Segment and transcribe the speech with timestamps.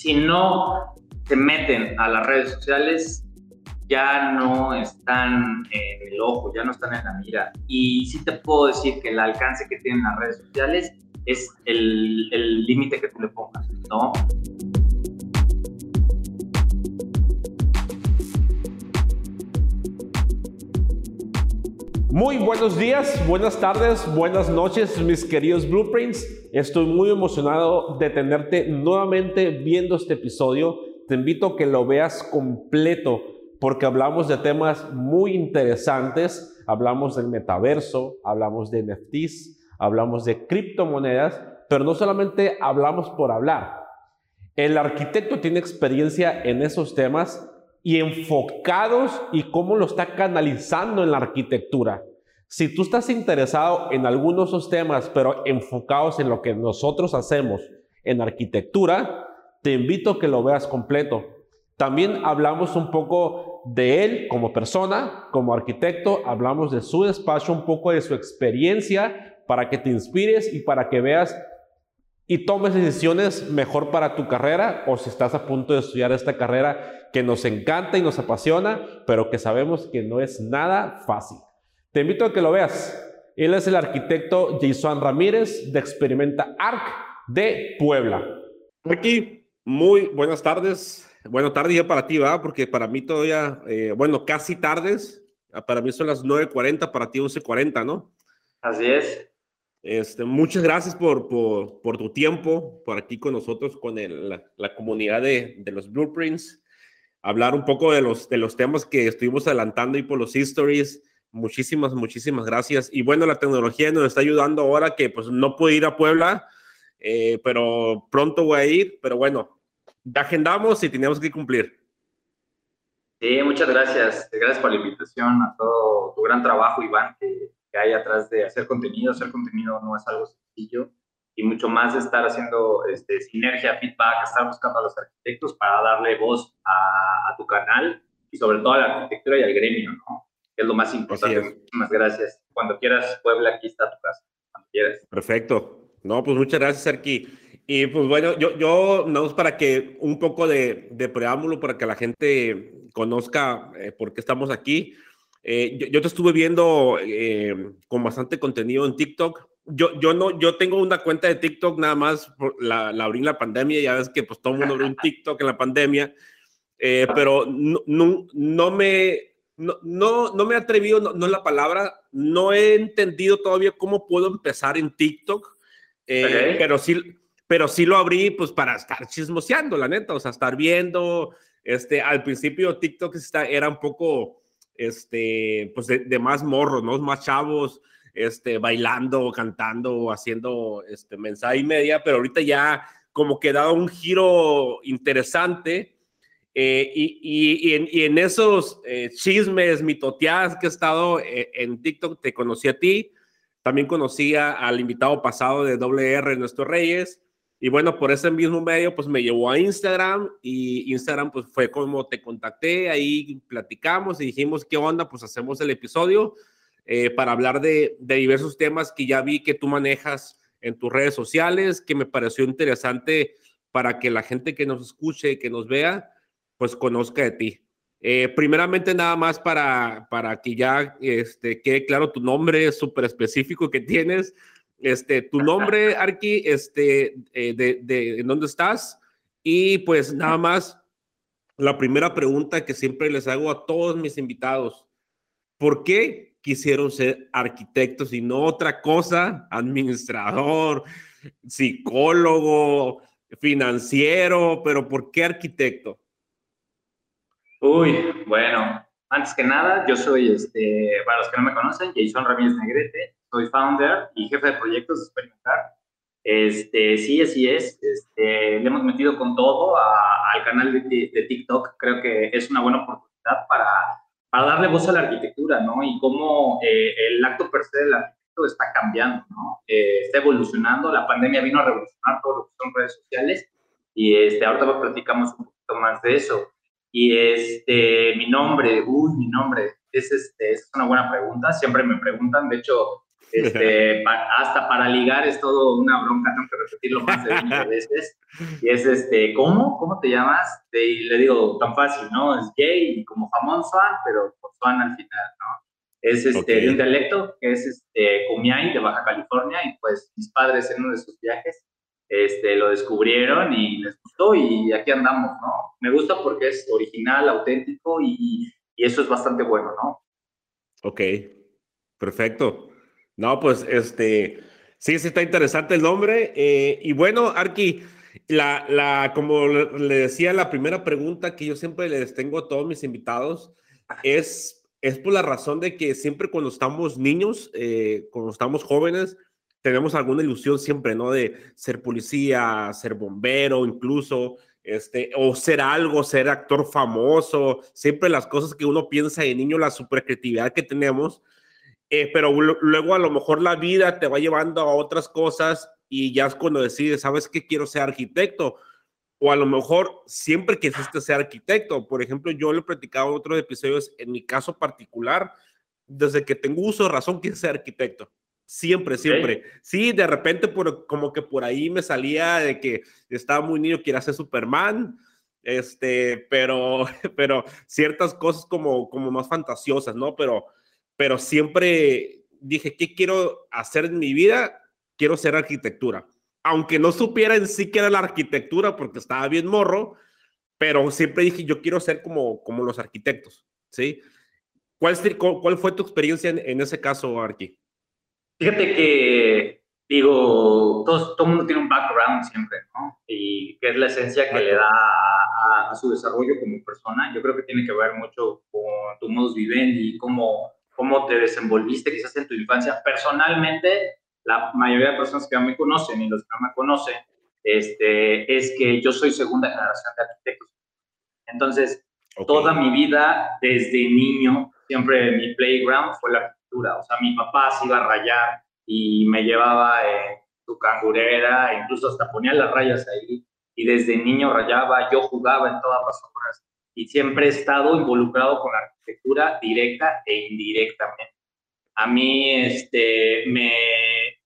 [0.00, 0.94] si no
[1.26, 3.22] se meten a las redes sociales,
[3.86, 7.52] ya no están en el ojo, ya no están en la mira.
[7.66, 10.92] Y sí te puedo decir que el alcance que tienen las redes sociales
[11.26, 14.12] es el límite que tú le pongas, ¿no?
[22.12, 26.50] Muy buenos días, buenas tardes, buenas noches, mis queridos Blueprints.
[26.52, 30.76] Estoy muy emocionado de tenerte nuevamente viendo este episodio.
[31.06, 33.22] Te invito a que lo veas completo
[33.60, 36.60] porque hablamos de temas muy interesantes.
[36.66, 43.84] Hablamos del metaverso, hablamos de NFTs, hablamos de criptomonedas, pero no solamente hablamos por hablar.
[44.56, 47.49] El arquitecto tiene experiencia en esos temas
[47.82, 52.02] y enfocados y cómo lo está canalizando en la arquitectura.
[52.46, 57.14] Si tú estás interesado en algunos de esos temas, pero enfocados en lo que nosotros
[57.14, 57.62] hacemos
[58.02, 59.28] en arquitectura,
[59.62, 61.24] te invito a que lo veas completo.
[61.76, 67.64] También hablamos un poco de él como persona, como arquitecto, hablamos de su despacho, un
[67.64, 71.36] poco de su experiencia para que te inspires y para que veas
[72.30, 76.36] y tomes decisiones mejor para tu carrera o si estás a punto de estudiar esta
[76.36, 81.38] carrera que nos encanta y nos apasiona, pero que sabemos que no es nada fácil.
[81.90, 83.04] Te invito a que lo veas.
[83.34, 86.84] Él es el arquitecto Jason Ramírez de Experimenta Arc
[87.26, 88.24] de Puebla.
[88.84, 91.10] Aquí, muy buenas tardes.
[91.24, 92.40] Buenas tardes ya para ti, ¿va?
[92.40, 95.20] Porque para mí todavía, eh, bueno, casi tardes.
[95.66, 98.12] Para mí son las 9.40, para ti 11.40, ¿no?
[98.62, 99.29] Así es.
[99.82, 104.74] Este, muchas gracias por, por, por, tu tiempo, por aquí con nosotros, con la, la,
[104.74, 106.62] comunidad de, de, los Blueprints,
[107.22, 111.02] hablar un poco de los, de los temas que estuvimos adelantando y por los histories.
[111.32, 112.90] Muchísimas, muchísimas gracias.
[112.92, 116.46] Y bueno, la tecnología nos está ayudando ahora que pues no puedo ir a Puebla,
[116.98, 119.60] eh, pero pronto voy a ir, pero bueno,
[120.14, 121.80] agendamos y tenemos que cumplir.
[123.20, 124.28] Sí, muchas gracias.
[124.30, 127.39] Gracias por la invitación a todo tu gran trabajo, Iván, que
[127.70, 129.12] que hay atrás de hacer contenido.
[129.12, 130.90] Hacer contenido no es algo sencillo
[131.36, 135.82] y mucho más de estar haciendo este, sinergia, feedback, estar buscando a los arquitectos para
[135.82, 140.28] darle voz a, tu canal y sobre todo a la arquitectura y al gremio, ¿no?
[140.54, 141.40] Que es lo más importante.
[141.40, 142.42] Muchísimas gracias.
[142.52, 144.22] Cuando quieras, Puebla, aquí está tu casa.
[144.52, 145.06] Cuando quieras.
[145.08, 145.92] Perfecto.
[146.02, 147.28] No, pues muchas gracias, Arqui.
[147.66, 151.86] Y pues bueno, yo, yo no para que un poco de, de preámbulo, para que
[151.86, 154.94] la gente conozca eh, por qué estamos aquí.
[155.42, 159.48] Eh, yo, te estuve viendo eh, con bastante contenido en TikTok.
[159.64, 163.24] Yo, yo, no, yo tengo una cuenta de TikTok nada más, la, la abrí en
[163.24, 166.14] la pandemia, ya ves que pues todo el mundo abrió un TikTok en la pandemia,
[166.78, 171.42] eh, pero no, no, no me, no, no, no, me he atrevido, no, es la
[171.42, 175.56] palabra, no he entendido todavía cómo puedo empezar en TikTok,
[176.04, 177.00] pero, sí,
[177.46, 182.00] pero sí lo abrí pues para estar chismoseando, la neta, o sea, estar viendo, este,
[182.00, 184.39] al principio TikTok está, era un poco
[184.80, 186.98] este, pues de, más morros, ¿no?
[186.98, 187.82] Más chavos,
[188.14, 193.88] este, bailando, cantando, haciendo, este, mensaje y media, pero ahorita ya como que da un
[193.88, 195.98] giro interesante.
[196.54, 202.66] Eh, y, en, esos eh, chismes, mitoteadas que he estado eh, en TikTok, te conocí
[202.66, 203.12] a ti,
[203.62, 207.20] también conocía al invitado pasado de WR, Nuestro Reyes,
[207.60, 211.70] y bueno, por ese mismo medio, pues me llevó a Instagram y Instagram pues fue
[211.70, 215.08] como te contacté, ahí platicamos y dijimos, ¿qué onda?
[215.08, 216.34] Pues hacemos el episodio
[216.86, 220.90] eh, para hablar de, de, diversos temas que ya vi que tú manejas en tus
[220.90, 223.34] redes sociales, que me pareció interesante
[223.70, 226.10] para que la gente que nos escuche, que nos vea,
[226.56, 227.60] pues conozca de ti.
[228.00, 233.70] Eh, primeramente, nada más para, para que ya este, quede claro tu nombre súper específico
[233.70, 234.34] que tienes.
[234.80, 238.98] Este, tu nombre, Arki, este, eh, de, de, dónde estás.
[239.42, 240.80] Y pues nada más,
[241.56, 244.86] la primera pregunta que siempre les hago a todos mis invitados,
[245.58, 249.46] ¿por qué quisieron ser arquitectos y no otra cosa?
[249.50, 250.84] Administrador,
[251.46, 253.02] psicólogo,
[253.38, 255.98] financiero, pero ¿por qué arquitecto?
[257.60, 257.94] Uy,
[258.26, 262.54] bueno, antes que nada, yo soy, este, para los que no me conocen, Jason Ramírez
[262.56, 265.74] Negrete, soy founder y jefe de proyectos de Experimentar.
[266.22, 267.78] Este, sí, así es.
[267.82, 271.76] Este, le hemos metido con todo al canal de, de, TikTok.
[271.78, 273.64] Creo que es una buena oportunidad para,
[274.30, 275.82] para darle voz a la arquitectura, ¿no?
[275.82, 279.60] Y cómo eh, el acto per se del arquitecto está cambiando, ¿no?
[279.66, 280.92] Eh, está evolucionando.
[280.92, 283.50] La pandemia vino a revolucionar todo lo que son redes sociales
[283.94, 286.48] y este, ahorita platicamos un poquito más de eso.
[286.92, 291.52] Y este, mi nombre, uy, mi nombre, es, este, es una buena pregunta.
[291.52, 294.04] Siempre me preguntan, de hecho, Este,
[294.38, 298.18] hasta para ligar es todo una bronca, tengo que repetirlo más de 20 veces.
[298.62, 299.78] Y es este, ¿cómo?
[299.78, 300.62] ¿Cómo te llamas?
[300.72, 302.38] Y le digo, tan fácil, ¿no?
[302.38, 305.46] Es gay y como jamón Swan, pero con Swan al final, ¿no?
[306.02, 310.32] Es este, de un dialecto que es este, Cumiay de Baja California y pues mis
[310.32, 311.66] padres en uno de sus viajes
[312.08, 315.74] este, lo descubrieron y les gustó y aquí andamos, ¿no?
[315.80, 320.02] Me gusta porque es original, auténtico y, y eso es bastante bueno, ¿no?
[320.82, 321.00] Ok,
[321.98, 322.69] perfecto.
[323.20, 324.40] No, pues este,
[324.78, 326.32] sí, sí está interesante el nombre.
[326.34, 327.82] Eh, y bueno, Arki,
[328.28, 332.66] la, la, como le decía, la primera pregunta que yo siempre les tengo a todos
[332.66, 333.52] mis invitados
[334.04, 339.18] es, es por la razón de que siempre cuando estamos niños, eh, cuando estamos jóvenes,
[339.60, 341.10] tenemos alguna ilusión siempre, ¿no?
[341.10, 348.26] De ser policía, ser bombero, incluso, este, o ser algo, ser actor famoso, siempre las
[348.26, 351.20] cosas que uno piensa de niño, la super creatividad que tenemos,
[351.90, 356.14] eh, pero luego a lo mejor la vida te va llevando a otras cosas y
[356.14, 357.44] ya es cuando decides, ¿sabes qué?
[357.44, 358.56] Quiero ser arquitecto.
[359.18, 361.86] O a lo mejor siempre quisiste ser arquitecto.
[361.88, 365.34] Por ejemplo, yo lo he platicado en otros episodios, en mi caso particular,
[365.84, 368.10] desde que tengo uso de razón, quise ser arquitecto.
[368.46, 369.42] Siempre, siempre.
[369.62, 373.82] Sí, de repente por, como que por ahí me salía de que estaba muy niño,
[373.82, 374.96] quería ser Superman,
[375.42, 376.84] este, pero,
[377.16, 380.14] pero ciertas cosas como, como más fantasiosas, ¿no?
[380.14, 380.46] Pero,
[381.00, 384.60] pero siempre dije, ¿qué quiero hacer en mi vida?
[384.98, 386.06] Quiero ser arquitectura.
[386.42, 389.94] Aunque no supiera en sí qué era la arquitectura porque estaba bien morro,
[390.58, 394.02] pero siempre dije, yo quiero ser como, como los arquitectos, ¿sí?
[394.78, 397.58] ¿Cuál, cuál fue tu experiencia en, en ese caso, Arqui?
[398.38, 403.00] Fíjate que, digo, todo, todo mundo tiene un background siempre, ¿no?
[403.06, 404.68] Y que es la esencia que le da
[405.70, 407.10] a, su desarrollo como persona.
[407.14, 411.90] Yo creo que tiene que ver mucho con tu modus vivendi, cómo, cómo te desenvolviste
[411.92, 412.80] quizás en tu infancia.
[412.84, 416.96] Personalmente, la mayoría de personas que me conocen y los que no me conocen,
[417.42, 420.48] este, es que yo soy segunda generación de arquitectos.
[421.26, 421.84] Entonces,
[422.26, 427.66] toda mi vida, desde niño, siempre mi playground fue la o sea, mi papá se
[427.66, 433.24] iba a rayar y me llevaba en su cangurera, incluso hasta ponía las rayas ahí.
[433.54, 436.44] Y desde niño rayaba, yo jugaba en todas las obras.
[436.80, 441.14] Y siempre he estado involucrado con la arquitectura directa e indirectamente.
[441.74, 443.52] A mí, este, me,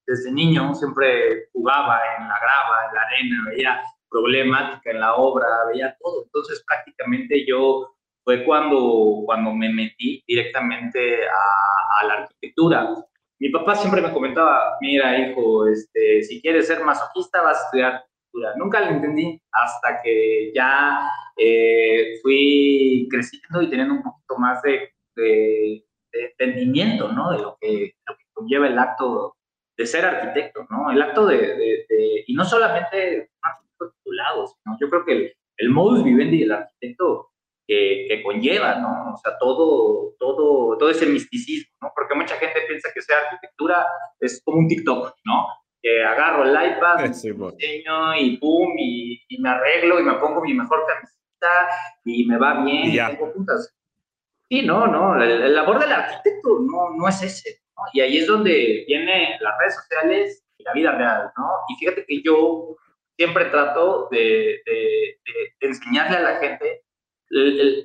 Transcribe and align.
desde 0.06 0.31
niño 0.31 0.73
siempre 0.73 1.49
jugaba 1.53 2.01
en 2.17 2.29
la 2.29 2.39
grava, 2.39 2.89
en 2.89 2.95
la 2.95 3.03
arena, 3.03 3.51
veía 3.51 3.83
problemática 4.09 4.93
en 4.93 5.01
la 5.01 5.17
obra, 5.17 5.47
veía 5.73 5.97
todo. 6.01 6.23
Entonces, 6.27 6.62
prácticamente 6.65 7.45
yo 7.45 7.93
fue 8.23 8.45
cuando, 8.45 9.23
cuando 9.27 9.53
me 9.53 9.73
metí 9.73 10.23
directamente 10.25 11.27
a, 11.27 12.06
la 12.06 12.15
arquitectura. 12.15 12.89
Mi 13.41 13.49
papá 13.49 13.75
siempre 13.75 14.01
me 14.01 14.12
comentaba, 14.12 14.77
mira 14.81 15.19
hijo, 15.19 15.67
este, 15.67 16.23
si 16.23 16.41
quieres 16.41 16.69
ser 16.69 16.85
masoquista 16.85 17.43
vas 17.43 17.59
a 17.59 17.65
estudiar 17.65 18.05
Nunca 18.57 18.81
lo 18.81 18.87
entendí 18.89 19.41
hasta 19.53 20.01
que 20.03 20.53
ya 20.55 21.09
eh, 21.37 22.19
fui 22.23 23.09
creciendo 23.11 23.63
y 23.63 23.71
teniendo 23.71 23.95
un 23.95 24.03
poquito 24.03 24.37
más 24.39 24.61
de, 24.63 24.93
de, 25.15 25.85
entendimiento, 26.13 27.13
¿no? 27.13 27.33
De 27.33 27.39
lo 27.39 27.57
que, 27.61 27.95
lo 28.07 28.17
que, 28.17 28.25
conlleva 28.33 28.67
el 28.67 28.79
acto 28.79 29.37
de 29.77 29.87
ser 29.87 30.05
arquitecto, 30.05 30.67
¿no? 30.71 30.91
El 30.91 31.01
acto 31.01 31.27
de, 31.27 31.37
de 31.37 32.25
y 32.27 32.35
no 32.35 32.45
solamente 32.45 33.31
un 33.31 33.51
arquitecto 33.51 33.93
titulado, 33.99 34.47
sino 34.47 34.77
yo 34.81 34.91
creo 34.91 35.05
que 35.05 35.13
el, 35.13 35.33
el 35.59 35.71
modus 35.71 36.03
vivendi 36.03 36.41
del 36.41 36.53
arquitecto 36.53 37.31
que, 37.67 38.21
conlleva, 38.23 38.77
¿no? 38.77 39.15
O 39.15 39.17
sea, 39.17 39.39
todo, 39.39 40.15
todo, 40.19 40.77
todo 40.77 40.91
ese 40.91 41.07
misticismo, 41.07 41.73
¿no? 41.81 41.93
Porque 41.95 42.15
mucha 42.15 42.37
gente 42.37 42.61
piensa 42.67 42.91
que 42.93 43.03
sea 43.03 43.19
arquitectura 43.19 43.87
es 44.21 44.43
como 44.45 44.59
un 44.59 44.69
TikTok, 44.69 45.15
¿no? 45.25 45.47
Que 45.85 46.03
agarro 46.03 46.45
el 46.45 46.73
iPad, 46.73 46.97
sí, 47.13 47.31
diseño 47.31 48.17
y 48.17 48.39
pum, 48.39 48.73
y, 48.79 49.21
me 49.39 49.51
arreglo 49.51 50.01
y 50.01 50.03
me 50.03 50.15
pongo 50.15 50.41
mi 50.41 50.55
mejor 50.55 50.87
camiseta 50.87 51.69
y 52.05 52.25
me 52.27 52.39
va 52.39 52.65
bien 52.65 52.93
y, 52.93 52.97
tengo 52.97 53.35
puntas. 53.35 53.77
Sí, 54.49 54.63
no, 54.63 54.87
no, 54.87 55.23
el, 55.23 55.55
labor 55.55 55.79
del 55.79 55.93
arquitecto 55.93 56.61
no, 56.61 56.97
no 56.97 57.09
es 57.09 57.23
ese, 57.23 57.61
¿no? 57.77 57.83
Y 57.93 58.01
ahí 58.01 58.17
es 58.17 58.27
donde 58.27 58.85
vienen 58.87 59.33
las 59.41 59.59
redes 59.59 59.75
sociales 59.75 60.47
y 60.57 60.65
la 60.65 60.73
vida 60.73 60.93
real, 60.93 61.31
¿no? 61.37 61.51
Y 61.69 61.75
fíjate 61.79 62.07
que 62.07 62.23
yo 62.23 62.77
siempre 63.19 63.45
trato 63.47 64.09
de, 64.11 64.63
de, 64.65 65.19
de 65.61 65.67
enseñarle 65.67 66.17
a 66.17 66.23
la 66.23 66.37
gente 66.37 66.85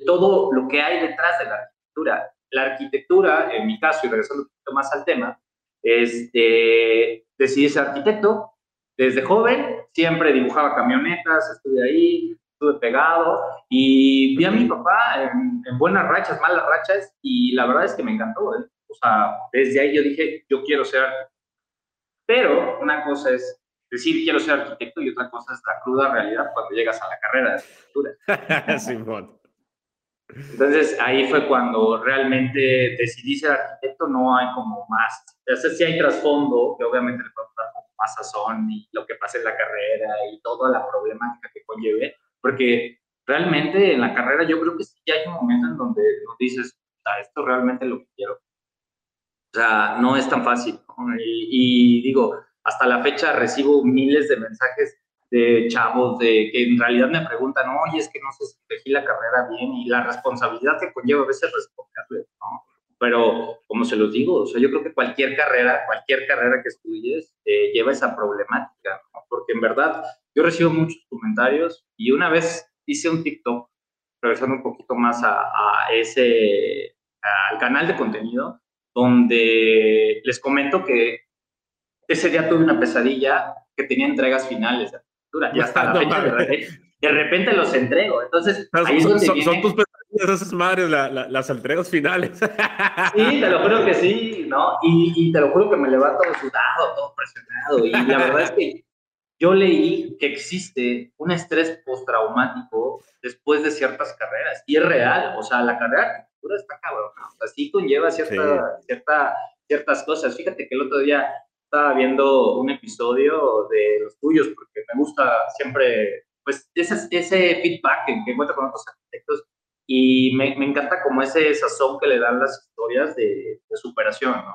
todo 0.06 0.52
lo 0.52 0.68
que 0.68 0.80
hay 0.80 1.00
detrás 1.06 1.38
de 1.38 1.44
la 1.46 1.54
arquitectura. 1.54 2.32
La 2.50 2.62
arquitectura, 2.62 3.50
en 3.54 3.66
mi 3.66 3.78
caso, 3.78 4.06
y 4.06 4.10
regresando 4.10 4.42
un 4.42 4.48
poquito 4.48 4.72
más 4.72 4.92
al 4.92 5.04
tema, 5.04 5.40
este, 5.82 7.26
decidí 7.40 7.68
ser 7.68 7.88
arquitecto. 7.88 8.52
Desde 8.96 9.22
joven 9.22 9.78
siempre 9.92 10.32
dibujaba 10.32 10.74
camionetas, 10.76 11.50
estuve 11.50 11.82
ahí, 11.82 12.36
estuve 12.52 12.78
pegado 12.78 13.40
y 13.70 14.36
vi 14.36 14.44
a 14.44 14.50
mi 14.50 14.66
papá 14.66 15.22
en, 15.22 15.78
buenas 15.78 16.06
rachas, 16.06 16.40
malas 16.40 16.66
rachas 16.66 17.16
y 17.22 17.52
la 17.52 17.66
verdad 17.66 17.86
es 17.86 17.94
que 17.94 18.02
me 18.02 18.12
encantó. 18.12 18.54
¿eh? 18.56 18.66
O 18.88 18.94
sea, 18.94 19.36
desde 19.52 19.80
ahí 19.80 19.96
yo 19.96 20.02
dije, 20.02 20.44
yo 20.48 20.62
quiero 20.62 20.84
ser 20.84 21.04
arquitecto. 21.04 21.30
Pero 22.26 22.78
una 22.80 23.02
cosa 23.04 23.30
es 23.30 23.60
decir 23.90 24.22
quiero 24.22 24.38
ser 24.38 24.60
arquitecto 24.60 25.00
y 25.00 25.10
otra 25.10 25.30
cosa 25.30 25.54
es 25.54 25.60
la 25.66 25.80
cruda 25.82 26.12
realidad 26.12 26.50
cuando 26.52 26.76
llegas 26.76 27.00
a 27.02 27.08
la 27.08 27.18
carrera 27.18 27.48
de 27.48 27.54
arquitectura. 27.54 28.78
Simón. 28.78 29.39
Entonces 30.34 30.98
ahí 31.00 31.28
fue 31.28 31.46
cuando 31.46 32.02
realmente 32.02 32.96
decidí 32.98 33.36
ser 33.36 33.52
arquitecto, 33.52 34.08
no 34.08 34.36
hay 34.36 34.46
como 34.54 34.86
más. 34.88 35.24
Sea, 35.46 35.56
sí 35.56 35.84
hay 35.84 35.98
trasfondo, 35.98 36.76
que 36.78 36.84
obviamente 36.84 37.22
le 37.22 37.30
podemos 37.30 37.54
dar 37.56 37.66
más 37.98 38.14
sazón 38.14 38.70
y 38.70 38.88
lo 38.92 39.06
que 39.06 39.14
pasa 39.16 39.38
en 39.38 39.44
la 39.44 39.56
carrera 39.56 40.08
y 40.32 40.40
toda 40.42 40.70
la 40.70 40.86
problemática 40.88 41.50
que 41.52 41.64
conlleve, 41.64 42.14
porque 42.40 42.98
realmente 43.26 43.94
en 43.94 44.00
la 44.00 44.14
carrera 44.14 44.44
yo 44.44 44.60
creo 44.60 44.76
que 44.76 44.84
sí 44.84 44.98
hay 45.06 45.26
un 45.26 45.34
momento 45.34 45.66
en 45.68 45.76
donde 45.76 46.02
dices, 46.38 46.78
ah, 47.04 47.20
esto 47.20 47.44
realmente 47.44 47.84
lo 47.84 47.98
que 47.98 48.08
quiero. 48.16 48.34
O 48.34 49.58
sea, 49.58 49.98
no 50.00 50.16
es 50.16 50.28
tan 50.28 50.44
fácil. 50.44 50.78
y 51.18 52.02
digo, 52.02 52.40
hasta 52.64 52.86
la 52.86 53.02
fecha 53.02 53.32
recibo 53.32 53.84
miles 53.84 54.28
de 54.28 54.36
mensajes 54.36 55.00
de 55.30 55.68
chavos 55.68 56.18
de 56.18 56.50
que 56.52 56.64
en 56.64 56.78
realidad 56.78 57.08
me 57.08 57.24
preguntan, 57.24 57.70
oye, 57.86 57.98
es 57.98 58.08
que 58.08 58.20
no 58.20 58.32
sé 58.32 58.46
si 58.46 58.58
elegí 58.68 58.90
la 58.90 59.04
carrera 59.04 59.48
bien 59.48 59.72
y 59.74 59.86
la 59.86 60.04
responsabilidad 60.04 60.78
que 60.80 60.92
conlleva 60.92 61.22
a 61.22 61.26
veces 61.26 61.52
responderle, 61.52 62.26
¿no? 62.40 62.64
Pero, 62.98 63.60
como 63.66 63.84
se 63.84 63.96
los 63.96 64.12
digo, 64.12 64.42
o 64.42 64.46
sea, 64.46 64.60
yo 64.60 64.68
creo 64.68 64.82
que 64.82 64.92
cualquier 64.92 65.34
carrera, 65.34 65.86
cualquier 65.86 66.26
carrera 66.26 66.60
que 66.62 66.68
estudies, 66.68 67.34
eh, 67.46 67.72
lleva 67.72 67.92
esa 67.92 68.14
problemática, 68.14 69.00
¿no? 69.14 69.20
Porque 69.28 69.52
en 69.52 69.60
verdad, 69.60 70.04
yo 70.34 70.42
recibo 70.42 70.70
muchos 70.70 71.06
comentarios 71.08 71.86
y 71.96 72.10
una 72.10 72.28
vez 72.28 72.66
hice 72.84 73.08
un 73.08 73.22
TikTok, 73.22 73.70
regresando 74.20 74.56
un 74.56 74.62
poquito 74.62 74.94
más 74.94 75.22
a, 75.22 75.40
a 75.40 75.92
ese, 75.94 76.96
al 77.22 77.58
canal 77.58 77.86
de 77.86 77.96
contenido, 77.96 78.60
donde 78.94 80.20
les 80.24 80.40
comento 80.40 80.84
que 80.84 81.20
ese 82.06 82.28
día 82.28 82.48
tuve 82.48 82.64
una 82.64 82.78
pesadilla 82.78 83.54
que 83.76 83.84
tenía 83.84 84.06
entregas 84.06 84.48
finales 84.48 84.90
de 84.90 84.98
Ya 85.54 85.84
la 85.84 85.94
fecha, 85.94 86.20
de 86.20 86.30
repente, 86.30 86.80
de 87.00 87.08
repente, 87.08 87.52
los 87.52 87.74
entrego. 87.74 88.22
Entonces, 88.22 88.68
ahí 88.72 89.00
son, 89.00 89.20
son, 89.20 89.60
tus 89.62 89.74
pesadillas 89.74 90.42
esas 90.42 90.52
madres, 90.52 90.88
las 90.88 91.50
entregas 91.50 91.88
finales. 91.88 92.38
Sí, 93.14 93.40
te 93.40 93.50
lo 93.50 93.60
juro 93.60 93.84
que 93.84 93.94
sí, 93.94 94.46
¿no? 94.48 94.78
Y, 94.82 95.12
y 95.16 95.32
te 95.32 95.40
lo 95.40 95.50
juro 95.50 95.70
que 95.70 95.76
me 95.76 95.88
levanto 95.88 96.22
sudado, 96.40 96.94
todo 96.94 97.14
presionado. 97.14 97.84
Y 97.86 97.90
la 97.90 98.18
verdad 98.18 98.42
es 98.42 98.50
que 98.52 98.84
yo 99.40 99.54
leí 99.54 100.16
que 100.18 100.26
existe 100.26 101.12
un 101.16 101.30
estrés 101.30 101.80
postraumático 101.84 103.02
después 103.22 103.62
de 103.62 103.70
ciertas 103.70 104.14
carreras 104.18 104.62
y 104.66 104.76
es 104.76 104.84
real, 104.84 105.34
o 105.38 105.42
sea, 105.42 105.62
la 105.62 105.78
carrera 105.78 106.02
de 106.02 106.08
arquitectura 106.10 106.56
está 106.56 106.78
cabrón, 106.80 107.10
o 107.16 107.36
sea, 107.38 107.48
sí 107.48 107.70
conlleva 107.70 108.10
cierta, 108.10 108.80
cierta, 108.86 109.34
ciertas 109.66 110.04
cosas. 110.04 110.36
Fíjate 110.36 110.68
que 110.68 110.74
el 110.74 110.82
otro 110.82 110.98
día 110.98 111.26
estaba 111.70 111.94
viendo 111.94 112.58
un 112.58 112.70
episodio 112.70 113.68
de 113.70 114.00
los 114.02 114.18
tuyos 114.18 114.48
porque 114.48 114.80
me 114.92 114.98
gusta 114.98 115.32
siempre, 115.56 116.24
pues, 116.44 116.68
ese, 116.74 116.94
ese 117.10 117.60
feedback 117.62 118.06
que, 118.06 118.12
encuentro 118.12 118.56
con 118.56 118.66
otros 118.66 118.84
arquitectos 118.88 119.44
y 119.86 120.34
me, 120.36 120.56
me, 120.56 120.66
encanta 120.66 121.02
como 121.02 121.22
ese 121.22 121.54
sazón 121.54 121.98
que 122.00 122.08
le 122.08 122.18
dan 122.18 122.40
las 122.40 122.66
historias 122.66 123.14
de, 123.14 123.60
de 123.68 123.76
superación, 123.76 124.32
¿no? 124.32 124.54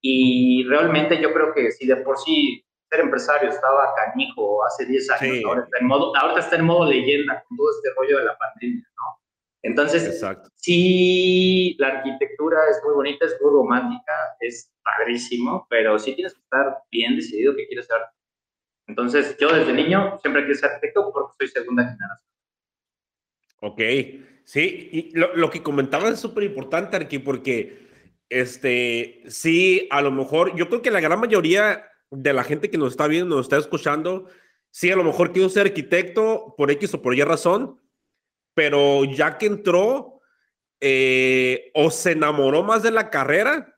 Y 0.00 0.64
realmente 0.68 1.20
yo 1.20 1.32
creo 1.32 1.52
que 1.54 1.70
si 1.72 1.86
de 1.86 1.96
por 1.96 2.18
sí 2.18 2.64
empresario 3.00 3.48
estaba 3.48 3.92
canijo 3.94 4.64
hace 4.64 4.86
10 4.86 5.10
años, 5.10 5.44
ahora, 5.46 5.62
está 5.62 5.78
en 5.80 5.86
modo, 5.86 6.12
ahora 6.16 6.40
está 6.40 6.56
en 6.56 6.64
modo 6.64 6.86
leyenda 6.88 7.42
con 7.48 7.56
todo 7.56 7.70
este 7.70 7.90
rollo 7.96 8.18
de 8.18 8.24
la 8.24 8.38
pandemia, 8.38 8.86
¿no? 8.96 9.23
Entonces, 9.64 10.04
Exacto. 10.04 10.50
sí, 10.56 11.74
la 11.78 11.88
arquitectura 11.88 12.58
es 12.70 12.82
muy 12.84 12.94
bonita, 12.94 13.24
es 13.24 13.34
muy 13.40 13.50
romántica, 13.50 14.12
es 14.40 14.70
padrísimo, 14.82 15.66
pero 15.70 15.98
sí 15.98 16.14
tienes 16.14 16.34
que 16.34 16.40
estar 16.40 16.76
bien 16.90 17.16
decidido 17.16 17.56
que 17.56 17.66
quieres 17.66 17.86
ser. 17.86 18.02
Entonces, 18.86 19.38
yo 19.40 19.50
desde 19.50 19.72
niño 19.72 20.18
siempre 20.20 20.46
quise 20.46 20.60
ser 20.60 20.70
arquitecto 20.70 21.10
porque 21.10 21.32
soy 21.38 21.48
segunda 21.48 21.82
generación. 21.82 22.28
Ok, 23.62 23.80
sí, 24.44 24.90
y 24.92 25.18
lo, 25.18 25.34
lo 25.34 25.48
que 25.50 25.62
comentabas 25.62 26.12
es 26.12 26.20
súper 26.20 26.44
importante, 26.44 26.96
Arqui, 26.96 27.18
porque 27.18 27.88
este, 28.28 29.22
sí, 29.28 29.88
a 29.90 30.02
lo 30.02 30.10
mejor, 30.10 30.54
yo 30.56 30.68
creo 30.68 30.82
que 30.82 30.90
la 30.90 31.00
gran 31.00 31.20
mayoría 31.20 31.86
de 32.10 32.32
la 32.34 32.44
gente 32.44 32.70
que 32.70 32.76
nos 32.76 32.92
está 32.92 33.06
viendo, 33.06 33.36
nos 33.36 33.46
está 33.46 33.56
escuchando, 33.56 34.26
sí, 34.70 34.90
a 34.90 34.96
lo 34.96 35.04
mejor 35.04 35.32
quiero 35.32 35.48
ser 35.48 35.68
arquitecto 35.68 36.54
por 36.58 36.70
X 36.70 36.92
o 36.92 37.00
por 37.00 37.14
Y 37.14 37.22
razón, 37.22 37.80
pero 38.54 39.04
ya 39.04 39.38
que 39.38 39.46
entró, 39.46 40.20
eh, 40.80 41.70
o 41.74 41.90
se 41.90 42.12
enamoró 42.12 42.62
más 42.62 42.82
de 42.82 42.90
la 42.90 43.10
carrera, 43.10 43.74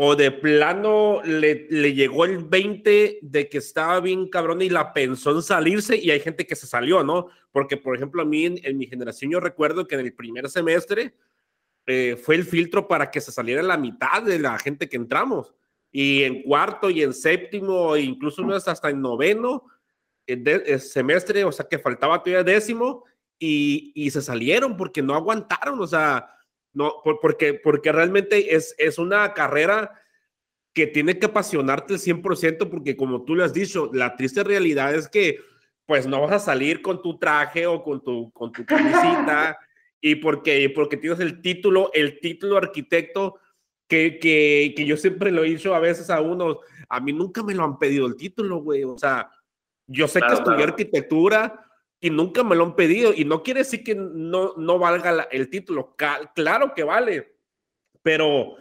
o 0.00 0.14
de 0.14 0.30
plano 0.30 1.20
le, 1.24 1.66
le, 1.70 1.92
llegó 1.92 2.24
el 2.24 2.38
20 2.44 3.18
de 3.20 3.48
que 3.48 3.58
estaba 3.58 3.98
bien 3.98 4.28
cabrón 4.28 4.62
y 4.62 4.70
la 4.70 4.92
pensó 4.92 5.32
en 5.32 5.42
salirse 5.42 5.96
y 5.96 6.12
hay 6.12 6.20
gente 6.20 6.46
que 6.46 6.54
se 6.54 6.68
salió, 6.68 7.02
¿no? 7.02 7.28
Porque, 7.50 7.76
por 7.76 7.96
ejemplo, 7.96 8.22
a 8.22 8.24
mí 8.24 8.46
en, 8.46 8.78
mi 8.78 8.86
generación 8.86 9.32
yo 9.32 9.40
recuerdo 9.40 9.88
que 9.88 9.96
en 9.96 10.02
el 10.02 10.14
primer 10.14 10.48
semestre 10.48 11.14
eh, 11.86 12.16
fue 12.16 12.36
el 12.36 12.44
filtro 12.44 12.86
para 12.86 13.10
que 13.10 13.20
se 13.20 13.32
saliera 13.32 13.60
la 13.60 13.76
mitad 13.76 14.22
de 14.22 14.38
la 14.38 14.56
gente 14.60 14.88
que 14.88 14.96
entramos 14.96 15.52
y 15.90 16.22
en 16.22 16.42
cuarto 16.42 16.90
y 16.90 17.02
en 17.02 17.12
séptimo, 17.12 17.96
e 17.96 18.02
incluso 18.02 18.46
hasta 18.54 18.90
en 18.90 19.00
noveno 19.00 19.64
de, 20.26 20.78
semestre, 20.78 21.44
o 21.44 21.50
sea 21.50 21.66
que 21.66 21.78
faltaba 21.78 22.22
todavía 22.22 22.44
décimo, 22.44 23.04
y, 23.38 23.92
y, 23.94 24.10
se 24.10 24.22
salieron 24.22 24.76
porque 24.76 25.02
no 25.02 25.14
aguantaron, 25.14 25.80
o 25.80 25.86
sea, 25.86 26.34
no, 26.72 26.94
porque, 27.20 27.54
porque 27.54 27.92
realmente 27.92 28.54
es, 28.54 28.74
es 28.78 28.98
una 28.98 29.32
carrera 29.32 30.00
que 30.74 30.86
tiene 30.86 31.18
que 31.18 31.26
apasionarte 31.26 31.94
el 31.94 32.00
100%, 32.00 32.68
porque 32.68 32.96
como 32.96 33.24
tú 33.24 33.34
lo 33.34 33.44
has 33.44 33.52
dicho, 33.52 33.90
la 33.92 34.16
triste 34.16 34.44
realidad 34.44 34.94
es 34.94 35.08
que 35.08 35.40
pues 35.86 36.06
no 36.06 36.20
vas 36.20 36.32
a 36.32 36.38
salir 36.38 36.82
con 36.82 37.00
tu 37.00 37.18
traje 37.18 37.66
o 37.66 37.82
con 37.82 38.02
tu, 38.02 38.30
con 38.32 38.52
tu 38.52 38.64
camisita, 38.64 39.58
y 40.00 40.16
porque, 40.16 40.70
porque 40.74 40.96
tienes 40.98 41.20
el 41.20 41.40
título, 41.40 41.90
el 41.94 42.20
título 42.20 42.58
arquitecto, 42.58 43.38
que, 43.88 44.18
que, 44.18 44.74
que, 44.76 44.84
yo 44.84 44.98
siempre 44.98 45.30
lo 45.30 45.42
he 45.42 45.48
dicho 45.48 45.74
a 45.74 45.80
veces 45.80 46.10
a 46.10 46.20
unos, 46.20 46.58
a 46.90 47.00
mí 47.00 47.12
nunca 47.12 47.42
me 47.42 47.54
lo 47.54 47.64
han 47.64 47.78
pedido 47.78 48.06
el 48.06 48.16
título, 48.16 48.58
güey. 48.58 48.84
O 48.84 48.98
sea, 48.98 49.30
yo 49.86 50.06
sé 50.06 50.20
que 50.20 50.34
estudié 50.34 50.62
arquitectura 50.62 51.67
y 52.00 52.10
nunca 52.10 52.44
me 52.44 52.54
lo 52.54 52.64
han 52.64 52.76
pedido 52.76 53.12
y 53.14 53.24
no 53.24 53.42
quiere 53.42 53.60
decir 53.60 53.82
que 53.82 53.94
no, 53.94 54.54
no 54.56 54.78
valga 54.78 55.28
el 55.30 55.50
título. 55.50 55.96
claro 56.34 56.74
que 56.74 56.84
vale, 56.84 57.36
pero 58.02 58.56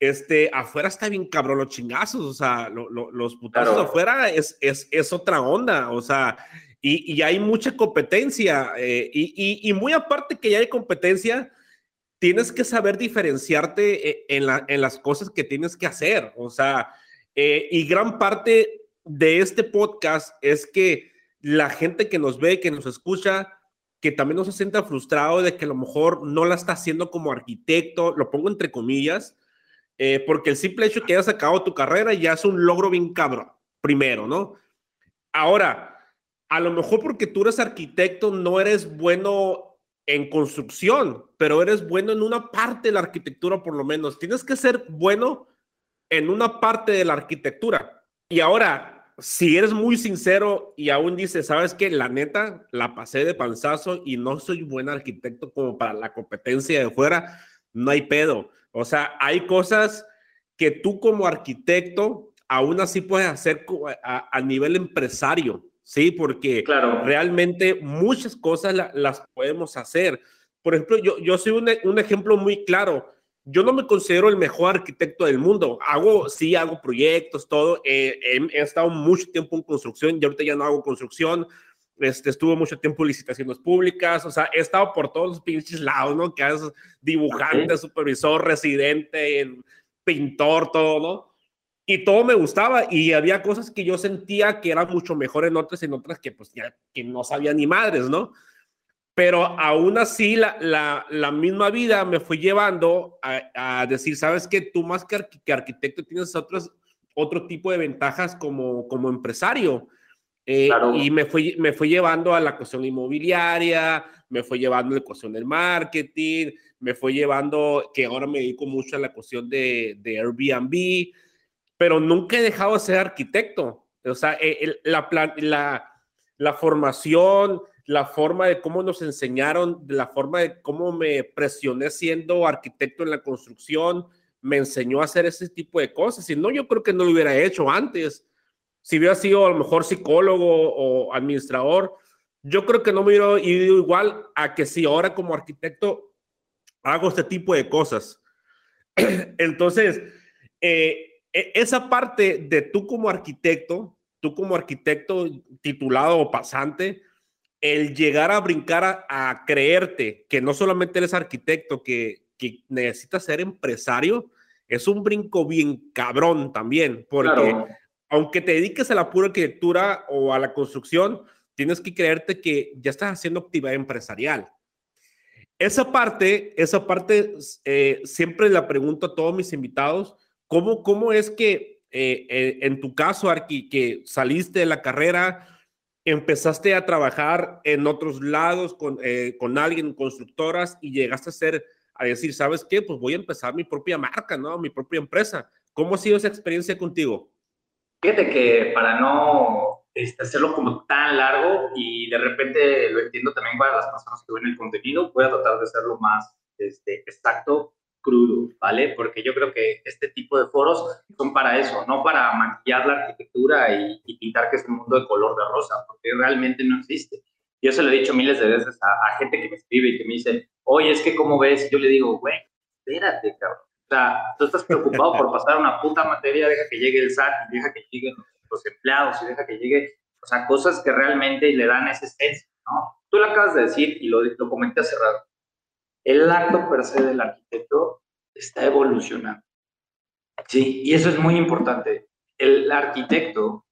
este, 0.00 0.50
afuera 0.52 0.88
está 0.88 1.08
bien 1.08 1.26
cabrón 1.26 1.58
los 1.58 1.68
chingazos, 1.68 2.20
o 2.22 2.34
sea, 2.34 2.68
los 2.68 3.36
putazos 3.36 3.78
afuera 3.78 4.30
es, 4.30 4.56
es, 4.60 4.88
es, 4.90 5.12
otra 5.12 5.40
onda, 5.40 5.90
o 5.90 6.02
sea, 6.02 6.36
y, 6.80 7.12
y 7.14 7.22
hay 7.22 7.38
mucha 7.38 7.76
competencia 7.76 8.72
eh, 8.76 9.08
y, 9.12 9.32
y, 9.36 9.70
y 9.70 9.72
muy 9.72 9.92
aparte 9.92 10.36
que 10.36 10.50
ya 10.50 10.58
hay 10.58 10.68
competencia 10.68 11.52
tienes 12.18 12.52
que 12.52 12.62
saber 12.62 12.98
diferenciarte 12.98 14.08
eh, 14.08 14.24
en, 14.28 14.44
en, 14.68 14.80
las 14.80 14.96
cosas 14.96 15.28
que 15.28 15.42
tienes 15.42 15.76
que 15.76 15.86
hacer. 15.86 16.32
O 16.36 16.50
sea, 16.50 16.94
eh, 17.34 17.66
y 17.70 17.84
gran 17.84 18.16
parte 18.16 18.82
de 19.04 19.40
este 19.40 19.64
podcast 19.64 20.32
es 20.40 20.64
que 20.64 21.11
la 21.42 21.68
gente 21.68 22.08
que 22.08 22.18
nos 22.18 22.38
ve, 22.38 22.60
que 22.60 22.70
nos 22.70 22.86
escucha, 22.86 23.58
que 24.00 24.12
también 24.12 24.36
no 24.36 24.44
se 24.44 24.52
sienta 24.52 24.82
frustrado 24.82 25.42
de 25.42 25.56
que 25.56 25.64
a 25.64 25.68
lo 25.68 25.74
mejor 25.74 26.26
no 26.26 26.44
la 26.44 26.54
está 26.54 26.72
haciendo 26.72 27.10
como 27.10 27.30
arquitecto, 27.30 28.14
lo 28.16 28.30
pongo 28.30 28.48
entre 28.48 28.70
comillas, 28.70 29.36
eh, 29.98 30.24
porque 30.26 30.50
el 30.50 30.56
simple 30.56 30.86
hecho 30.86 31.00
de 31.00 31.06
que 31.06 31.14
hayas 31.14 31.28
acabado 31.28 31.62
tu 31.62 31.74
carrera 31.74 32.14
ya 32.14 32.32
es 32.32 32.44
un 32.44 32.64
logro 32.64 32.90
bien 32.90 33.12
cabrón, 33.12 33.48
primero, 33.80 34.26
¿no? 34.26 34.54
Ahora, 35.32 35.92
a 36.48 36.60
lo 36.60 36.70
mejor 36.70 37.00
porque 37.00 37.26
tú 37.26 37.42
eres 37.42 37.58
arquitecto 37.58 38.30
no 38.30 38.60
eres 38.60 38.96
bueno 38.96 39.78
en 40.06 40.28
construcción, 40.28 41.24
pero 41.36 41.62
eres 41.62 41.86
bueno 41.88 42.12
en 42.12 42.22
una 42.22 42.50
parte 42.50 42.88
de 42.88 42.92
la 42.92 43.00
arquitectura 43.00 43.62
por 43.62 43.74
lo 43.74 43.84
menos. 43.84 44.18
Tienes 44.18 44.44
que 44.44 44.56
ser 44.56 44.84
bueno 44.88 45.46
en 46.10 46.28
una 46.28 46.60
parte 46.60 46.92
de 46.92 47.04
la 47.04 47.14
arquitectura. 47.14 48.04
Y 48.28 48.40
ahora, 48.40 48.91
si 49.18 49.56
eres 49.56 49.72
muy 49.72 49.96
sincero 49.96 50.74
y 50.76 50.90
aún 50.90 51.16
dices, 51.16 51.46
sabes 51.46 51.74
que 51.74 51.90
la 51.90 52.08
neta, 52.08 52.66
la 52.70 52.94
pasé 52.94 53.24
de 53.24 53.34
panzazo 53.34 54.02
y 54.04 54.16
no 54.16 54.38
soy 54.38 54.62
buen 54.62 54.88
arquitecto 54.88 55.52
como 55.52 55.78
para 55.78 55.92
la 55.94 56.12
competencia 56.12 56.78
de 56.78 56.90
fuera, 56.90 57.40
no 57.72 57.90
hay 57.90 58.02
pedo. 58.02 58.50
O 58.70 58.84
sea, 58.84 59.12
hay 59.20 59.46
cosas 59.46 60.06
que 60.56 60.70
tú 60.70 61.00
como 61.00 61.26
arquitecto 61.26 62.32
aún 62.48 62.80
así 62.80 63.00
puedes 63.00 63.28
hacer 63.28 63.64
a, 64.02 64.28
a 64.36 64.40
nivel 64.40 64.76
empresario. 64.76 65.64
¿sí? 65.82 66.10
Porque 66.10 66.64
claro. 66.64 67.02
realmente 67.04 67.74
muchas 67.74 68.36
cosas 68.36 68.74
las 68.94 69.22
podemos 69.34 69.76
hacer. 69.76 70.20
Por 70.62 70.74
ejemplo, 70.74 70.98
yo, 70.98 71.18
yo 71.18 71.36
soy 71.38 71.52
un, 71.52 71.68
un, 71.84 71.98
ejemplo 71.98 72.36
muy 72.36 72.64
claro. 72.64 73.12
Yo 73.44 73.62
no 73.62 73.72
me 73.72 73.86
considero 73.86 74.28
el 74.28 74.36
mejor 74.36 74.76
arquitecto 74.76 75.24
del 75.24 75.38
mundo. 75.38 75.78
Hago, 75.84 76.28
sí, 76.28 76.54
hago 76.54 76.80
proyectos, 76.80 77.48
todo. 77.48 77.80
he, 77.84 78.18
estado 78.52 78.88
mucho 78.88 79.26
tiempo 79.30 79.56
en 79.56 79.62
construcción 79.62 80.18
y 80.20 80.24
ahorita 80.24 80.44
ya 80.44 80.54
no 80.54 80.64
hago 80.64 80.82
construcción. 80.82 81.46
Este, 81.98 82.30
estuve 82.30 82.56
mucho 82.56 82.78
tiempo 82.78 83.02
en 83.02 83.08
licitaciones 83.08 83.58
públicas, 83.58 84.24
o 84.24 84.30
sea, 84.30 84.48
he 84.52 84.60
estado 84.60 84.92
por 84.92 85.12
todos 85.12 85.28
los 85.28 85.40
pinches 85.40 85.78
lados, 85.78 86.16
¿no? 86.16 86.34
Que 86.34 86.42
haces 86.42 86.72
dibujante, 87.00 87.76
supervisor, 87.76 88.44
residente, 88.44 89.56
pintor, 90.04 90.72
todo, 90.72 91.00
¿no? 91.00 91.32
y 91.86 92.04
todo 92.04 92.24
me 92.24 92.34
gustaba 92.34 92.86
y 92.90 93.12
había 93.12 93.42
cosas 93.42 93.70
que 93.70 93.84
yo 93.84 93.98
sentía 93.98 94.60
que 94.60 94.70
eran 94.70 94.88
mucho 94.88 95.14
mejor 95.16 95.44
en 95.44 95.56
otras, 95.56 95.82
en 95.82 95.92
otras 95.92 96.18
que 96.18 96.32
pues 96.32 96.52
ya 96.52 96.74
que 96.94 97.02
no 97.02 97.24
sabía 97.24 97.52
ni 97.52 97.66
madres, 97.66 98.08
¿no? 98.08 98.32
Pero 99.14 99.44
aún 99.44 99.98
así 99.98 100.36
la, 100.36 100.56
la, 100.60 101.06
la 101.10 101.30
misma 101.30 101.70
vida 101.70 102.04
me 102.04 102.18
fue 102.18 102.38
llevando 102.38 103.18
a, 103.22 103.80
a, 103.80 103.86
decir, 103.86 104.16
sabes 104.16 104.48
que 104.48 104.62
tú 104.62 104.82
más 104.82 105.04
que, 105.04 105.26
que 105.44 105.52
arquitecto 105.52 106.02
tienes 106.02 106.34
otros, 106.34 106.72
otro 107.14 107.46
tipo 107.46 107.70
de 107.70 107.78
ventajas 107.78 108.34
como, 108.36 108.88
como 108.88 109.10
empresario. 109.10 109.88
Eh, 110.44 110.70
y 110.94 111.10
me 111.10 111.26
fue, 111.26 111.54
me 111.58 111.72
fue 111.72 111.88
llevando 111.88 112.34
a 112.34 112.40
la 112.40 112.56
cuestión 112.56 112.84
inmobiliaria, 112.84 114.04
me 114.28 114.42
fue 114.42 114.58
llevando 114.58 114.94
a 114.94 114.98
la 114.98 115.04
cuestión 115.04 115.32
del 115.32 115.44
marketing, 115.44 116.50
me 116.80 116.94
fue 116.94 117.12
llevando, 117.12 117.90
que 117.94 118.06
ahora 118.06 118.26
me 118.26 118.40
dedico 118.40 118.66
mucho 118.66 118.96
a 118.96 118.98
la 118.98 119.12
cuestión 119.12 119.48
de, 119.48 119.96
de 120.00 120.18
Airbnb, 120.18 121.12
pero 121.76 122.00
nunca 122.00 122.38
he 122.38 122.42
dejado 122.42 122.74
de 122.74 122.80
ser 122.80 122.98
arquitecto. 122.98 123.86
O 124.04 124.14
sea, 124.14 124.36
eh, 124.40 124.80
la, 124.82 125.08
la, 125.36 125.92
la 126.38 126.54
formación, 126.54 127.62
la 127.84 128.06
forma 128.06 128.46
de 128.46 128.60
cómo 128.60 128.82
nos 128.82 129.02
enseñaron, 129.02 129.84
la 129.88 130.06
forma 130.06 130.40
de 130.40 130.60
cómo 130.62 130.92
me 130.92 131.24
presioné 131.24 131.90
siendo 131.90 132.46
arquitecto 132.46 133.02
en 133.02 133.10
la 133.10 133.22
construcción, 133.22 134.06
me 134.40 134.56
enseñó 134.56 135.00
a 135.00 135.04
hacer 135.04 135.26
ese 135.26 135.48
tipo 135.48 135.80
de 135.80 135.92
cosas. 135.92 136.28
Y 136.30 136.36
no, 136.36 136.50
yo 136.50 136.66
creo 136.68 136.82
que 136.82 136.92
no 136.92 137.04
lo 137.04 137.10
hubiera 137.10 137.36
hecho 137.36 137.70
antes. 137.70 138.26
Si 138.82 138.98
hubiera 138.98 139.14
sido 139.14 139.46
a 139.46 139.50
lo 139.50 139.58
mejor 139.58 139.84
psicólogo 139.84 140.74
o 140.74 141.14
administrador, 141.14 141.96
yo 142.42 142.66
creo 142.66 142.82
que 142.82 142.92
no 142.92 143.02
me 143.02 143.08
hubiera 143.08 143.40
ido 143.40 143.78
igual 143.78 144.24
a 144.34 144.54
que 144.54 144.66
si 144.66 144.84
ahora 144.84 145.14
como 145.14 145.34
arquitecto 145.34 146.12
hago 146.82 147.08
este 147.08 147.24
tipo 147.24 147.54
de 147.54 147.68
cosas. 147.68 148.20
Entonces, 149.38 150.02
eh, 150.60 151.22
e, 151.32 151.52
esa 151.54 151.88
parte 151.88 152.38
de 152.38 152.62
tú 152.62 152.86
como 152.86 153.08
arquitecto, 153.08 153.96
tú 154.20 154.34
como 154.34 154.56
arquitecto 154.56 155.26
titulado 155.60 156.18
o 156.18 156.30
pasante, 156.30 157.02
el 157.62 157.94
llegar 157.94 158.30
a 158.30 158.40
brincar 158.40 159.06
a, 159.08 159.44
creerte 159.46 160.26
que 160.28 160.42
no 160.42 160.52
solamente 160.52 160.98
eres 160.98 161.14
arquitecto, 161.14 161.82
que, 161.82 162.26
que, 162.36 162.64
necesitas 162.68 163.24
ser 163.24 163.40
empresario, 163.40 164.30
es 164.68 164.86
un 164.88 165.02
brinco 165.02 165.46
bien 165.46 165.90
cabrón 165.94 166.52
también, 166.52 167.06
porque 167.08 167.54
aunque 168.10 168.42
te 168.42 168.52
dediques 168.52 168.90
a 168.90 168.94
la 168.94 169.08
pura 169.08 169.28
arquitectura 169.28 170.04
o 170.10 170.34
a 170.34 170.38
la 170.38 170.52
construcción, 170.52 171.22
tienes 171.54 171.80
que 171.80 171.94
creerte 171.94 172.40
que 172.40 172.72
ya 172.76 172.90
estás 172.90 173.12
haciendo 173.12 173.40
actividad 173.40 173.74
empresarial. 173.74 174.48
Esa 175.58 175.92
parte, 175.92 176.60
esa 176.60 176.86
parte 176.86 177.36
eh, 177.64 178.02
siempre 178.04 178.50
la 178.50 178.66
pregunto 178.66 179.06
a 179.06 179.14
todos 179.14 179.34
mis 179.34 179.52
invitados, 179.52 180.16
¿cómo, 180.46 180.82
cómo 180.82 181.12
es 181.12 181.30
que 181.30 181.80
eh, 181.92 182.26
eh, 182.28 182.58
en 182.62 182.80
tu 182.80 182.94
caso, 182.94 183.30
Arqui, 183.30 183.68
que 183.68 184.02
saliste 184.04 184.60
de 184.60 184.66
la 184.66 184.82
carrera, 184.82 185.46
empezaste 186.04 186.74
a 186.74 186.84
trabajar 186.84 187.60
en 187.64 187.86
otros 187.86 188.20
lados 188.20 188.74
con, 188.74 188.98
con 189.38 189.58
alguien, 189.58 189.94
constructoras, 189.94 190.78
y 190.80 190.92
llegaste 190.92 191.30
a 191.30 191.32
ser, 191.32 191.64
a 191.94 192.04
decir, 192.04 192.34
¿sabes 192.34 192.66
qué? 192.68 192.82
Pues 192.82 192.98
voy 192.98 193.12
a 193.12 193.16
empezar 193.16 193.54
mi 193.54 193.64
propia 193.64 193.98
marca, 193.98 194.36
¿no? 194.36 194.58
Mi 194.58 194.70
propia 194.70 194.98
empresa. 194.98 195.50
¿Cómo 195.72 195.94
ha 195.94 195.98
sido 195.98 196.16
esa 196.16 196.28
experiencia 196.28 196.76
contigo? 196.76 197.30
Fíjate 198.02 198.30
que 198.30 198.72
para 198.74 198.98
no 198.98 199.84
este, 199.94 200.22
hacerlo 200.22 200.54
como 200.54 200.84
tan 200.86 201.16
largo 201.16 201.70
y 201.76 202.10
de 202.10 202.18
repente 202.18 202.90
lo 202.90 203.00
entiendo 203.00 203.32
también 203.32 203.58
para 203.58 203.76
las 203.76 203.86
personas 203.88 204.24
que 204.26 204.32
ven 204.32 204.46
el 204.46 204.56
contenido, 204.56 205.12
voy 205.12 205.24
a 205.24 205.30
tratar 205.30 205.58
de 205.58 205.64
hacerlo 205.64 205.98
más 206.00 206.34
este, 206.58 207.00
exacto, 207.00 207.74
crudo, 208.02 208.48
¿vale? 208.60 208.94
Porque 208.96 209.22
yo 209.22 209.32
creo 209.32 209.52
que 209.52 209.80
este 209.84 210.08
tipo 210.08 210.38
de 210.38 210.50
foros 210.50 210.84
son 211.16 211.32
para 211.32 211.58
eso, 211.58 211.84
no 211.86 212.02
para 212.02 212.32
maquillar 212.34 212.86
la 212.86 212.94
arquitectura 213.04 213.74
y, 213.74 214.18
pintar 214.18 214.50
que 214.50 214.56
es 214.56 214.68
un 214.68 214.76
mundo 214.76 215.00
de 215.00 215.06
color 215.06 215.36
de 215.36 215.44
rosa, 215.50 215.74
porque 215.86 216.10
realmente 216.16 216.64
no 216.64 216.78
existe. 216.78 217.22
Yo 217.62 217.72
se 217.72 217.82
lo 217.82 217.90
he 217.90 217.98
dicho 217.98 218.12
miles 218.12 218.40
de 218.40 218.48
veces 218.48 218.78
a, 218.82 219.18
gente 219.18 219.40
que 219.40 219.48
me 219.48 219.56
escribe 219.56 219.88
y 219.88 219.98
que 219.98 220.04
me 220.04 220.14
dice, 220.14 220.50
oye, 220.64 220.90
es 220.90 221.02
que 221.02 221.14
¿cómo 221.14 221.38
ves? 221.38 221.66
Y 221.66 221.72
yo 221.72 221.78
le 221.78 221.88
digo, 221.88 222.18
güey, 222.18 222.34
espérate, 222.84 223.36
cabrón. 223.38 223.60
O 223.62 223.94
sea, 223.94 224.22
tú 224.38 224.46
estás 224.46 224.64
preocupado 224.64 225.12
por 225.14 225.32
pasar 225.32 225.58
una 225.58 225.80
puta 225.80 226.04
materia, 226.04 226.48
deja 226.48 226.62
que 226.70 226.78
llegue 226.78 226.98
el 226.98 227.10
SAT, 227.10 227.50
deja 227.50 227.72
que 227.72 227.86
lleguen 227.90 228.14
los 228.50 228.66
empleados 228.66 229.22
y 229.22 229.26
deja 229.26 229.46
que 229.46 229.58
llegue, 229.58 229.98
o 230.22 230.26
sea, 230.26 230.46
cosas 230.46 230.82
que 230.82 230.92
realmente 230.92 231.52
le 231.52 231.66
dan 231.66 231.88
esa 231.88 232.06
esencia, 232.06 232.48
¿no? 232.66 233.02
Tú 233.10 233.18
lo 233.18 233.26
acabas 233.26 233.54
de 233.54 233.62
decir 233.62 233.98
y 234.00 234.08
lo, 234.08 234.22
lo 234.22 234.48
comenté 234.48 234.80
hace 234.80 234.96
rato. 234.96 235.26
El 236.04 236.30
acto 236.30 236.68
per 236.68 236.84
se 236.84 237.02
del 237.02 237.20
arquitecto 237.20 238.02
está 238.34 238.64
evolucionando. 238.64 239.42
Sí, 240.48 240.82
y 240.84 240.94
eso 240.94 241.08
es 241.08 241.18
muy 241.18 241.36
importante. 241.36 242.08
El 242.38 242.70
arquitecto 242.70 243.66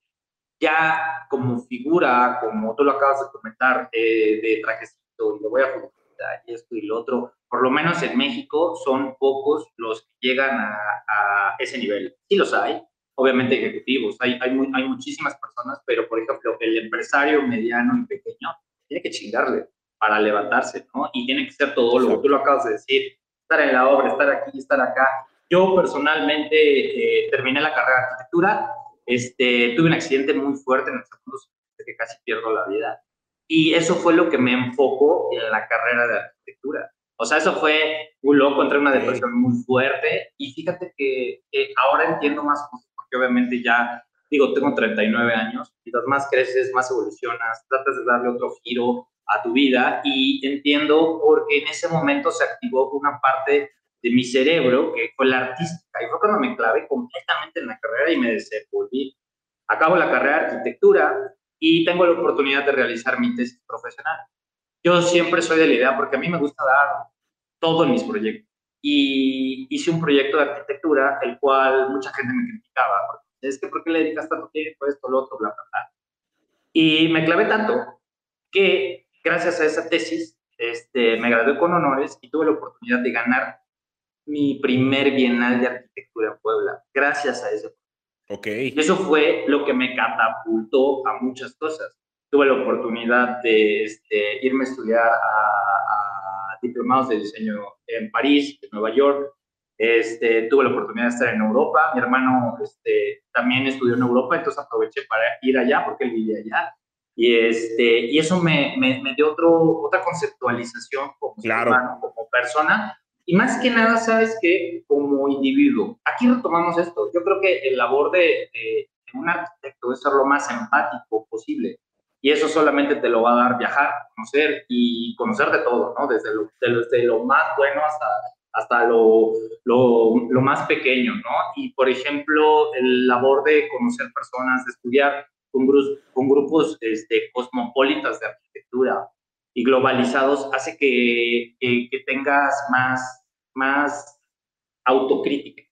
ya 0.61 1.27
como 1.29 1.61
figura, 1.61 2.39
como 2.41 2.75
tú 2.77 2.85
lo 2.85 2.93
acabas 2.93 3.21
de 3.21 3.33
comentar, 3.33 3.89
eh, 3.93 4.41
de 4.41 4.61
trajecito, 4.63 5.37
y 5.37 5.43
lo 5.43 5.51
voy 5.51 5.63
a 5.63 5.73
publicitar, 5.73 6.43
y 6.47 6.55
esto 6.55 6.77
y 6.77 6.83
lo 6.83 7.01
otro, 7.01 7.33
por 7.49 7.63
lo 7.63 7.71
menos 7.71 8.03
en 8.03 8.17
México 8.17 8.77
son 8.77 9.17
pocos 9.19 9.67
los 9.77 10.03
que 10.03 10.29
llegan 10.29 10.59
a, 10.59 10.75
a 11.09 11.57
ese 11.59 11.79
nivel. 11.79 12.15
Sí 12.29 12.37
los 12.37 12.53
hay, 12.53 12.81
obviamente 13.17 13.59
ejecutivos, 13.59 14.17
hay, 14.21 14.39
hay, 14.41 14.51
hay 14.75 14.89
muchísimas 14.89 15.37
personas, 15.37 15.81
pero 15.87 16.09
por 16.09 16.21
ejemplo, 16.21 16.57
el 16.61 16.79
empresario 16.79 17.43
mediano 17.43 17.99
y 17.99 18.07
pequeño 18.07 18.49
tiene 18.87 19.03
que 19.03 19.11
chingarle 19.11 19.69
para 20.00 20.19
levantarse, 20.19 20.87
¿no? 20.95 21.11
Y 21.12 21.26
tiene 21.26 21.47
que 21.47 21.52
ser 21.52 21.75
todo 21.75 21.99
lo 21.99 22.09
que 22.09 22.23
tú 22.23 22.28
lo 22.28 22.38
acabas 22.38 22.64
de 22.64 22.73
decir, 22.73 23.12
estar 23.42 23.61
en 23.61 23.75
la 23.75 23.88
obra, 23.88 24.09
estar 24.09 24.30
aquí, 24.30 24.59
estar 24.59 24.80
acá. 24.80 25.07
Yo 25.49 25.76
personalmente 25.76 26.57
eh, 26.57 27.30
terminé 27.30 27.61
la 27.61 27.75
carrera 27.75 27.99
de 27.99 28.04
arquitectura, 28.07 28.71
este, 29.07 29.75
tuve 29.76 29.88
un 29.88 29.92
accidente 29.92 30.33
muy 30.33 30.57
fuerte 30.57 30.90
en 30.90 30.97
el 30.97 31.04
segundo 31.04 31.38
que 31.85 31.97
casi 31.97 32.16
pierdo 32.25 32.52
la 32.52 32.66
vida. 32.66 33.02
Y 33.47 33.75
eso 33.75 33.95
fue 33.97 34.14
lo 34.14 34.30
que 34.30 34.38
me 34.38 34.52
enfocó 34.52 35.28
en 35.33 35.50
la 35.50 35.66
carrera 35.66 36.07
de 36.07 36.19
arquitectura. 36.19 36.90
O 37.16 37.25
sea, 37.25 37.38
eso 37.38 37.54
fue 37.57 38.14
un 38.23 38.38
loco, 38.38 38.62
entré 38.62 38.78
en 38.78 38.87
una 38.87 38.92
depresión 38.92 39.39
muy 39.39 39.63
fuerte 39.65 40.32
y 40.39 40.52
fíjate 40.52 40.95
que, 40.97 41.43
que 41.50 41.73
ahora 41.76 42.15
entiendo 42.15 42.43
más 42.43 42.67
cosas 42.71 42.91
que 43.10 43.17
obviamente 43.17 43.63
ya, 43.63 44.02
digo, 44.30 44.54
tengo 44.54 44.75
39 44.75 45.34
años, 45.34 45.75
y 45.84 45.91
más 46.06 46.28
creces, 46.30 46.73
más 46.73 46.91
evolucionas, 46.91 47.67
tratas 47.69 47.97
de 47.97 48.04
darle 48.04 48.28
otro 48.28 48.54
giro 48.63 49.08
a 49.26 49.43
tu 49.43 49.52
vida 49.52 50.00
y 50.04 50.47
entiendo 50.47 51.21
porque 51.25 51.59
en 51.59 51.69
ese 51.69 51.89
momento 51.89 52.30
se 52.30 52.45
activó 52.45 52.91
una 52.91 53.21
parte 53.21 53.71
de 54.02 54.11
mi 54.11 54.25
cerebro 54.25 54.93
que 54.95 55.11
fue 55.17 55.26
la 55.26 55.39
artística 55.39 56.02
y 56.02 56.09
fue 56.09 56.19
cuando 56.19 56.41
me 56.41 56.56
clavé 56.56 56.87
completamente 56.89 57.61
en 57.61 57.67
la 57.67 57.78
carrera 57.78 58.13
y 58.13 58.19
me 58.19 58.33
desenvolví. 58.33 59.17
Acabo 59.69 59.97
la 59.97 60.11
carrera 60.11 60.39
de 60.39 60.47
arquitectura 60.47 61.35
y 61.59 61.85
tengo 61.85 62.06
la 62.06 62.19
oportunidad 62.19 62.65
de 62.65 62.73
realizar 62.73 63.21
mi 63.21 63.37
tesis 63.37 63.63
profesional. 63.67 64.19
Yo 64.83 65.02
siempre 65.02 65.43
soy 65.43 65.59
de 65.59 65.67
la 65.67 65.75
idea 65.75 65.97
porque 65.97 66.17
a 66.17 66.19
mí 66.19 66.28
me 66.28 66.39
gusta 66.39 66.65
dar 66.65 67.06
todo 67.61 67.85
en 67.85 67.93
mis 67.93 68.02
proyectos 68.02 68.50
y 68.83 69.67
hice 69.75 69.91
un 69.91 70.00
proyecto 70.00 70.39
de 70.39 70.45
arquitectura, 70.45 71.19
el 71.23 71.39
cual 71.39 71.91
mucha 71.91 72.13
gente 72.15 72.33
me 72.33 72.49
criticaba, 72.49 72.97
porque 73.09 73.26
es 73.43 73.61
que 73.61 73.69
¿por 73.69 73.85
qué 73.85 73.91
le 73.91 73.99
dedicas 74.00 74.28
tanto 74.28 74.49
tiempo 74.49 74.87
esto, 74.87 75.09
lo 75.09 75.19
otro, 75.19 75.37
bla, 75.39 75.49
bla, 75.49 75.65
bla? 75.71 75.93
Y 76.73 77.09
me 77.09 77.25
clavé 77.25 77.47
tanto 77.47 78.00
que 78.50 79.00
gracias 79.23 79.61
a 79.61 79.65
esa 79.65 79.89
tesis 79.89 80.39
este, 80.59 81.17
me 81.17 81.30
gradué 81.30 81.59
con 81.59 81.73
honores 81.73 82.19
y 82.21 82.30
tuve 82.30 82.47
la 82.47 82.52
oportunidad 82.52 83.00
de 83.00 83.13
ganar 83.13 83.61
mi 84.26 84.61
primer 84.61 85.11
Bienal 85.13 85.61
de 85.61 85.67
Arquitectura 85.67 86.33
en 86.33 86.39
Puebla, 86.43 86.83
gracias 86.93 87.43
a 87.43 87.50
ese 87.50 87.75
Ok. 88.28 88.47
Y 88.47 88.78
eso 88.78 88.97
fue 88.97 89.45
lo 89.49 89.65
que 89.65 89.73
me 89.75 89.97
catapultó 89.97 91.04
a 91.06 91.21
muchas 91.21 91.56
cosas. 91.56 91.93
Tuve 92.30 92.47
la 92.47 92.63
oportunidad 92.63 93.43
de 93.43 93.83
este, 93.85 94.47
irme 94.47 94.65
a 94.65 94.69
estudiar 94.69 95.09
a 95.09 96.59
diplomados 96.63 97.09
de 97.09 97.17
diseño 97.17 97.61
en 97.89 98.09
París, 98.13 98.56
en 98.63 98.69
Nueva 98.71 98.95
York. 98.95 99.35
Este, 99.76 100.43
tuve 100.43 100.65
la 100.65 100.71
oportunidad 100.71 101.09
de 101.09 101.15
estar 101.15 101.35
en 101.35 101.41
Europa. 101.41 101.91
Mi 101.95 102.00
hermano 102.00 102.56
este, 102.63 103.25
también 103.33 103.67
estudió 103.67 103.95
en 103.95 104.02
Europa, 104.02 104.37
entonces 104.37 104.63
aproveché 104.63 105.02
para 105.09 105.25
ir 105.43 105.59
allá 105.59 105.85
porque 105.85 106.04
él 106.04 106.13
vivía 106.13 106.39
allá. 106.39 106.75
Y, 107.23 107.37
este, 107.37 108.06
y 108.06 108.19
eso 108.19 108.41
me, 108.41 108.75
me, 108.78 109.15
dio 109.15 109.33
otro, 109.33 109.83
otra 109.83 110.02
conceptualización 110.02 111.11
como 111.19 111.35
claro. 111.35 111.75
hermano, 111.75 111.99
como 112.00 112.26
persona. 112.30 112.99
Y 113.26 113.37
más 113.37 113.61
que 113.61 113.69
nada, 113.69 113.99
sabes 113.99 114.39
que 114.41 114.85
como 114.87 115.28
individuo, 115.28 116.00
aquí 116.02 116.26
retomamos 116.26 116.78
esto. 116.78 117.11
Yo 117.13 117.23
creo 117.23 117.39
que 117.43 117.59
el 117.69 117.76
labor 117.76 118.11
de, 118.11 118.49
de 118.54 118.89
un 119.13 119.28
arquitecto 119.28 119.93
es 119.93 120.00
ser 120.00 120.13
lo 120.13 120.25
más 120.25 120.50
empático 120.50 121.26
posible 121.28 121.78
y 122.23 122.30
eso 122.30 122.49
solamente 122.49 122.97
te 122.97 123.09
lo 123.11 123.23
va 123.23 123.33
a 123.33 123.49
dar 123.49 123.59
viajar, 123.59 123.93
conocer 124.17 124.65
y 124.69 125.15
conocer 125.17 125.50
de 125.50 125.59
todo, 125.59 125.95
¿no? 125.99 126.06
Desde 126.06 126.35
lo, 126.35 126.50
desde 126.59 127.04
lo 127.04 127.25
más 127.25 127.54
bueno 127.59 127.83
hasta, 127.85 128.06
hasta 128.52 128.87
lo, 128.87 129.33
lo, 129.65 130.15
lo, 130.28 130.41
más 130.41 130.67
pequeño, 130.67 131.15
¿no? 131.17 131.30
Y, 131.56 131.73
por 131.75 131.89
ejemplo, 131.89 132.75
el 132.75 133.06
labor 133.06 133.45
de 133.45 133.69
conocer 133.69 134.11
personas, 134.15 134.65
de 134.65 134.71
estudiar 134.71 135.26
con, 135.50 135.67
grupos, 135.67 135.99
con 136.13 136.28
grupos 136.28 136.78
este, 136.80 137.30
cosmopolitas 137.32 138.21
de 138.21 138.26
arquitectura 138.26 139.08
y 139.54 139.65
globalizados 139.65 140.49
hace 140.52 140.76
que, 140.76 141.56
que, 141.58 141.89
que 141.91 142.00
tengas 142.06 142.54
más, 142.71 143.25
más 143.54 144.21
autocrítica, 144.84 145.63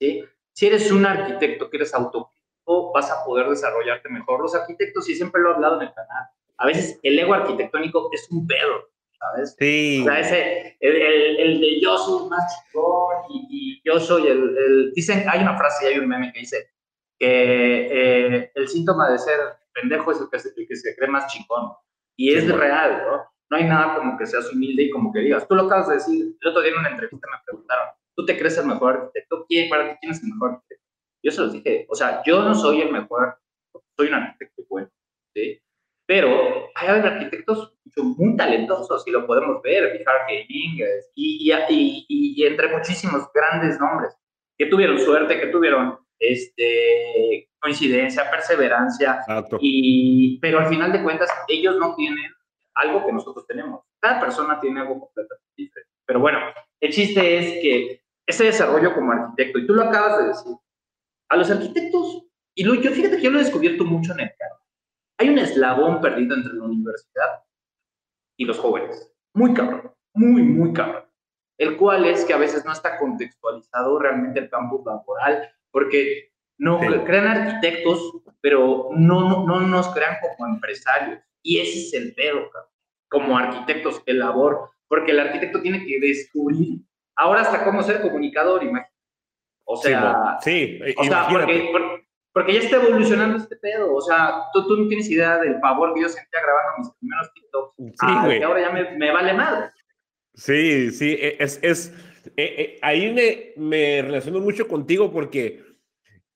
¿sí? 0.00 0.24
Si 0.54 0.66
eres 0.66 0.90
un 0.90 1.06
arquitecto 1.06 1.70
que 1.70 1.78
eres 1.78 1.94
autocrítico, 1.94 2.92
vas 2.92 3.10
a 3.10 3.24
poder 3.24 3.48
desarrollarte 3.48 4.08
mejor. 4.10 4.40
Los 4.40 4.54
arquitectos, 4.54 5.08
y 5.08 5.14
siempre 5.14 5.40
lo 5.40 5.50
he 5.50 5.54
hablado 5.54 5.80
en 5.80 5.88
el 5.88 5.94
canal, 5.94 6.26
a 6.58 6.66
veces 6.66 7.00
el 7.02 7.18
ego 7.18 7.34
arquitectónico 7.34 8.10
es 8.12 8.28
un 8.30 8.46
pedo, 8.46 8.90
¿sabes? 9.18 9.56
Sí. 9.58 10.00
O 10.02 10.04
sea, 10.04 10.20
ese, 10.20 10.76
el, 10.80 10.96
el, 11.38 11.60
de 11.60 11.80
yo 11.80 11.96
soy 11.96 12.28
más 12.28 12.44
chingón 12.70 13.24
y, 13.30 13.80
yo 13.84 13.98
soy 13.98 14.28
el, 14.28 14.56
el, 14.56 14.92
Dicen, 14.92 15.24
hay 15.28 15.40
una 15.40 15.56
frase 15.56 15.84
y 15.84 15.88
hay 15.92 15.98
un 15.98 16.08
meme 16.08 16.32
que 16.32 16.40
dice 16.40 16.68
que 17.22 18.36
eh, 18.36 18.50
el 18.52 18.66
síntoma 18.66 19.08
de 19.08 19.16
ser 19.16 19.38
pendejo 19.72 20.10
es 20.10 20.20
el 20.20 20.28
que, 20.28 20.60
el 20.60 20.66
que 20.66 20.74
se 20.74 20.96
cree 20.96 21.08
más 21.08 21.32
chingón. 21.32 21.70
Y 22.16 22.34
es 22.34 22.50
real, 22.52 23.04
¿no? 23.06 23.24
No 23.48 23.56
hay 23.56 23.64
nada 23.64 23.94
como 23.94 24.18
que 24.18 24.26
seas 24.26 24.52
humilde 24.52 24.82
y 24.82 24.90
como 24.90 25.12
que 25.12 25.20
digas. 25.20 25.46
Tú 25.46 25.54
lo 25.54 25.66
acabas 25.66 25.86
de 25.86 25.94
decir. 25.94 26.36
El 26.40 26.48
otro 26.48 26.62
día 26.62 26.72
en 26.72 26.78
una 26.80 26.88
entrevista 26.88 27.28
me 27.30 27.38
preguntaron, 27.46 27.88
¿tú 28.16 28.26
te 28.26 28.36
crees 28.36 28.58
el 28.58 28.66
mejor 28.66 28.94
arquitecto? 28.94 29.46
¿Quién, 29.48 29.70
para 29.70 29.90
ti, 29.90 29.98
quién 30.00 30.12
es 30.12 30.20
el 30.20 30.30
mejor 30.30 30.50
arquitecto? 30.50 30.84
Yo 31.22 31.30
se 31.30 31.40
los 31.42 31.52
dije, 31.52 31.86
o 31.88 31.94
sea, 31.94 32.22
yo 32.26 32.42
no 32.42 32.56
soy 32.56 32.80
el 32.80 32.90
mejor, 32.90 33.38
soy 33.96 34.08
un 34.08 34.14
arquitecto 34.14 34.64
bueno, 34.68 34.90
¿sí? 35.32 35.62
Pero 36.04 36.70
hay 36.74 36.88
arquitectos 36.88 37.72
muy 37.96 38.36
talentosos 38.36 39.06
y 39.06 39.12
lo 39.12 39.28
podemos 39.28 39.62
ver, 39.62 39.92
Richard 39.92 40.26
Inges 40.48 41.08
y, 41.14 41.52
y, 41.68 42.06
y, 42.08 42.44
entre 42.44 42.76
muchísimos 42.76 43.28
grandes 43.32 43.78
nombres 43.78 44.12
que 44.58 44.66
tuvieron 44.66 44.98
suerte, 44.98 45.38
que 45.38 45.46
tuvieron 45.46 46.01
este, 46.18 47.48
coincidencia, 47.58 48.30
perseverancia, 48.30 49.24
y, 49.60 50.38
pero 50.40 50.60
al 50.60 50.68
final 50.68 50.92
de 50.92 51.02
cuentas 51.02 51.30
ellos 51.48 51.76
no 51.78 51.94
tienen 51.94 52.30
algo 52.74 53.04
que 53.06 53.12
nosotros 53.12 53.46
tenemos. 53.46 53.84
Cada 54.00 54.20
persona 54.20 54.60
tiene 54.60 54.80
algo 54.80 55.00
completamente 55.00 55.52
diferente. 55.56 55.90
Pero 56.04 56.20
bueno, 56.20 56.38
el 56.80 56.92
chiste 56.92 57.38
es 57.38 57.62
que 57.62 58.02
ese 58.26 58.44
desarrollo 58.44 58.94
como 58.94 59.12
arquitecto, 59.12 59.58
y 59.58 59.66
tú 59.66 59.74
lo 59.74 59.82
acabas 59.82 60.18
de 60.18 60.28
decir, 60.28 60.56
a 61.28 61.36
los 61.36 61.50
arquitectos, 61.50 62.26
y 62.54 62.64
lo, 62.64 62.74
yo 62.74 62.90
fíjate 62.90 63.16
que 63.16 63.22
yo 63.22 63.30
lo 63.30 63.38
he 63.38 63.44
descubierto 63.44 63.84
mucho 63.84 64.12
en 64.12 64.20
el 64.20 64.32
carro, 64.38 64.60
hay 65.18 65.28
un 65.28 65.38
eslabón 65.38 66.00
perdido 66.00 66.34
entre 66.34 66.52
la 66.52 66.64
universidad 66.64 67.44
y 68.36 68.44
los 68.44 68.58
jóvenes, 68.58 69.12
muy 69.34 69.54
cabrón, 69.54 69.92
muy, 70.14 70.42
muy 70.42 70.72
cabrón, 70.72 71.04
el 71.58 71.76
cual 71.76 72.04
es 72.04 72.24
que 72.24 72.34
a 72.34 72.38
veces 72.38 72.64
no 72.64 72.72
está 72.72 72.98
contextualizado 72.98 73.98
realmente 73.98 74.40
el 74.40 74.50
campo 74.50 74.82
laboral, 74.84 75.48
porque 75.72 76.30
no 76.58 76.78
crean 76.78 77.26
arquitectos, 77.26 78.12
pero 78.40 78.90
no, 78.92 79.28
no, 79.28 79.46
no 79.46 79.60
nos 79.60 79.88
crean 79.92 80.16
como 80.20 80.54
empresarios, 80.54 81.18
y 81.42 81.58
ese 81.58 81.80
es 81.80 81.94
el 81.94 82.14
pedo, 82.14 82.48
como 83.08 83.36
arquitectos, 83.36 84.00
el 84.06 84.20
labor, 84.20 84.70
porque 84.86 85.10
el 85.10 85.20
arquitecto 85.20 85.60
tiene 85.60 85.84
que 85.84 85.98
descubrir 85.98 86.80
ahora 87.16 87.42
hasta 87.42 87.64
cómo 87.64 87.82
ser 87.82 88.00
comunicador, 88.00 88.62
imagínate. 88.62 88.92
O 89.64 89.76
sea, 89.76 90.38
sí, 90.40 90.80
o 90.96 91.04
sea 91.04 91.28
porque, 91.30 91.72
porque, 92.32 92.52
ya 92.52 92.60
está 92.60 92.76
evolucionando 92.76 93.38
este 93.38 93.56
pedo. 93.56 93.94
O 93.94 94.00
sea, 94.00 94.42
tú, 94.52 94.66
tú 94.66 94.76
no 94.76 94.88
tienes 94.88 95.08
idea 95.08 95.38
del 95.38 95.60
favor 95.60 95.94
que 95.94 96.02
yo 96.02 96.08
sentía 96.08 96.40
grabando 96.42 96.78
mis 96.78 96.90
primeros 96.98 97.32
TikToks. 97.32 97.74
Sí, 97.76 97.94
ah, 98.00 98.26
que 98.28 98.44
ahora 98.44 98.60
ya 98.60 98.70
me, 98.70 98.90
me, 98.98 99.12
vale 99.12 99.32
madre. 99.32 99.70
Sí, 100.34 100.90
sí, 100.90 101.16
e, 101.18 101.36
es, 101.38 101.60
es 101.62 101.94
eh, 102.36 102.54
eh, 102.58 102.78
ahí 102.82 103.12
me, 103.12 103.52
me, 103.56 104.02
relaciono 104.02 104.40
mucho 104.40 104.68
contigo 104.68 105.12
porque 105.12 105.62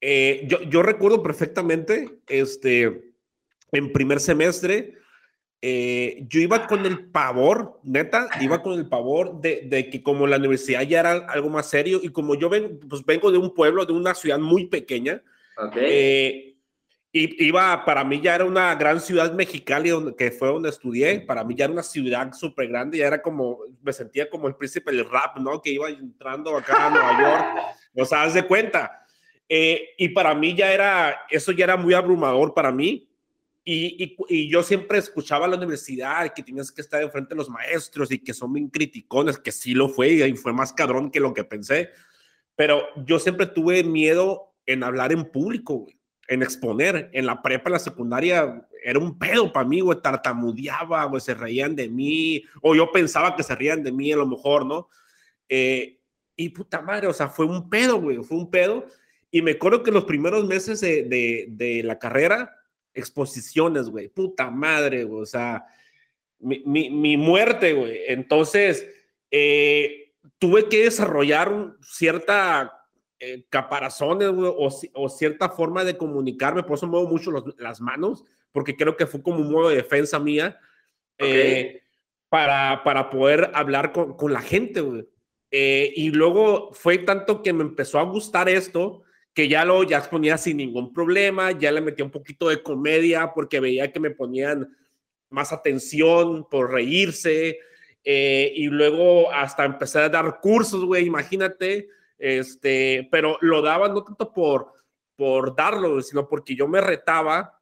eh, 0.01 0.45
yo, 0.47 0.63
yo 0.63 0.83
recuerdo 0.83 1.23
perfectamente, 1.23 2.21
este, 2.29 3.13
en 3.73 3.93
primer 3.93 4.21
semestre, 4.21 4.95
eh, 5.63 6.25
yo 6.29 6.41
iba 6.41 6.67
con 6.67 6.85
el 6.85 7.07
pavor, 7.07 7.81
neta, 7.83 8.29
iba 8.41 8.63
con 8.63 8.75
el 8.75 8.89
pavor 8.89 9.41
de, 9.41 9.63
de, 9.67 9.89
que 9.89 10.03
como 10.03 10.27
la 10.27 10.37
universidad 10.37 10.83
ya 10.83 11.01
era 11.01 11.13
algo 11.13 11.49
más 11.49 11.71
serio 11.71 11.99
y 12.03 12.11
como 12.11 12.35
yo 12.35 12.49
ven, 12.49 12.79
pues 12.89 13.05
vengo 13.05 13.33
de 13.33 13.39
un 13.39 13.55
pueblo, 13.55 13.87
de 13.87 13.93
una 13.93 14.15
ciudad 14.15 14.39
muy 14.39 14.67
pequeña, 14.67 15.23
eh, 15.75 16.55
y 16.55 16.56
iba, 17.19 17.85
para 17.85 18.05
mí 18.05 18.21
ya 18.21 18.35
era 18.35 18.45
una 18.45 18.75
gran 18.75 19.01
ciudad 19.01 19.33
mexicana, 19.33 19.91
donde, 19.91 20.17
que 20.17 20.31
fue 20.31 20.49
donde 20.49 20.69
estudié, 20.69 21.21
para 21.21 21.45
mí 21.45 21.55
ya 21.55 21.65
era 21.65 21.73
una 21.73 21.83
ciudad 21.83 22.33
súper 22.33 22.69
grande, 22.69 22.99
ya 22.99 23.07
era 23.07 23.23
como, 23.23 23.61
me 23.83 23.93
sentía 23.93 24.29
como 24.29 24.49
el 24.49 24.57
príncipe 24.57 24.93
del 24.93 25.09
rap, 25.09 25.39
¿no? 25.39 25.61
Que 25.63 25.71
iba 25.71 25.89
entrando 25.89 26.57
acá 26.57 26.87
a 26.87 26.91
Nueva 26.91 27.21
York, 27.21 27.77
o 27.95 28.05
sea, 28.05 28.23
haz 28.23 28.35
de 28.35 28.47
cuenta. 28.47 29.07
Eh, 29.49 29.91
y 29.99 30.09
para 30.09 30.35
mí 30.35 30.55
ya 30.55 30.73
era, 30.73 31.21
eso 31.31 31.53
ya 31.53 31.65
era 31.65 31.77
muy 31.77 31.95
abrumador 31.95 32.53
para 32.53 32.73
mí, 32.73 33.09
y, 33.69 34.17
y, 34.29 34.49
yo 34.49 34.63
siempre 34.63 34.99
escuchaba 34.99 35.47
a 35.47 35.49
la 35.49 35.57
universidad 35.57 36.33
que 36.33 36.45
tienes 36.45 36.71
que 36.71 36.83
estar 36.83 37.03
enfrente 37.03 37.31
de 37.31 37.39
los 37.39 37.51
maestros 37.51 38.13
y 38.13 38.21
que 38.21 38.33
son 38.33 38.53
bien 38.53 38.69
criticones, 38.69 39.39
que 39.39 39.51
sí 39.51 39.75
lo 39.75 39.89
fue 39.89 40.11
y 40.11 40.37
fue 40.37 40.53
más 40.53 40.73
cabrón 40.73 41.11
que 41.11 41.19
lo 41.19 41.35
que 41.35 41.43
pensé. 41.43 41.91
Pero 42.55 42.85
yo 43.05 43.19
siempre 43.19 43.47
tuve 43.47 43.83
miedo 43.83 44.55
en 44.67 44.85
hablar 44.85 45.11
en 45.11 45.25
público, 45.25 45.85
en 46.29 46.43
exponer. 46.43 47.11
En 47.13 47.27
la 47.27 47.43
prepa, 47.43 47.69
en 47.69 47.75
la 47.75 47.79
secundaria, 47.79 48.67
era 48.83 48.99
un 48.99 49.19
pedo 49.19 49.53
para 49.53 49.67
mí, 49.67 49.81
güey. 49.81 50.01
Tartamudeaba, 50.01 51.05
güey, 51.05 51.21
se 51.21 51.35
reían 51.35 51.75
de 51.77 51.89
mí, 51.89 52.45
o 52.63 52.75
yo 52.75 52.91
pensaba 52.93 53.35
que 53.37 53.43
se 53.43 53.55
reían 53.55 53.83
de 53.83 53.93
mí 53.93 54.13
a 54.13 54.17
lo 54.17 54.27
mejor, 54.27 54.67
¿no? 54.67 54.89
Eh, 55.49 55.99
y 56.37 56.51
puta 56.51 56.81
madre, 56.83 57.07
o 57.07 57.13
sea, 57.13 57.29
fue 57.29 57.47
un 57.47 57.71
pedo, 57.71 58.01
güey, 58.01 58.19
fue 58.19 58.37
un 58.37 58.51
pedo. 58.51 58.87
Y 59.31 59.43
me 59.43 59.53
acuerdo 59.53 59.83
que 59.83 59.91
los 59.91 60.05
primeros 60.05 60.47
meses 60.47 60.81
de, 60.81 61.05
de, 61.05 61.47
de 61.49 61.83
la 61.83 61.99
carrera, 61.99 62.55
exposiciones, 62.95 63.89
güey, 63.89 64.09
puta 64.09 64.51
madre, 64.51 65.05
güey, 65.05 65.23
o 65.23 65.27
sea, 65.27 65.67
mi, 66.39 66.63
mi, 66.65 66.91
mi 66.91 67.17
muerte, 67.17 67.73
güey. 67.73 68.01
Entonces, 68.09 68.87
eh, 69.31 70.13
tuve 70.39 70.69
que 70.69 70.85
desarrollar 70.85 71.75
cierta 71.81 72.76
eh, 73.19 73.47
caparazones, 73.49 74.29
o, 74.29 74.69
o, 74.93 75.09
cierta 75.09 75.49
forma 75.49 75.85
de 75.85 75.97
comunicarme, 75.97 76.63
por 76.63 76.77
eso 76.77 76.87
muevo 76.87 77.09
mucho 77.09 77.33
las 77.57 77.81
manos, 77.81 78.25
porque 78.53 78.77
creo 78.77 78.95
que 78.95 79.07
fue 79.07 79.23
como 79.23 79.39
un 79.39 79.51
modo 79.51 79.71
de 79.71 79.77
defensa 79.77 80.19
mía, 80.19 80.61
eh, 81.17 81.81
para, 82.29 82.83
para 82.85 83.09
poder 83.09 83.51
hablar 83.55 83.93
con, 83.93 84.19
con 84.19 84.35
la 84.35 84.43
gente. 84.43 84.83
Eh, 85.51 85.95
y 85.97 86.11
luego 86.11 86.75
fue 86.75 86.99
tanto 86.99 87.43
que 87.43 87.55
me 87.55 87.63
empezó 87.63 87.99
a 87.99 88.03
gustar 88.03 88.51
esto, 88.51 89.03
que 89.33 89.49
ya 89.49 89.65
lo 89.65 89.83
ya 89.83 89.97
exponía 89.97 90.37
sin 90.37 90.59
ningún 90.59 90.93
problema, 90.93 91.53
ya 91.53 91.73
le 91.73 91.81
metía 91.81 92.05
un 92.05 92.11
poquito 92.11 92.51
de 92.51 92.63
comedia 92.63 93.33
porque 93.35 93.61
veía 93.61 93.93
que 93.93 94.01
me 94.01 94.11
ponían 94.11 94.77
más 95.31 95.55
atención 95.55 96.47
por 96.51 96.71
reírse, 96.71 97.59
y 98.05 98.67
luego 98.67 99.33
hasta 99.33 99.65
empecé 99.65 100.01
a 100.01 100.09
dar 100.11 100.39
cursos, 100.41 100.85
güey, 100.85 101.07
imagínate, 101.07 101.89
este, 102.19 103.09
pero 103.11 103.39
lo 103.41 103.63
daba 103.63 103.89
no 103.89 104.03
tanto 104.03 104.33
por, 104.33 104.73
por 105.17 105.55
darlo, 105.55 106.01
sino 106.03 106.29
porque 106.29 106.55
yo 106.55 106.69
me 106.69 106.81
retaba 106.81 107.61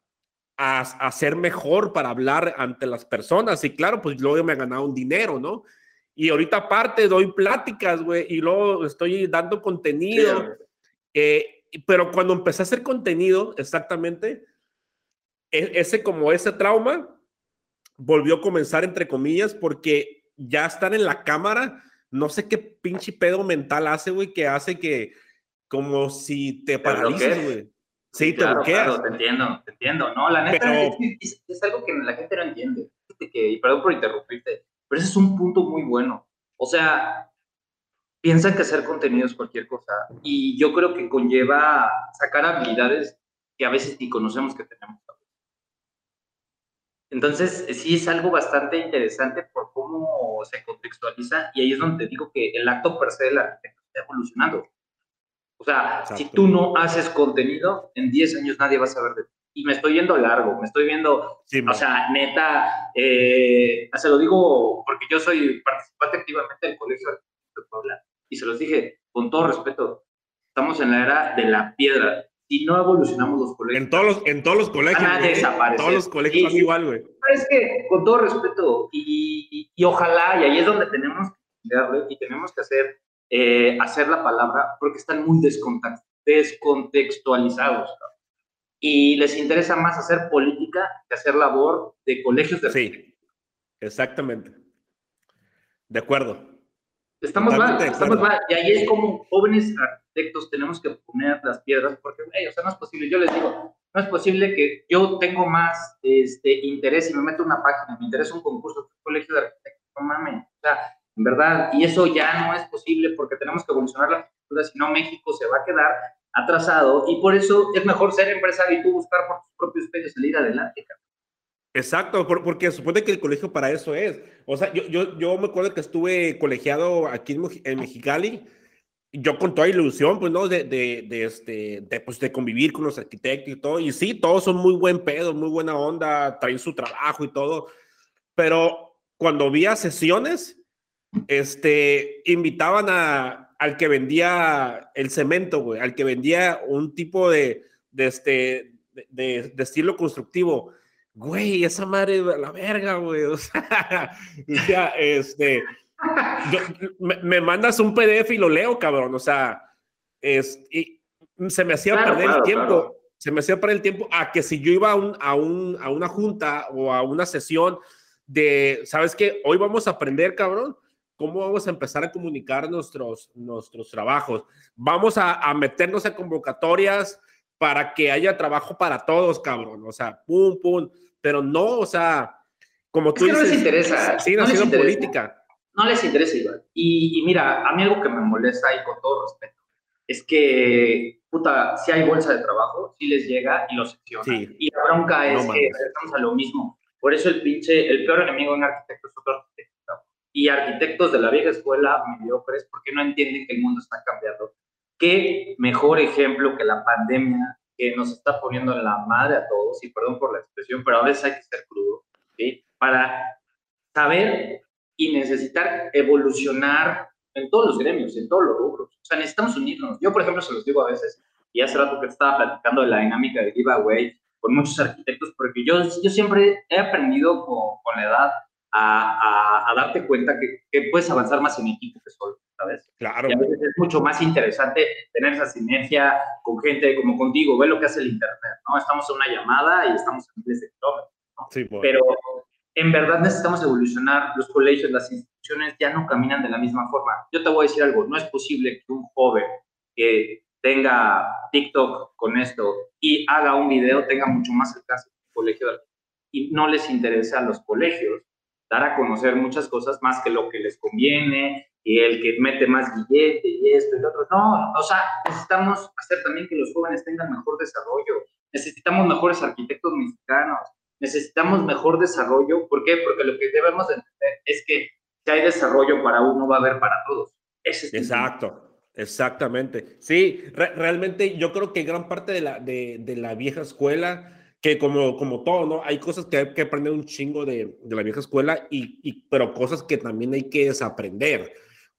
a, 0.56 0.80
a, 0.80 1.12
ser 1.12 1.36
mejor 1.36 1.92
para 1.92 2.10
hablar 2.10 2.54
ante 2.58 2.86
las 2.86 3.04
personas, 3.04 3.64
y 3.64 3.74
claro, 3.74 4.00
pues 4.00 4.20
luego 4.20 4.44
me 4.44 4.54
ganaba 4.54 4.84
un 4.84 4.94
dinero, 4.94 5.40
¿no? 5.40 5.64
Y 6.14 6.28
ahorita 6.28 6.56
aparte 6.58 7.08
doy 7.08 7.32
pláticas, 7.32 8.02
güey, 8.02 8.26
y 8.28 8.40
luego 8.40 8.86
estoy 8.86 9.26
dando 9.26 9.60
contenido. 9.60 10.56
Eh, 11.12 11.64
pero 11.86 12.12
cuando 12.12 12.32
empecé 12.32 12.62
a 12.62 12.64
hacer 12.64 12.82
contenido, 12.82 13.54
exactamente, 13.58 14.44
e, 15.50 15.72
ese 15.74 16.02
como 16.02 16.32
ese 16.32 16.52
trauma 16.52 17.08
volvió 17.96 18.36
a 18.36 18.40
comenzar 18.40 18.84
entre 18.84 19.08
comillas 19.08 19.54
porque 19.54 20.24
ya 20.36 20.66
estar 20.66 20.94
en 20.94 21.04
la 21.04 21.24
cámara, 21.24 21.82
no 22.14 22.28
sé 22.28 22.46
qué 22.46 22.58
pinche 22.58 23.12
pedo 23.12 23.42
mental 23.42 23.88
hace, 23.88 24.12
güey, 24.12 24.32
que 24.32 24.46
hace 24.46 24.78
que 24.78 25.14
como 25.66 26.08
si 26.10 26.64
te 26.64 26.78
paralices, 26.78 27.44
güey. 27.44 27.72
Sí, 28.12 28.32
te 28.32 28.46
bloqueas. 28.46 29.02
te 29.02 29.08
entiendo, 29.08 29.62
te 29.64 29.72
entiendo. 29.72 30.14
No, 30.14 30.30
la 30.30 30.44
neta 30.44 30.84
es, 30.84 31.42
es, 31.48 31.62
algo 31.64 31.84
que 31.84 31.92
la 31.92 32.12
gente 32.12 32.36
no 32.36 32.42
entiende. 32.42 32.88
Que, 33.18 33.48
y 33.48 33.58
perdón 33.58 33.82
por 33.82 33.92
interrumpirte, 33.92 34.64
pero 34.86 35.00
ese 35.00 35.10
es 35.10 35.16
un 35.16 35.36
punto 35.36 35.64
muy 35.64 35.82
bueno. 35.82 36.24
O 36.56 36.66
sea, 36.66 37.32
piensan 38.20 38.54
que 38.54 38.62
hacer 38.62 38.84
contenido 38.84 39.26
es 39.26 39.34
cualquier 39.34 39.66
cosa 39.66 39.92
y 40.22 40.56
yo 40.56 40.72
creo 40.72 40.94
que 40.94 41.08
conlleva 41.08 41.90
sacar 42.12 42.46
habilidades 42.46 43.18
que 43.58 43.66
a 43.66 43.70
veces 43.70 43.96
ni 43.98 44.08
conocemos 44.08 44.54
que 44.54 44.64
tenemos. 44.64 45.00
Entonces, 47.10 47.66
sí 47.70 47.96
es 47.96 48.06
algo 48.06 48.30
bastante 48.30 48.78
interesante 48.78 49.42
por 49.52 49.72
cómo 49.72 50.23
contextualiza 50.98 51.50
y 51.54 51.62
ahí 51.62 51.72
es 51.72 51.78
donde 51.78 52.04
te 52.04 52.10
digo 52.10 52.30
que 52.32 52.50
el 52.50 52.68
acto 52.68 52.98
per 52.98 53.10
se 53.10 53.24
del 53.24 53.38
arquitecto 53.38 53.82
está 53.86 54.00
evolucionando. 54.00 54.68
O 55.56 55.64
sea, 55.64 56.04
si 56.06 56.26
tú 56.30 56.48
no 56.48 56.76
haces 56.76 57.08
contenido, 57.08 57.92
en 57.94 58.10
10 58.10 58.36
años 58.36 58.56
nadie 58.58 58.78
va 58.78 58.84
a 58.84 58.88
saber 58.88 59.14
de 59.14 59.24
ti. 59.24 59.30
Y 59.56 59.64
me 59.64 59.72
estoy 59.72 59.94
yendo 59.94 60.16
largo, 60.16 60.58
me 60.58 60.66
estoy 60.66 60.84
viendo, 60.84 61.20
o 61.20 61.74
sea, 61.74 62.10
neta, 62.10 62.90
eh, 62.94 63.88
se 63.94 64.08
lo 64.08 64.18
digo 64.18 64.82
porque 64.84 65.06
yo 65.08 65.20
soy 65.20 65.62
participante 65.62 66.18
activamente 66.18 66.66
del 66.66 66.76
Colegio 66.76 67.08
de 67.10 67.62
Puebla 67.70 68.02
y 68.28 68.36
se 68.36 68.46
los 68.46 68.58
dije 68.58 68.98
con 69.12 69.30
todo 69.30 69.46
respeto, 69.46 70.04
estamos 70.48 70.80
en 70.80 70.90
la 70.90 71.04
era 71.04 71.36
de 71.36 71.44
la 71.44 71.74
piedra. 71.76 72.24
Si 72.48 72.64
no 72.64 72.78
evolucionamos 72.78 73.40
los 73.40 73.56
colegios. 73.56 73.84
En 73.84 73.90
todos 73.90 74.04
los, 74.04 74.22
en 74.26 74.42
todos 74.42 74.58
los 74.58 74.70
colegios. 74.70 75.10
Todos 75.76 75.92
los 75.92 76.08
colegios 76.08 76.50
son 76.50 76.60
igual, 76.60 76.84
güey. 76.84 77.02
Es 77.32 77.46
que, 77.48 77.86
con 77.88 78.04
todo 78.04 78.18
respeto, 78.18 78.90
y, 78.92 79.70
y, 79.74 79.84
ojalá, 79.84 80.40
y 80.40 80.44
ahí 80.44 80.58
es 80.58 80.66
donde 80.66 80.86
tenemos 80.86 81.28
que 81.62 81.74
darle 81.74 82.04
y 82.10 82.18
tenemos 82.18 82.52
que 82.52 82.60
hacer, 82.60 83.00
eh, 83.30 83.78
hacer 83.80 84.08
la 84.08 84.22
palabra, 84.22 84.76
porque 84.78 84.98
están 84.98 85.26
muy 85.26 85.40
descontextualizados. 86.26 87.90
Y 88.78 89.16
les 89.16 89.38
interesa 89.38 89.76
más 89.76 89.96
hacer 89.96 90.28
política 90.30 90.86
que 91.08 91.14
hacer 91.14 91.34
labor 91.34 91.96
de 92.04 92.22
colegios 92.22 92.60
de. 92.60 92.70
Sí, 92.70 93.16
exactamente. 93.80 94.52
De 95.88 95.98
acuerdo. 95.98 96.53
Estamos 97.24 97.56
mal, 97.56 97.80
estamos 97.82 98.20
mal. 98.20 98.40
Y 98.48 98.54
ahí 98.54 98.72
es 98.72 98.88
como 98.88 99.24
jóvenes 99.30 99.74
arquitectos 99.78 100.50
tenemos 100.50 100.80
que 100.80 100.90
poner 100.90 101.40
las 101.42 101.60
piedras, 101.62 101.98
porque, 102.02 102.22
o 102.22 102.52
sea, 102.52 102.64
no 102.64 102.70
es 102.70 102.76
posible. 102.76 103.10
Yo 103.10 103.18
les 103.18 103.34
digo, 103.34 103.74
no 103.94 104.00
es 104.00 104.08
posible 104.08 104.54
que 104.54 104.84
yo 104.88 105.18
tengo 105.18 105.46
más 105.46 105.98
este, 106.02 106.66
interés 106.66 107.10
y 107.10 107.14
me 107.14 107.22
meto 107.22 107.42
una 107.42 107.62
página, 107.62 107.96
me 107.98 108.06
interesa 108.06 108.34
un 108.34 108.42
concurso, 108.42 108.80
un 108.80 109.02
colegio 109.02 109.34
de 109.34 109.40
arquitectos, 109.42 109.90
no 109.98 110.06
mames. 110.06 110.42
O 110.42 110.60
sea, 110.60 110.78
en 111.16 111.24
verdad, 111.24 111.70
y 111.72 111.84
eso 111.84 112.06
ya 112.06 112.46
no 112.46 112.54
es 112.54 112.62
posible 112.64 113.10
porque 113.10 113.36
tenemos 113.36 113.64
que 113.64 113.72
evolucionar 113.72 114.10
la 114.10 114.16
arquitectura, 114.18 114.64
si 114.64 114.78
no 114.78 114.90
México 114.90 115.32
se 115.32 115.46
va 115.46 115.58
a 115.58 115.64
quedar 115.64 115.92
atrasado 116.32 117.04
y 117.06 117.20
por 117.20 117.34
eso 117.34 117.70
es 117.74 117.84
mejor 117.84 118.12
ser 118.12 118.28
empresario 118.28 118.80
y 118.80 118.82
tú 118.82 118.92
buscar 118.92 119.20
por 119.28 119.38
tus 119.42 119.56
propios 119.56 119.88
medios 119.92 120.12
salir 120.12 120.36
adelante. 120.36 120.84
Exacto, 121.74 122.24
porque 122.26 122.70
supone 122.70 123.02
que 123.02 123.10
el 123.10 123.18
colegio 123.18 123.52
para 123.52 123.70
eso 123.72 123.96
es. 123.96 124.20
O 124.46 124.56
sea, 124.56 124.72
yo, 124.72 124.86
yo, 124.86 125.18
yo 125.18 125.36
me 125.36 125.48
acuerdo 125.48 125.74
que 125.74 125.80
estuve 125.80 126.38
colegiado 126.38 127.08
aquí 127.08 127.36
en, 127.64 127.80
Mexicali, 127.80 128.44
yo 129.12 129.38
con 129.40 129.56
toda 129.56 129.68
ilusión, 129.68 130.20
pues, 130.20 130.30
¿no? 130.30 130.46
De, 130.46 130.62
de, 130.62 131.04
de, 131.08 131.24
este, 131.24 131.80
de, 131.80 132.00
pues, 132.00 132.20
de 132.20 132.30
convivir 132.30 132.72
con 132.72 132.84
los 132.84 132.96
arquitectos 132.96 133.54
y 133.54 133.56
todo. 133.56 133.80
Y 133.80 133.92
sí, 133.92 134.14
todos 134.14 134.44
son 134.44 134.56
muy 134.56 134.74
buen 134.74 135.00
pedo, 135.00 135.34
muy 135.34 135.48
buena 135.48 135.76
onda, 135.76 136.38
traen 136.38 136.60
su 136.60 136.74
trabajo 136.74 137.24
y 137.24 137.32
todo. 137.32 137.66
Pero 138.36 138.96
cuando 139.16 139.50
vi 139.50 139.66
a 139.66 139.74
sesiones, 139.74 140.56
este, 141.26 142.22
invitaban 142.24 142.86
a, 142.88 143.54
al 143.58 143.76
que 143.76 143.88
vendía 143.88 144.92
el 144.94 145.10
cemento, 145.10 145.60
güey, 145.60 145.80
al 145.80 145.96
que 145.96 146.04
vendía 146.04 146.60
un 146.66 146.94
tipo 146.94 147.30
de, 147.30 147.64
de 147.90 148.06
este, 148.06 148.74
de, 148.92 149.52
de, 149.54 149.62
estilo 149.62 149.96
constructivo. 149.96 150.72
Güey, 151.14 151.64
esa 151.64 151.86
madre, 151.86 152.20
la 152.20 152.50
verga, 152.50 152.96
güey. 152.96 153.22
O 153.22 153.36
sea, 153.36 154.10
este, 154.98 155.62
me, 156.98 157.16
me, 157.22 157.40
mandas 157.40 157.78
un 157.78 157.94
PDF 157.94 158.30
y 158.32 158.36
lo 158.36 158.48
leo, 158.48 158.78
cabrón. 158.78 159.14
O 159.14 159.20
sea, 159.20 159.62
es, 160.20 160.58
y 160.70 161.00
se 161.48 161.64
me 161.64 161.74
hacía 161.74 162.02
perder 162.02 162.30
el 162.30 162.42
tiempo. 162.42 162.96
Se 163.16 163.30
me 163.30 163.40
hacía 163.40 163.60
perder 163.60 163.76
el 163.76 163.82
tiempo 163.82 164.08
a 164.10 164.32
que 164.32 164.42
si 164.42 164.60
yo 164.60 164.72
iba 164.72 164.90
a, 164.90 164.96
un, 164.96 165.16
a, 165.20 165.34
un, 165.34 165.78
a 165.80 165.88
una 165.88 166.08
junta 166.08 166.66
o 166.72 166.92
a 166.92 167.02
una 167.02 167.24
sesión 167.24 167.78
de, 168.26 168.82
¿sabes 168.84 169.14
qué? 169.14 169.40
Hoy 169.44 169.56
vamos 169.56 169.86
a 169.86 169.92
aprender, 169.92 170.34
cabrón, 170.34 170.76
cómo 171.14 171.40
vamos 171.40 171.66
a 171.66 171.70
empezar 171.70 172.04
a 172.04 172.10
comunicar 172.10 172.68
nuestros, 172.68 173.30
nuestros 173.34 173.88
trabajos. 173.88 174.42
Vamos 174.74 175.16
a, 175.16 175.34
a 175.34 175.54
meternos 175.54 176.04
a 176.04 176.14
convocatorias 176.14 177.20
para 177.64 177.94
que 177.94 178.12
haya 178.12 178.36
trabajo 178.36 178.76
para 178.76 179.06
todos, 179.06 179.40
cabrón. 179.40 179.84
O 179.86 179.90
sea, 179.90 180.22
pum, 180.26 180.60
pum. 180.60 180.86
Pero 181.18 181.40
no, 181.40 181.78
o 181.78 181.86
sea, 181.86 182.38
como 182.90 183.14
tú 183.14 183.24
dices. 183.24 183.38
No 183.38 183.44
les 183.44 183.54
interesa. 183.54 184.18
Sí, 184.18 184.36
no 184.36 184.46
les 184.46 184.60
política. 184.60 185.42
No 185.72 185.86
les 185.86 186.04
interesa 186.04 186.36
igual. 186.36 186.62
Y, 186.74 187.18
y, 187.18 187.24
mira, 187.24 187.66
a 187.66 187.74
mí 187.74 187.82
algo 187.82 188.02
que 188.02 188.10
me 188.10 188.20
molesta 188.20 188.68
y 188.74 188.84
con 188.84 189.00
todo 189.00 189.22
respeto 189.22 189.62
es 190.06 190.22
que, 190.24 191.22
puta, 191.30 191.78
si 191.78 191.90
hay 191.90 192.06
bolsa 192.06 192.34
de 192.34 192.42
trabajo, 192.42 192.94
si 192.98 193.06
les 193.06 193.26
llega 193.26 193.66
y 193.70 193.76
lo 193.76 193.86
secciona. 193.86 194.46
Y 194.58 194.70
la 194.70 194.84
bronca 194.84 195.26
es 195.32 195.46
que 195.50 195.66
estamos 195.68 196.14
a 196.14 196.18
lo 196.18 196.34
mismo. 196.34 196.78
Por 197.00 197.14
eso 197.14 197.30
el 197.30 197.40
pinche, 197.40 197.88
el 197.88 198.04
peor 198.04 198.28
enemigo 198.28 198.52
de 198.52 198.58
un 198.58 198.64
arquitecto 198.64 199.08
es 199.08 199.14
otro 199.16 199.38
arquitecto. 199.38 199.92
Y 200.34 200.48
arquitectos 200.48 201.12
de 201.12 201.18
la 201.18 201.30
vieja 201.30 201.48
escuela 201.48 202.04
mediocres, 202.20 202.68
porque 202.70 202.92
no 202.92 203.00
entienden 203.00 203.46
que 203.46 203.54
el 203.54 203.62
mundo 203.62 203.80
está 203.80 204.02
cambiando 204.04 204.52
qué 204.98 205.54
mejor 205.58 206.00
ejemplo 206.00 206.56
que 206.56 206.64
la 206.64 206.84
pandemia 206.84 207.58
que 207.76 207.94
nos 207.96 208.12
está 208.12 208.40
poniendo 208.40 208.72
en 208.72 208.84
la 208.84 208.98
madre 209.06 209.36
a 209.36 209.48
todos, 209.48 209.82
y 209.82 209.90
perdón 209.90 210.18
por 210.18 210.32
la 210.32 210.40
expresión, 210.40 210.82
pero 210.84 210.98
a 210.98 211.04
veces 211.04 211.24
hay 211.24 211.32
que 211.32 211.42
ser 211.42 211.64
crudo, 211.68 212.04
para 212.78 213.38
saber 213.94 214.62
y 214.96 215.12
necesitar 215.16 215.90
evolucionar 215.92 217.08
en 217.34 217.50
todos 217.50 217.66
los 217.66 217.78
gremios, 217.78 218.16
en 218.16 218.28
todos 218.28 218.44
los 218.44 218.58
rubros. 218.58 218.90
O 218.90 219.04
sea, 219.04 219.18
necesitamos 219.18 219.56
unirnos. 219.56 219.98
Yo, 220.00 220.12
por 220.12 220.22
ejemplo, 220.22 220.42
se 220.42 220.52
los 220.52 220.64
digo 220.64 220.86
a 220.86 220.90
veces, 220.90 221.22
y 221.52 221.60
hace 221.60 221.78
rato 221.78 222.00
que 222.00 222.08
estaba 222.08 222.36
platicando 222.36 222.82
de 222.82 222.88
la 222.88 223.00
dinámica 223.00 223.42
de 223.42 223.52
giveaway 223.52 224.20
con 224.40 224.54
muchos 224.54 224.78
arquitectos, 224.78 225.32
porque 225.36 225.64
yo, 225.64 225.82
yo 225.82 226.10
siempre 226.10 226.64
he 226.68 226.78
aprendido 226.78 227.46
con, 227.46 227.78
con 227.82 227.96
la 227.96 228.02
edad 228.02 228.30
a, 228.72 229.70
a, 229.70 229.74
darte 229.74 230.06
cuenta 230.06 230.38
que, 230.38 230.64
que, 230.70 230.90
puedes 230.90 231.08
avanzar 231.08 231.40
más 231.40 231.58
en 231.58 231.68
equipo 231.68 232.00
que 232.04 232.10
solo. 232.10 232.38
¿Sabes? 232.56 232.90
Claro. 232.98 233.28
Y 233.28 233.32
a 233.32 233.36
veces 233.36 233.60
es 233.62 233.74
mucho 233.76 234.00
más 234.00 234.20
interesante 234.22 234.86
tener 235.12 235.34
esa 235.34 235.46
sinergia 235.46 236.20
con 236.42 236.58
gente 236.60 236.96
como 236.96 237.16
contigo, 237.16 237.58
ve 237.58 237.66
lo 237.66 237.80
que 237.80 237.86
hace 237.86 238.00
el 238.00 238.08
Internet, 238.08 238.58
¿no? 238.68 238.78
Estamos 238.78 239.08
en 239.10 239.16
una 239.16 239.28
llamada 239.28 239.86
y 239.86 239.94
estamos 239.94 240.26
en 240.28 240.42
miles 240.44 240.60
de 240.60 240.70
kilómetros, 240.70 241.12
¿no? 241.38 241.46
Sí, 241.50 241.64
pues. 241.64 241.82
Pero 241.82 242.00
en 242.76 242.92
verdad 242.92 243.20
necesitamos 243.20 243.62
evolucionar, 243.62 244.32
los 244.36 244.48
colegios, 244.48 244.90
las 244.90 245.10
instituciones 245.10 245.74
ya 245.78 245.92
no 245.92 246.06
caminan 246.06 246.42
de 246.42 246.48
la 246.48 246.58
misma 246.58 246.88
forma. 246.90 247.12
Yo 247.32 247.42
te 247.42 247.48
voy 247.48 247.66
a 247.66 247.68
decir 247.68 247.82
algo, 247.82 248.04
no 248.04 248.16
es 248.16 248.24
posible 248.24 248.82
que 248.84 248.92
un 248.92 249.04
joven 249.14 249.44
que 249.94 250.44
tenga 250.60 251.28
TikTok 251.52 252.16
con 252.16 252.38
esto 252.38 252.74
y 252.98 253.26
haga 253.28 253.54
un 253.54 253.68
video 253.68 254.06
tenga 254.06 254.26
mucho 254.26 254.52
más 254.52 254.74
alcance 254.74 255.08
que 255.10 255.14
un 255.28 255.44
colegio 255.44 255.68
y 256.32 256.50
no 256.50 256.66
les 256.66 256.88
interesa 256.88 257.38
a 257.38 257.42
los 257.42 257.60
colegios 257.60 258.22
dar 258.70 258.82
a 258.82 258.96
conocer 258.96 259.36
muchas 259.36 259.68
cosas 259.68 259.98
más 260.00 260.22
que 260.22 260.30
lo 260.30 260.48
que 260.48 260.58
les 260.58 260.78
conviene 260.78 261.68
y 261.84 262.00
el 262.00 262.22
que 262.22 262.36
mete 262.40 262.66
más 262.66 262.90
billete 262.94 263.46
y 263.46 263.72
esto 263.72 263.96
y 263.96 264.00
lo 264.00 264.08
otro. 264.08 264.26
No, 264.30 264.72
o 264.72 264.82
sea, 264.82 265.02
necesitamos 265.26 265.90
hacer 265.96 266.22
también 266.24 266.48
que 266.48 266.56
los 266.56 266.72
jóvenes 266.72 267.04
tengan 267.04 267.30
mejor 267.30 267.58
desarrollo. 267.58 268.24
Necesitamos 268.52 269.06
mejores 269.06 269.42
arquitectos 269.42 269.92
mexicanos. 269.92 270.60
Necesitamos 270.98 271.64
mejor 271.64 271.98
desarrollo. 271.98 272.66
¿Por 272.68 272.84
qué? 272.84 272.96
Porque 273.04 273.24
lo 273.24 273.38
que 273.38 273.50
debemos 273.50 273.88
entender 273.90 274.40
es 274.46 274.64
que 274.66 274.88
si 275.24 275.30
hay 275.30 275.42
desarrollo 275.42 276.02
para 276.02 276.22
uno, 276.22 276.48
va 276.48 276.56
a 276.56 276.60
haber 276.60 276.80
para 276.80 276.94
todos. 277.06 277.34
Ese 277.62 277.94
Exacto. 277.96 278.62
Exactamente. 278.96 279.96
Sí, 280.00 280.44
realmente 280.54 281.36
yo 281.36 281.52
creo 281.52 281.72
que 281.72 281.82
gran 281.82 282.08
parte 282.08 282.32
de 282.32 282.40
la, 282.40 282.60
de, 282.60 282.98
de 283.00 283.16
la 283.16 283.34
vieja 283.34 283.62
escuela 283.62 284.30
que 284.64 284.78
como, 284.78 285.18
como 285.18 285.42
todo, 285.42 285.66
¿no? 285.66 285.84
Hay 285.84 285.98
cosas 285.98 286.24
que 286.24 286.38
hay 286.38 286.54
que 286.54 286.62
aprender 286.62 286.90
un 286.90 287.04
chingo 287.04 287.44
de, 287.44 287.76
de 287.82 287.96
la 287.96 288.02
vieja 288.02 288.20
escuela, 288.20 288.66
y, 288.70 288.98
y, 289.02 289.28
pero 289.28 289.52
cosas 289.52 289.82
que 289.82 289.98
también 289.98 290.32
hay 290.32 290.48
que 290.48 290.64
desaprender, 290.64 291.52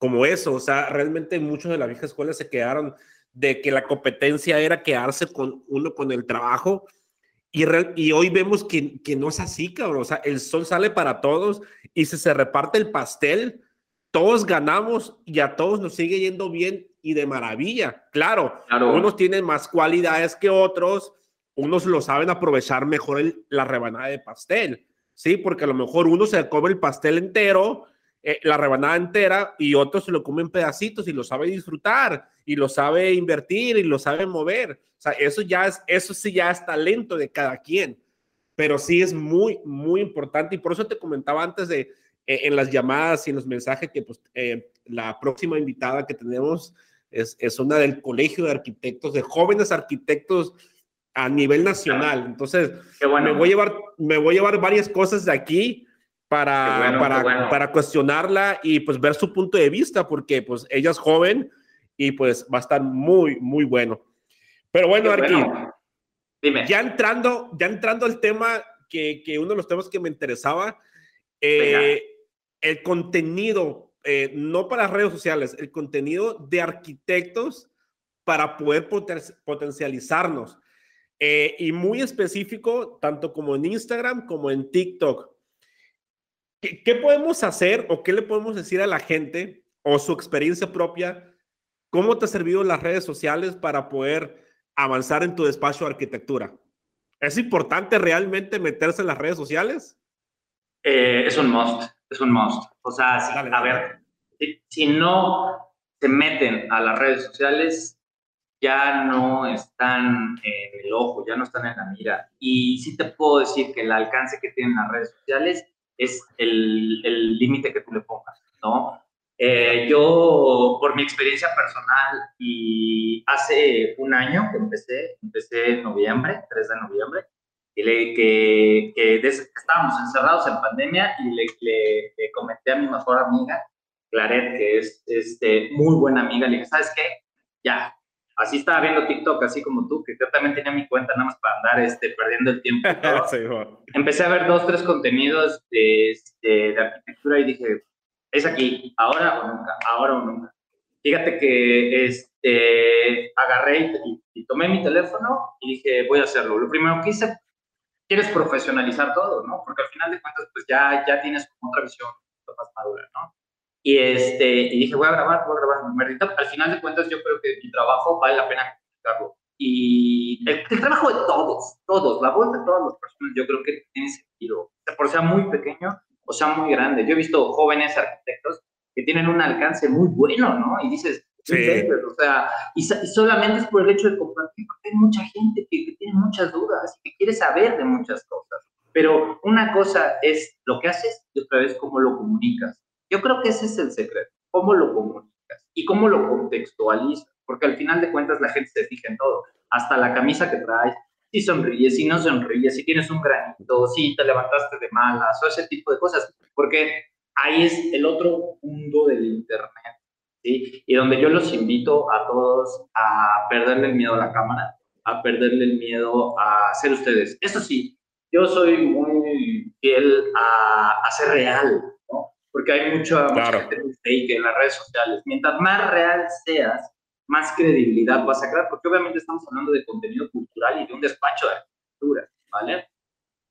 como 0.05 0.23
eso, 0.23 0.53
o 0.53 0.59
sea, 0.59 0.89
realmente 0.89 1.39
muchos 1.39 1.71
de 1.71 1.79
la 1.79 1.87
vieja 1.87 2.05
escuela 2.05 2.31
se 2.31 2.47
quedaron 2.47 2.93
de 3.33 3.59
que 3.59 3.71
la 3.71 3.83
competencia 3.83 4.59
era 4.59 4.83
quedarse 4.83 5.25
con 5.25 5.63
uno 5.67 5.95
con 5.95 6.11
el 6.11 6.27
trabajo, 6.27 6.85
y, 7.51 7.65
y 7.95 8.11
hoy 8.11 8.29
vemos 8.29 8.63
que, 8.63 9.01
que 9.01 9.15
no 9.15 9.29
es 9.29 9.39
así, 9.39 9.73
cabrón, 9.73 10.03
o 10.03 10.05
sea, 10.05 10.17
el 10.17 10.39
sol 10.39 10.63
sale 10.67 10.91
para 10.91 11.21
todos, 11.21 11.63
y 11.95 12.05
si 12.05 12.17
se 12.17 12.35
reparte 12.35 12.77
el 12.77 12.91
pastel, 12.91 13.61
todos 14.11 14.45
ganamos 14.45 15.17
y 15.25 15.39
a 15.39 15.55
todos 15.55 15.79
nos 15.79 15.95
sigue 15.95 16.19
yendo 16.19 16.51
bien 16.51 16.87
y 17.01 17.15
de 17.15 17.25
maravilla. 17.25 18.05
Claro, 18.11 18.61
claro. 18.67 18.93
unos 18.93 19.15
tienen 19.15 19.43
más 19.43 19.67
cualidades 19.67 20.35
que 20.35 20.51
otros, 20.51 21.13
unos 21.55 21.87
lo 21.87 21.99
saben 21.99 22.29
aprovechar 22.29 22.85
mejor 22.85 23.23
la 23.49 23.65
rebanada 23.65 24.07
de 24.07 24.19
pastel, 24.19 24.85
¿sí? 25.15 25.37
Porque 25.37 25.63
a 25.63 25.67
lo 25.67 25.73
mejor 25.73 26.07
uno 26.07 26.27
se 26.27 26.47
come 26.47 26.69
el 26.69 26.77
pastel 26.77 27.17
entero, 27.17 27.85
eh, 28.27 28.39
la 28.41 28.57
rebanada 28.57 28.95
entera, 28.95 29.55
y 29.59 29.75
otros 29.75 30.05
se 30.05 30.11
lo 30.11 30.23
comen 30.23 30.49
pedacitos 30.49 31.07
y 31.07 31.13
lo 31.13 31.23
sabe 31.23 31.45
disfrutar, 31.45 32.27
y 32.43 32.55
lo 32.55 32.67
sabe 32.67 33.13
invertir, 33.13 33.77
y 33.77 33.83
lo 33.83 33.99
sabe 33.99 34.25
mover. 34.25 34.71
O 34.71 35.01
sea, 35.01 35.11
eso 35.11 35.43
ya 35.43 35.67
es, 35.67 35.79
eso 35.85 36.11
sí 36.15 36.33
ya 36.33 36.49
es 36.49 36.65
talento 36.65 37.17
de 37.17 37.29
cada 37.29 37.57
quien, 37.57 38.01
pero 38.55 38.79
sí 38.79 39.03
es 39.03 39.13
muy, 39.13 39.59
muy 39.63 40.01
importante, 40.01 40.55
y 40.55 40.57
por 40.57 40.71
eso 40.71 40.87
te 40.87 40.97
comentaba 40.97 41.43
antes 41.43 41.67
de, 41.67 41.81
eh, 42.25 42.39
en 42.41 42.55
las 42.55 42.71
llamadas 42.71 43.27
y 43.27 43.29
en 43.29 43.35
los 43.35 43.45
mensajes, 43.45 43.91
que 43.91 44.01
pues 44.01 44.19
eh, 44.33 44.71
la 44.85 45.19
próxima 45.19 45.59
invitada 45.59 46.07
que 46.07 46.15
tenemos 46.15 46.73
es, 47.11 47.37
es 47.37 47.59
una 47.59 47.77
del 47.77 48.01
Colegio 48.01 48.45
de 48.45 48.51
Arquitectos, 48.53 49.13
de 49.13 49.21
jóvenes 49.21 49.71
arquitectos, 49.71 50.55
a 51.13 51.29
nivel 51.29 51.63
nacional. 51.63 52.23
Entonces, 52.25 52.71
me, 53.01 53.33
voy 53.33 53.49
a 53.49 53.51
llevar, 53.51 53.75
me 53.99 54.17
voy 54.17 54.33
a 54.33 54.39
llevar 54.39 54.59
varias 54.59 54.89
cosas 54.89 55.25
de 55.25 55.31
aquí 55.31 55.87
para, 56.27 56.97
para, 56.99 57.49
para, 57.49 57.71
cuestionarla 57.71 58.59
y 58.63 58.79
pues 58.79 58.99
ver 58.99 59.13
su 59.13 59.31
punto 59.31 59.57
de 59.57 59.69
vista, 59.69 60.07
porque 60.07 60.41
pues 60.41 60.65
ella 60.69 60.91
es 60.91 60.97
joven 60.97 61.51
y 61.97 62.11
pues 62.11 62.45
va 62.51 62.57
a 62.57 62.61
estar 62.61 62.81
muy, 62.81 63.37
muy 63.39 63.63
bueno. 63.63 64.01
Pero 64.71 64.87
bueno, 64.87 65.11
Arqui, 65.11 65.35
Dime. 66.41 66.65
ya 66.67 66.81
entrando, 66.81 67.51
ya 67.57 67.67
entrando 67.67 68.05
al 68.05 68.19
tema 68.19 68.63
que, 68.89 69.23
que 69.23 69.39
uno 69.39 69.49
de 69.49 69.55
los 69.55 69.67
temas 69.67 69.87
que 69.87 69.99
me 69.99 70.09
interesaba, 70.09 70.79
eh, 71.39 72.01
el 72.61 72.81
contenido, 72.81 73.93
eh, 74.03 74.31
no 74.33 74.67
para 74.67 74.87
redes 74.87 75.11
sociales, 75.11 75.55
el 75.59 75.71
contenido 75.71 76.33
de 76.49 76.61
arquitectos 76.61 77.69
para 78.23 78.57
poder 78.57 78.89
potencializarnos. 78.89 80.57
Eh, 81.19 81.55
y 81.59 81.71
muy 81.71 82.01
específico, 82.01 82.97
tanto 83.01 83.31
como 83.31 83.55
en 83.55 83.65
Instagram 83.65 84.25
como 84.25 84.51
en 84.51 84.69
TikTok. 84.71 85.34
¿Qué, 86.65 86.81
¿Qué, 86.81 86.95
podemos 86.95 87.43
hacer 87.43 87.85
o 87.89 88.01
qué 88.01 88.11
le 88.11 88.23
podemos 88.23 88.55
decir 88.55 88.81
a 88.81 88.87
la 88.87 88.97
gente 88.97 89.63
o 89.83 89.99
su 89.99 90.13
experiencia 90.13 90.71
propia? 90.71 91.31
¿Cómo 91.91 92.17
te 92.17 92.25
ha 92.25 92.27
servido 92.27 92.63
las 92.63 92.81
redes 92.81 93.03
sociales 93.03 93.55
para 93.55 93.87
poder 93.87 94.43
avanzar 94.75 95.21
en 95.21 95.35
tu 95.35 95.45
despacho 95.45 95.85
de 95.85 95.91
arquitectura? 95.91 96.55
¿Es 97.19 97.37
importante 97.37 97.99
realmente 97.99 98.57
meterse 98.57 99.01
en 99.01 99.07
las 99.07 99.19
redes 99.19 99.37
sociales? 99.37 99.95
Eh, 100.83 101.25
es 101.27 101.37
un 101.37 101.51
must, 101.51 101.83
es 102.09 102.19
un 102.19 102.31
must. 102.31 102.63
O 102.81 102.89
sea, 102.89 103.19
si, 103.19 103.37
a 103.37 103.61
ver, 103.61 103.99
si, 104.39 104.59
si 104.67 104.87
no 104.87 105.71
se 106.01 106.09
meten 106.09 106.71
a 106.71 106.81
las 106.81 106.97
redes 106.97 107.25
sociales, 107.25 107.99
ya 108.59 109.03
no 109.03 109.45
están 109.45 110.35
en 110.43 110.85
el 110.85 110.91
ojo, 110.93 111.23
ya 111.27 111.35
no 111.35 111.43
están 111.43 111.67
en 111.67 111.77
la 111.77 111.85
mira. 111.95 112.31
Y 112.39 112.79
sí 112.79 112.97
te 112.97 113.05
puedo 113.05 113.39
decir 113.39 113.71
que 113.71 113.81
el 113.81 113.91
alcance 113.91 114.39
que 114.41 114.49
tienen 114.49 114.75
las 114.75 114.91
redes 114.91 115.11
sociales 115.19 115.63
es 115.97 116.21
el 116.37 117.37
límite 117.37 117.73
que 117.73 117.81
tú 117.81 117.91
le 117.93 118.01
pongas, 118.01 118.41
¿no? 118.61 119.05
Eh, 119.37 119.87
yo, 119.89 120.77
por 120.79 120.95
mi 120.95 121.03
experiencia 121.03 121.49
personal, 121.55 122.29
y 122.39 123.21
hace 123.27 123.95
un 123.97 124.13
año 124.13 124.49
que 124.51 124.57
empecé, 124.57 125.17
empecé 125.21 125.71
en 125.71 125.83
noviembre, 125.83 126.41
3 126.49 126.69
de 126.69 126.75
noviembre, 126.77 127.25
y 127.75 127.83
le, 127.83 128.13
que, 128.13 128.93
que, 128.95 129.27
estábamos 129.27 129.99
encerrados 129.99 130.47
en 130.47 130.61
pandemia 130.61 131.15
y 131.19 131.31
le, 131.31 131.45
le, 132.17 132.31
comenté 132.31 132.71
a 132.71 132.77
mi 132.77 132.87
mejor 132.87 133.19
amiga, 133.19 133.61
Claret, 134.09 134.57
que 134.57 134.77
es 134.77 135.03
este, 135.07 135.71
muy 135.73 135.95
buena 135.95 136.21
amiga, 136.21 136.47
le 136.47 136.59
dije, 136.59 136.69
¿sabes 136.69 136.93
qué? 136.95 137.01
Ya, 137.65 137.93
así 138.35 138.57
estaba 138.57 138.81
viendo 138.81 139.07
TikTok, 139.07 139.43
así 139.43 139.61
como 139.61 139.87
tú, 139.87 140.03
que 140.03 140.15
yo 140.19 140.29
también 140.29 140.55
tenía 140.55 140.71
mi 140.71 140.87
cuenta 140.87 141.13
nada 141.13 141.25
más 141.25 141.39
para 141.39 141.55
andar 141.57 141.79
este, 141.81 142.09
perdiendo 142.09 142.51
el 142.51 142.61
tiempo. 142.61 142.87
Empecé 143.93 144.23
a 144.23 144.29
ver 144.29 144.47
dos, 144.47 144.65
tres 144.67 144.83
contenidos 144.83 145.63
de, 145.69 146.11
este, 146.11 146.47
de, 146.73 146.79
arquitectura 146.79 147.39
y 147.39 147.43
dije, 147.45 147.83
es 148.31 148.45
aquí, 148.45 148.93
ahora 148.97 149.41
o 149.41 149.47
nunca, 149.47 149.77
ahora 149.87 150.13
o 150.15 150.21
nunca. 150.21 150.53
Fíjate 151.01 151.37
que 151.37 152.05
este, 152.05 153.31
agarré 153.35 153.91
y, 154.33 154.45
tomé 154.47 154.67
mi 154.67 154.83
teléfono 154.83 155.55
y 155.59 155.75
dije, 155.75 156.07
voy 156.07 156.19
a 156.19 156.23
hacerlo. 156.23 156.59
Lo 156.59 156.69
primero 156.69 157.01
que 157.03 157.09
hice, 157.09 157.39
quieres 158.07 158.29
profesionalizar 158.29 159.13
todo, 159.13 159.45
¿no? 159.47 159.63
Porque 159.65 159.81
al 159.81 159.87
final 159.89 160.11
de 160.11 160.21
cuentas, 160.21 160.47
pues 160.53 160.65
ya, 160.67 161.03
ya 161.07 161.21
tienes 161.21 161.49
como 161.49 161.71
otra 161.71 161.83
visión 161.83 162.09
más 162.55 162.71
madura, 162.75 163.09
¿no? 163.13 163.33
Y, 163.85 163.99
este, 163.99 164.47
y 164.73 164.79
dije, 164.79 164.95
voy 164.95 165.07
a 165.07 165.11
grabar, 165.11 165.45
voy 165.47 165.57
a 165.57 165.61
grabar. 165.61 166.35
Al 166.37 166.45
final 166.47 166.71
de 166.71 166.81
cuentas, 166.81 167.07
yo 167.07 167.21
creo 167.21 167.39
que 167.39 167.59
mi 167.63 167.69
trabajo 167.69 168.19
vale 168.19 168.35
la 168.35 168.49
pena 168.49 168.63
comunicarlo. 168.79 169.37
Y 169.59 170.43
el, 170.49 170.63
el, 170.67 170.79
trabajo 170.79 171.09
de 171.09 171.25
todos, 171.27 171.77
todos, 171.85 172.19
la 172.23 172.31
voz 172.31 172.51
de 172.51 172.65
todas 172.65 172.81
las 172.81 172.99
personas, 172.99 173.33
yo 173.35 173.45
creo 173.45 173.63
que 173.63 173.83
tiene 173.93 174.09
sentido. 174.09 174.71
Por 174.97 175.07
sea 175.07 175.21
muy 175.21 175.51
pequeño 175.51 176.01
o 176.25 176.33
sea 176.33 176.47
muy 176.55 176.71
grande. 176.71 177.05
Yo 177.05 177.13
he 177.13 177.17
visto 177.17 177.53
jóvenes 177.53 177.95
arquitectos 177.95 178.61
que 178.95 179.03
tienen 179.03 179.27
un 179.27 179.39
alcance 179.39 179.87
muy 179.87 180.07
bueno, 180.07 180.57
¿no? 180.57 180.77
Y 180.83 180.89
dices, 180.89 181.23
sí. 181.43 181.53
o 181.53 182.15
sea, 182.17 182.49
y, 182.73 182.83
solamente 182.83 183.59
es 183.59 183.67
por 183.67 183.83
el 183.83 183.91
hecho 183.91 184.09
de 184.09 184.17
compartir, 184.17 184.65
porque 184.67 184.89
hay 184.89 184.95
mucha 184.95 185.21
gente 185.25 185.67
que, 185.69 185.85
que, 185.85 185.95
tiene 185.97 186.13
muchas 186.17 186.51
dudas 186.51 186.99
y 187.03 187.11
que 187.11 187.17
quiere 187.17 187.33
saber 187.33 187.77
de 187.77 187.83
muchas 187.83 188.25
cosas. 188.25 188.61
Pero 188.93 189.39
una 189.43 189.73
cosa 189.73 190.15
es 190.21 190.57
lo 190.65 190.79
que 190.79 190.87
haces 190.87 191.23
y 191.33 191.41
otra 191.41 191.59
vez 191.59 191.75
cómo 191.75 191.99
lo 191.99 192.17
comunicas. 192.17 192.79
Yo 193.09 193.21
creo 193.21 193.41
que 193.41 193.49
ese 193.49 193.65
es 193.65 193.77
el 193.77 193.91
secreto, 193.91 194.31
cómo 194.51 194.73
lo 194.73 194.93
comunicas 194.93 195.67
y 195.73 195.85
cómo 195.85 196.07
lo 196.07 196.27
contextualizas, 196.27 197.27
porque 197.45 197.67
al 197.67 197.77
final 197.77 198.01
de 198.01 198.11
cuentas 198.11 198.41
la 198.41 198.49
gente 198.49 198.69
se 198.73 198.85
fija 198.85 199.09
en 199.09 199.17
todo, 199.17 199.43
hasta 199.69 199.97
la 199.97 200.13
camisa 200.13 200.49
que 200.49 200.57
traes, 200.57 200.95
si 201.31 201.41
sonríes, 201.41 201.97
si 201.97 202.07
no 202.07 202.17
sonríes, 202.17 202.75
si 202.75 202.85
tienes 202.85 203.09
un 203.11 203.21
granito, 203.21 203.87
si 203.87 204.15
te 204.15 204.23
levantaste 204.23 204.79
de 204.79 204.87
malas 204.91 205.37
o 205.43 205.47
ese 205.47 205.67
tipo 205.67 205.91
de 205.91 205.99
cosas, 205.99 206.33
porque 206.53 207.03
ahí 207.35 207.63
es 207.63 207.93
el 207.93 208.05
otro 208.05 208.57
mundo 208.61 209.07
del 209.07 209.25
Internet, 209.25 209.99
¿sí? 210.41 210.83
Y 210.85 210.95
donde 210.95 211.19
yo 211.19 211.29
los 211.29 211.53
invito 211.53 212.11
a 212.11 212.25
todos 212.25 212.85
a 212.95 213.47
perderle 213.49 213.87
el 213.87 213.95
miedo 213.95 214.13
a 214.13 214.17
la 214.17 214.31
cámara, 214.31 214.75
a 215.03 215.21
perderle 215.21 215.65
el 215.65 215.77
miedo 215.77 216.39
a 216.39 216.73
ser 216.73 216.93
ustedes. 216.93 217.37
Eso 217.41 217.59
sí, 217.59 217.97
yo 218.31 218.45
soy 218.45 218.77
muy 218.77 219.73
fiel 219.81 220.23
a, 220.37 221.01
a 221.03 221.11
ser 221.11 221.33
real. 221.33 221.83
Porque 222.55 222.71
hay 222.71 222.97
mucha, 222.97 223.27
claro. 223.33 223.63
mucha 223.63 223.75
gente 223.75 223.97
fake 224.01 224.29
en 224.29 224.43
las 224.43 224.55
redes 224.55 224.75
sociales. 224.75 225.21
Mientras 225.25 225.59
más 225.59 225.91
real 225.91 226.25
seas, 226.45 226.89
más 227.27 227.51
credibilidad 227.57 228.23
vas 228.23 228.41
a 228.41 228.49
crear, 228.49 228.67
porque 228.69 228.87
obviamente 228.87 229.17
estamos 229.17 229.45
hablando 229.49 229.73
de 229.73 229.83
contenido 229.83 230.31
cultural 230.31 230.81
y 230.81 230.87
de 230.87 230.93
un 230.93 231.01
despacho 231.01 231.47
de 231.47 231.53
arquitectura, 231.53 232.29
¿vale? 232.53 232.87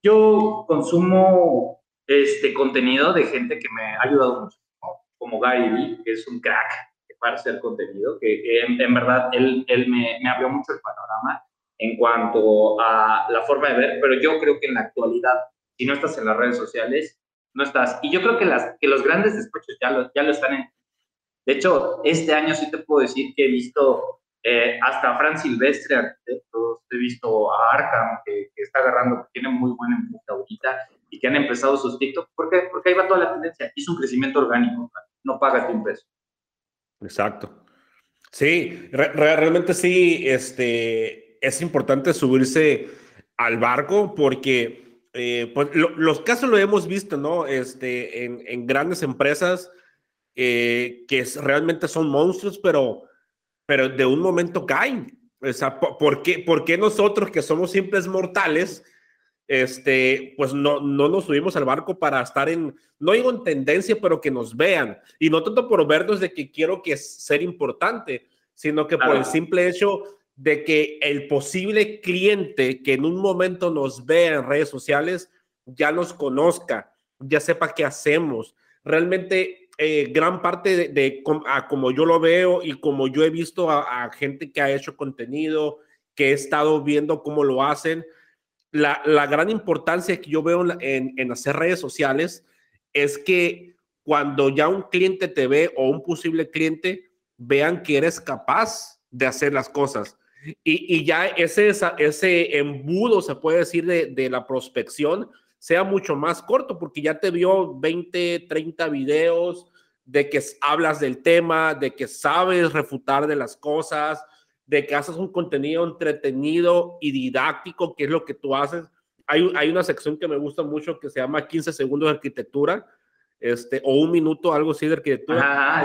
Yo 0.02 0.64
consumo 0.66 1.84
este 2.06 2.54
contenido 2.54 3.12
de 3.12 3.24
gente 3.24 3.58
que 3.58 3.68
me 3.76 3.94
ha 3.94 4.04
ayudado 4.04 4.40
mucho, 4.40 4.58
como 5.18 5.38
Gary 5.38 6.00
que 6.02 6.12
es 6.12 6.26
un 6.26 6.40
crack 6.40 6.72
para 7.20 7.34
hacer 7.34 7.60
contenido, 7.60 8.18
que, 8.18 8.62
en, 8.62 8.94
verdad 8.94 9.28
él, 9.32 9.66
él 9.68 9.86
me, 9.86 10.18
me, 10.22 10.30
abrió 10.30 10.48
mucho 10.48 10.72
el 10.72 10.80
panorama 10.80 11.44
en 11.76 11.98
cuanto 11.98 12.80
a 12.80 13.26
la 13.28 13.42
forma 13.42 13.68
de 13.68 13.74
ver, 13.74 13.98
pero 14.00 14.18
yo 14.18 14.40
creo 14.40 14.58
que 14.58 14.66
en 14.68 14.74
la 14.74 14.80
actualidad, 14.80 15.40
si 15.76 15.84
no 15.84 15.92
estás 15.92 16.16
en 16.16 16.24
las 16.24 16.38
redes 16.38 16.56
sociales, 16.56 17.20
no 17.54 17.64
estás. 17.64 17.98
Y 18.02 18.12
yo 18.12 18.20
creo 18.20 18.38
que, 18.38 18.44
las, 18.44 18.76
que 18.80 18.88
los 18.88 19.02
grandes 19.02 19.34
despachos 19.34 19.76
ya 19.80 19.90
lo, 19.90 20.10
ya 20.14 20.22
lo 20.22 20.32
están 20.32 20.54
en. 20.54 20.70
De 21.46 21.54
hecho, 21.54 22.00
este 22.04 22.32
año 22.32 22.54
sí 22.54 22.70
te 22.70 22.78
puedo 22.78 23.02
decir 23.02 23.34
que 23.36 23.44
he 23.44 23.48
visto 23.48 24.20
eh, 24.42 24.78
hasta 24.82 25.16
Fran 25.16 25.38
Silvestre, 25.38 25.96
arquitectos, 25.96 26.80
he 26.90 26.96
visto 26.96 27.52
a 27.52 27.74
Arkham, 27.74 28.18
que, 28.24 28.50
está 28.56 28.80
agarrando, 28.80 29.22
que 29.24 29.40
tiene 29.40 29.48
muy 29.50 29.72
buena 29.72 29.96
empuje 29.96 30.24
ahorita, 30.28 30.88
y 31.10 31.18
que 31.18 31.26
han 31.26 31.36
empezado 31.36 31.76
sus 31.76 31.98
TikTok. 31.98 32.30
¿Por 32.34 32.50
qué? 32.50 32.68
Porque 32.70 32.90
ahí 32.90 32.94
va 32.94 33.06
toda 33.06 33.20
la 33.20 33.32
tendencia. 33.32 33.72
Es 33.74 33.88
un 33.88 33.96
crecimiento 33.96 34.40
orgánico, 34.40 34.90
no 35.22 35.38
pagas 35.38 35.68
de 35.68 35.74
un 35.74 35.84
peso. 35.84 36.04
Exacto. 37.00 37.64
Sí, 38.30 38.88
re 38.90 39.12
realmente 39.12 39.74
sí, 39.74 40.28
este, 40.28 41.38
es 41.46 41.62
importante 41.62 42.12
subirse 42.12 42.88
al 43.36 43.58
barco 43.58 44.14
porque 44.14 44.93
eh, 45.14 45.50
pues, 45.54 45.68
lo, 45.74 45.90
los 45.90 46.20
casos 46.20 46.50
lo 46.50 46.58
hemos 46.58 46.88
visto, 46.88 47.16
¿no? 47.16 47.46
Este, 47.46 48.24
en, 48.24 48.42
en 48.46 48.66
grandes 48.66 49.02
empresas 49.02 49.70
eh, 50.34 51.04
que 51.06 51.24
realmente 51.40 51.86
son 51.86 52.08
monstruos, 52.08 52.58
pero, 52.58 53.04
pero 53.64 53.88
de 53.88 54.04
un 54.04 54.18
momento 54.18 54.66
caen. 54.66 55.18
O 55.40 55.52
sea, 55.52 55.78
¿por 55.78 56.22
qué, 56.22 56.40
¿por 56.40 56.64
qué 56.64 56.76
nosotros 56.76 57.30
que 57.30 57.42
somos 57.42 57.70
simples 57.70 58.08
mortales, 58.08 58.82
este, 59.46 60.34
pues 60.36 60.52
no, 60.52 60.80
no 60.80 61.08
nos 61.08 61.26
subimos 61.26 61.54
al 61.54 61.64
barco 61.64 61.98
para 61.98 62.20
estar 62.20 62.48
en, 62.48 62.74
no 62.98 63.12
digo 63.12 63.30
en 63.30 63.44
tendencia, 63.44 63.96
pero 64.00 64.20
que 64.20 64.32
nos 64.32 64.56
vean. 64.56 64.98
Y 65.20 65.30
no 65.30 65.44
tanto 65.44 65.68
por 65.68 65.86
vernos 65.86 66.18
de 66.18 66.32
que 66.32 66.50
quiero 66.50 66.82
que 66.82 66.96
ser 66.96 67.40
importante, 67.42 68.26
sino 68.54 68.88
que 68.88 68.98
por 68.98 69.14
el 69.14 69.24
simple 69.24 69.68
hecho 69.68 70.02
de 70.36 70.64
que 70.64 70.98
el 71.00 71.28
posible 71.28 72.00
cliente 72.00 72.82
que 72.82 72.94
en 72.94 73.04
un 73.04 73.16
momento 73.16 73.70
nos 73.70 74.04
vea 74.04 74.34
en 74.34 74.46
redes 74.46 74.68
sociales 74.68 75.30
ya 75.66 75.92
nos 75.92 76.12
conozca, 76.12 76.92
ya 77.20 77.40
sepa 77.40 77.72
qué 77.74 77.84
hacemos. 77.84 78.54
Realmente 78.82 79.68
eh, 79.78 80.10
gran 80.12 80.42
parte 80.42 80.76
de, 80.76 80.88
de 80.88 81.22
como 81.68 81.90
yo 81.90 82.04
lo 82.04 82.20
veo 82.20 82.62
y 82.62 82.78
como 82.80 83.08
yo 83.08 83.24
he 83.24 83.30
visto 83.30 83.70
a, 83.70 84.04
a 84.04 84.12
gente 84.12 84.52
que 84.52 84.60
ha 84.60 84.70
hecho 84.70 84.96
contenido, 84.96 85.78
que 86.14 86.30
he 86.30 86.32
estado 86.32 86.82
viendo 86.82 87.22
cómo 87.22 87.44
lo 87.44 87.62
hacen, 87.62 88.04
la, 88.70 89.02
la, 89.04 89.26
gran 89.26 89.50
importancia 89.50 90.20
que 90.20 90.30
yo 90.30 90.42
veo 90.42 90.64
en, 90.80 91.14
en, 91.16 91.32
hacer 91.32 91.54
redes 91.54 91.78
sociales 91.78 92.44
es 92.92 93.18
que 93.18 93.76
cuando 94.02 94.48
ya 94.48 94.68
un 94.68 94.82
cliente 94.82 95.28
te 95.28 95.46
ve 95.46 95.72
o 95.76 95.88
un 95.88 96.02
posible 96.02 96.50
cliente 96.50 97.12
vean 97.36 97.82
que 97.82 97.96
eres 97.96 98.20
capaz 98.20 99.00
de 99.10 99.26
hacer 99.26 99.52
las 99.52 99.68
cosas. 99.68 100.18
Y, 100.44 100.56
y 100.96 101.04
ya 101.04 101.26
ese, 101.26 101.72
ese 101.98 102.58
embudo, 102.58 103.22
se 103.22 103.34
puede 103.34 103.58
decir, 103.58 103.86
de, 103.86 104.06
de, 104.06 104.28
la 104.28 104.46
prospección 104.46 105.30
sea 105.58 105.84
mucho 105.84 106.14
más 106.14 106.42
corto, 106.42 106.78
porque 106.78 107.00
ya 107.00 107.18
te 107.18 107.30
vio 107.30 107.78
20, 107.78 108.46
30 108.48 108.88
videos 108.88 109.70
de 110.04 110.28
que 110.28 110.42
hablas 110.60 111.00
del 111.00 111.22
tema, 111.22 111.74
de 111.74 111.94
que 111.94 112.06
sabes 112.06 112.72
refutar 112.72 113.26
de 113.26 113.36
las 113.36 113.56
cosas, 113.56 114.22
de 114.66 114.86
que 114.86 114.94
haces 114.94 115.16
un 115.16 115.32
contenido 115.32 115.84
entretenido 115.84 116.98
y 117.00 117.12
didáctico, 117.12 117.94
que 117.94 118.04
es 118.04 118.10
lo 118.10 118.24
que 118.24 118.34
tú 118.34 118.54
haces. 118.54 118.90
Hay, 119.26 119.50
hay 119.56 119.70
una 119.70 119.82
sección 119.82 120.18
que 120.18 120.28
me 120.28 120.36
gusta 120.36 120.62
mucho 120.62 121.00
que 121.00 121.08
se 121.08 121.20
llama 121.20 121.46
15 121.46 121.72
segundos 121.72 122.08
de 122.08 122.14
arquitectura, 122.14 122.86
este, 123.40 123.80
o 123.84 123.96
un 123.96 124.10
minuto, 124.10 124.52
algo 124.52 124.70
así 124.70 124.86
de 124.86 124.94
arquitectura, 124.94 125.84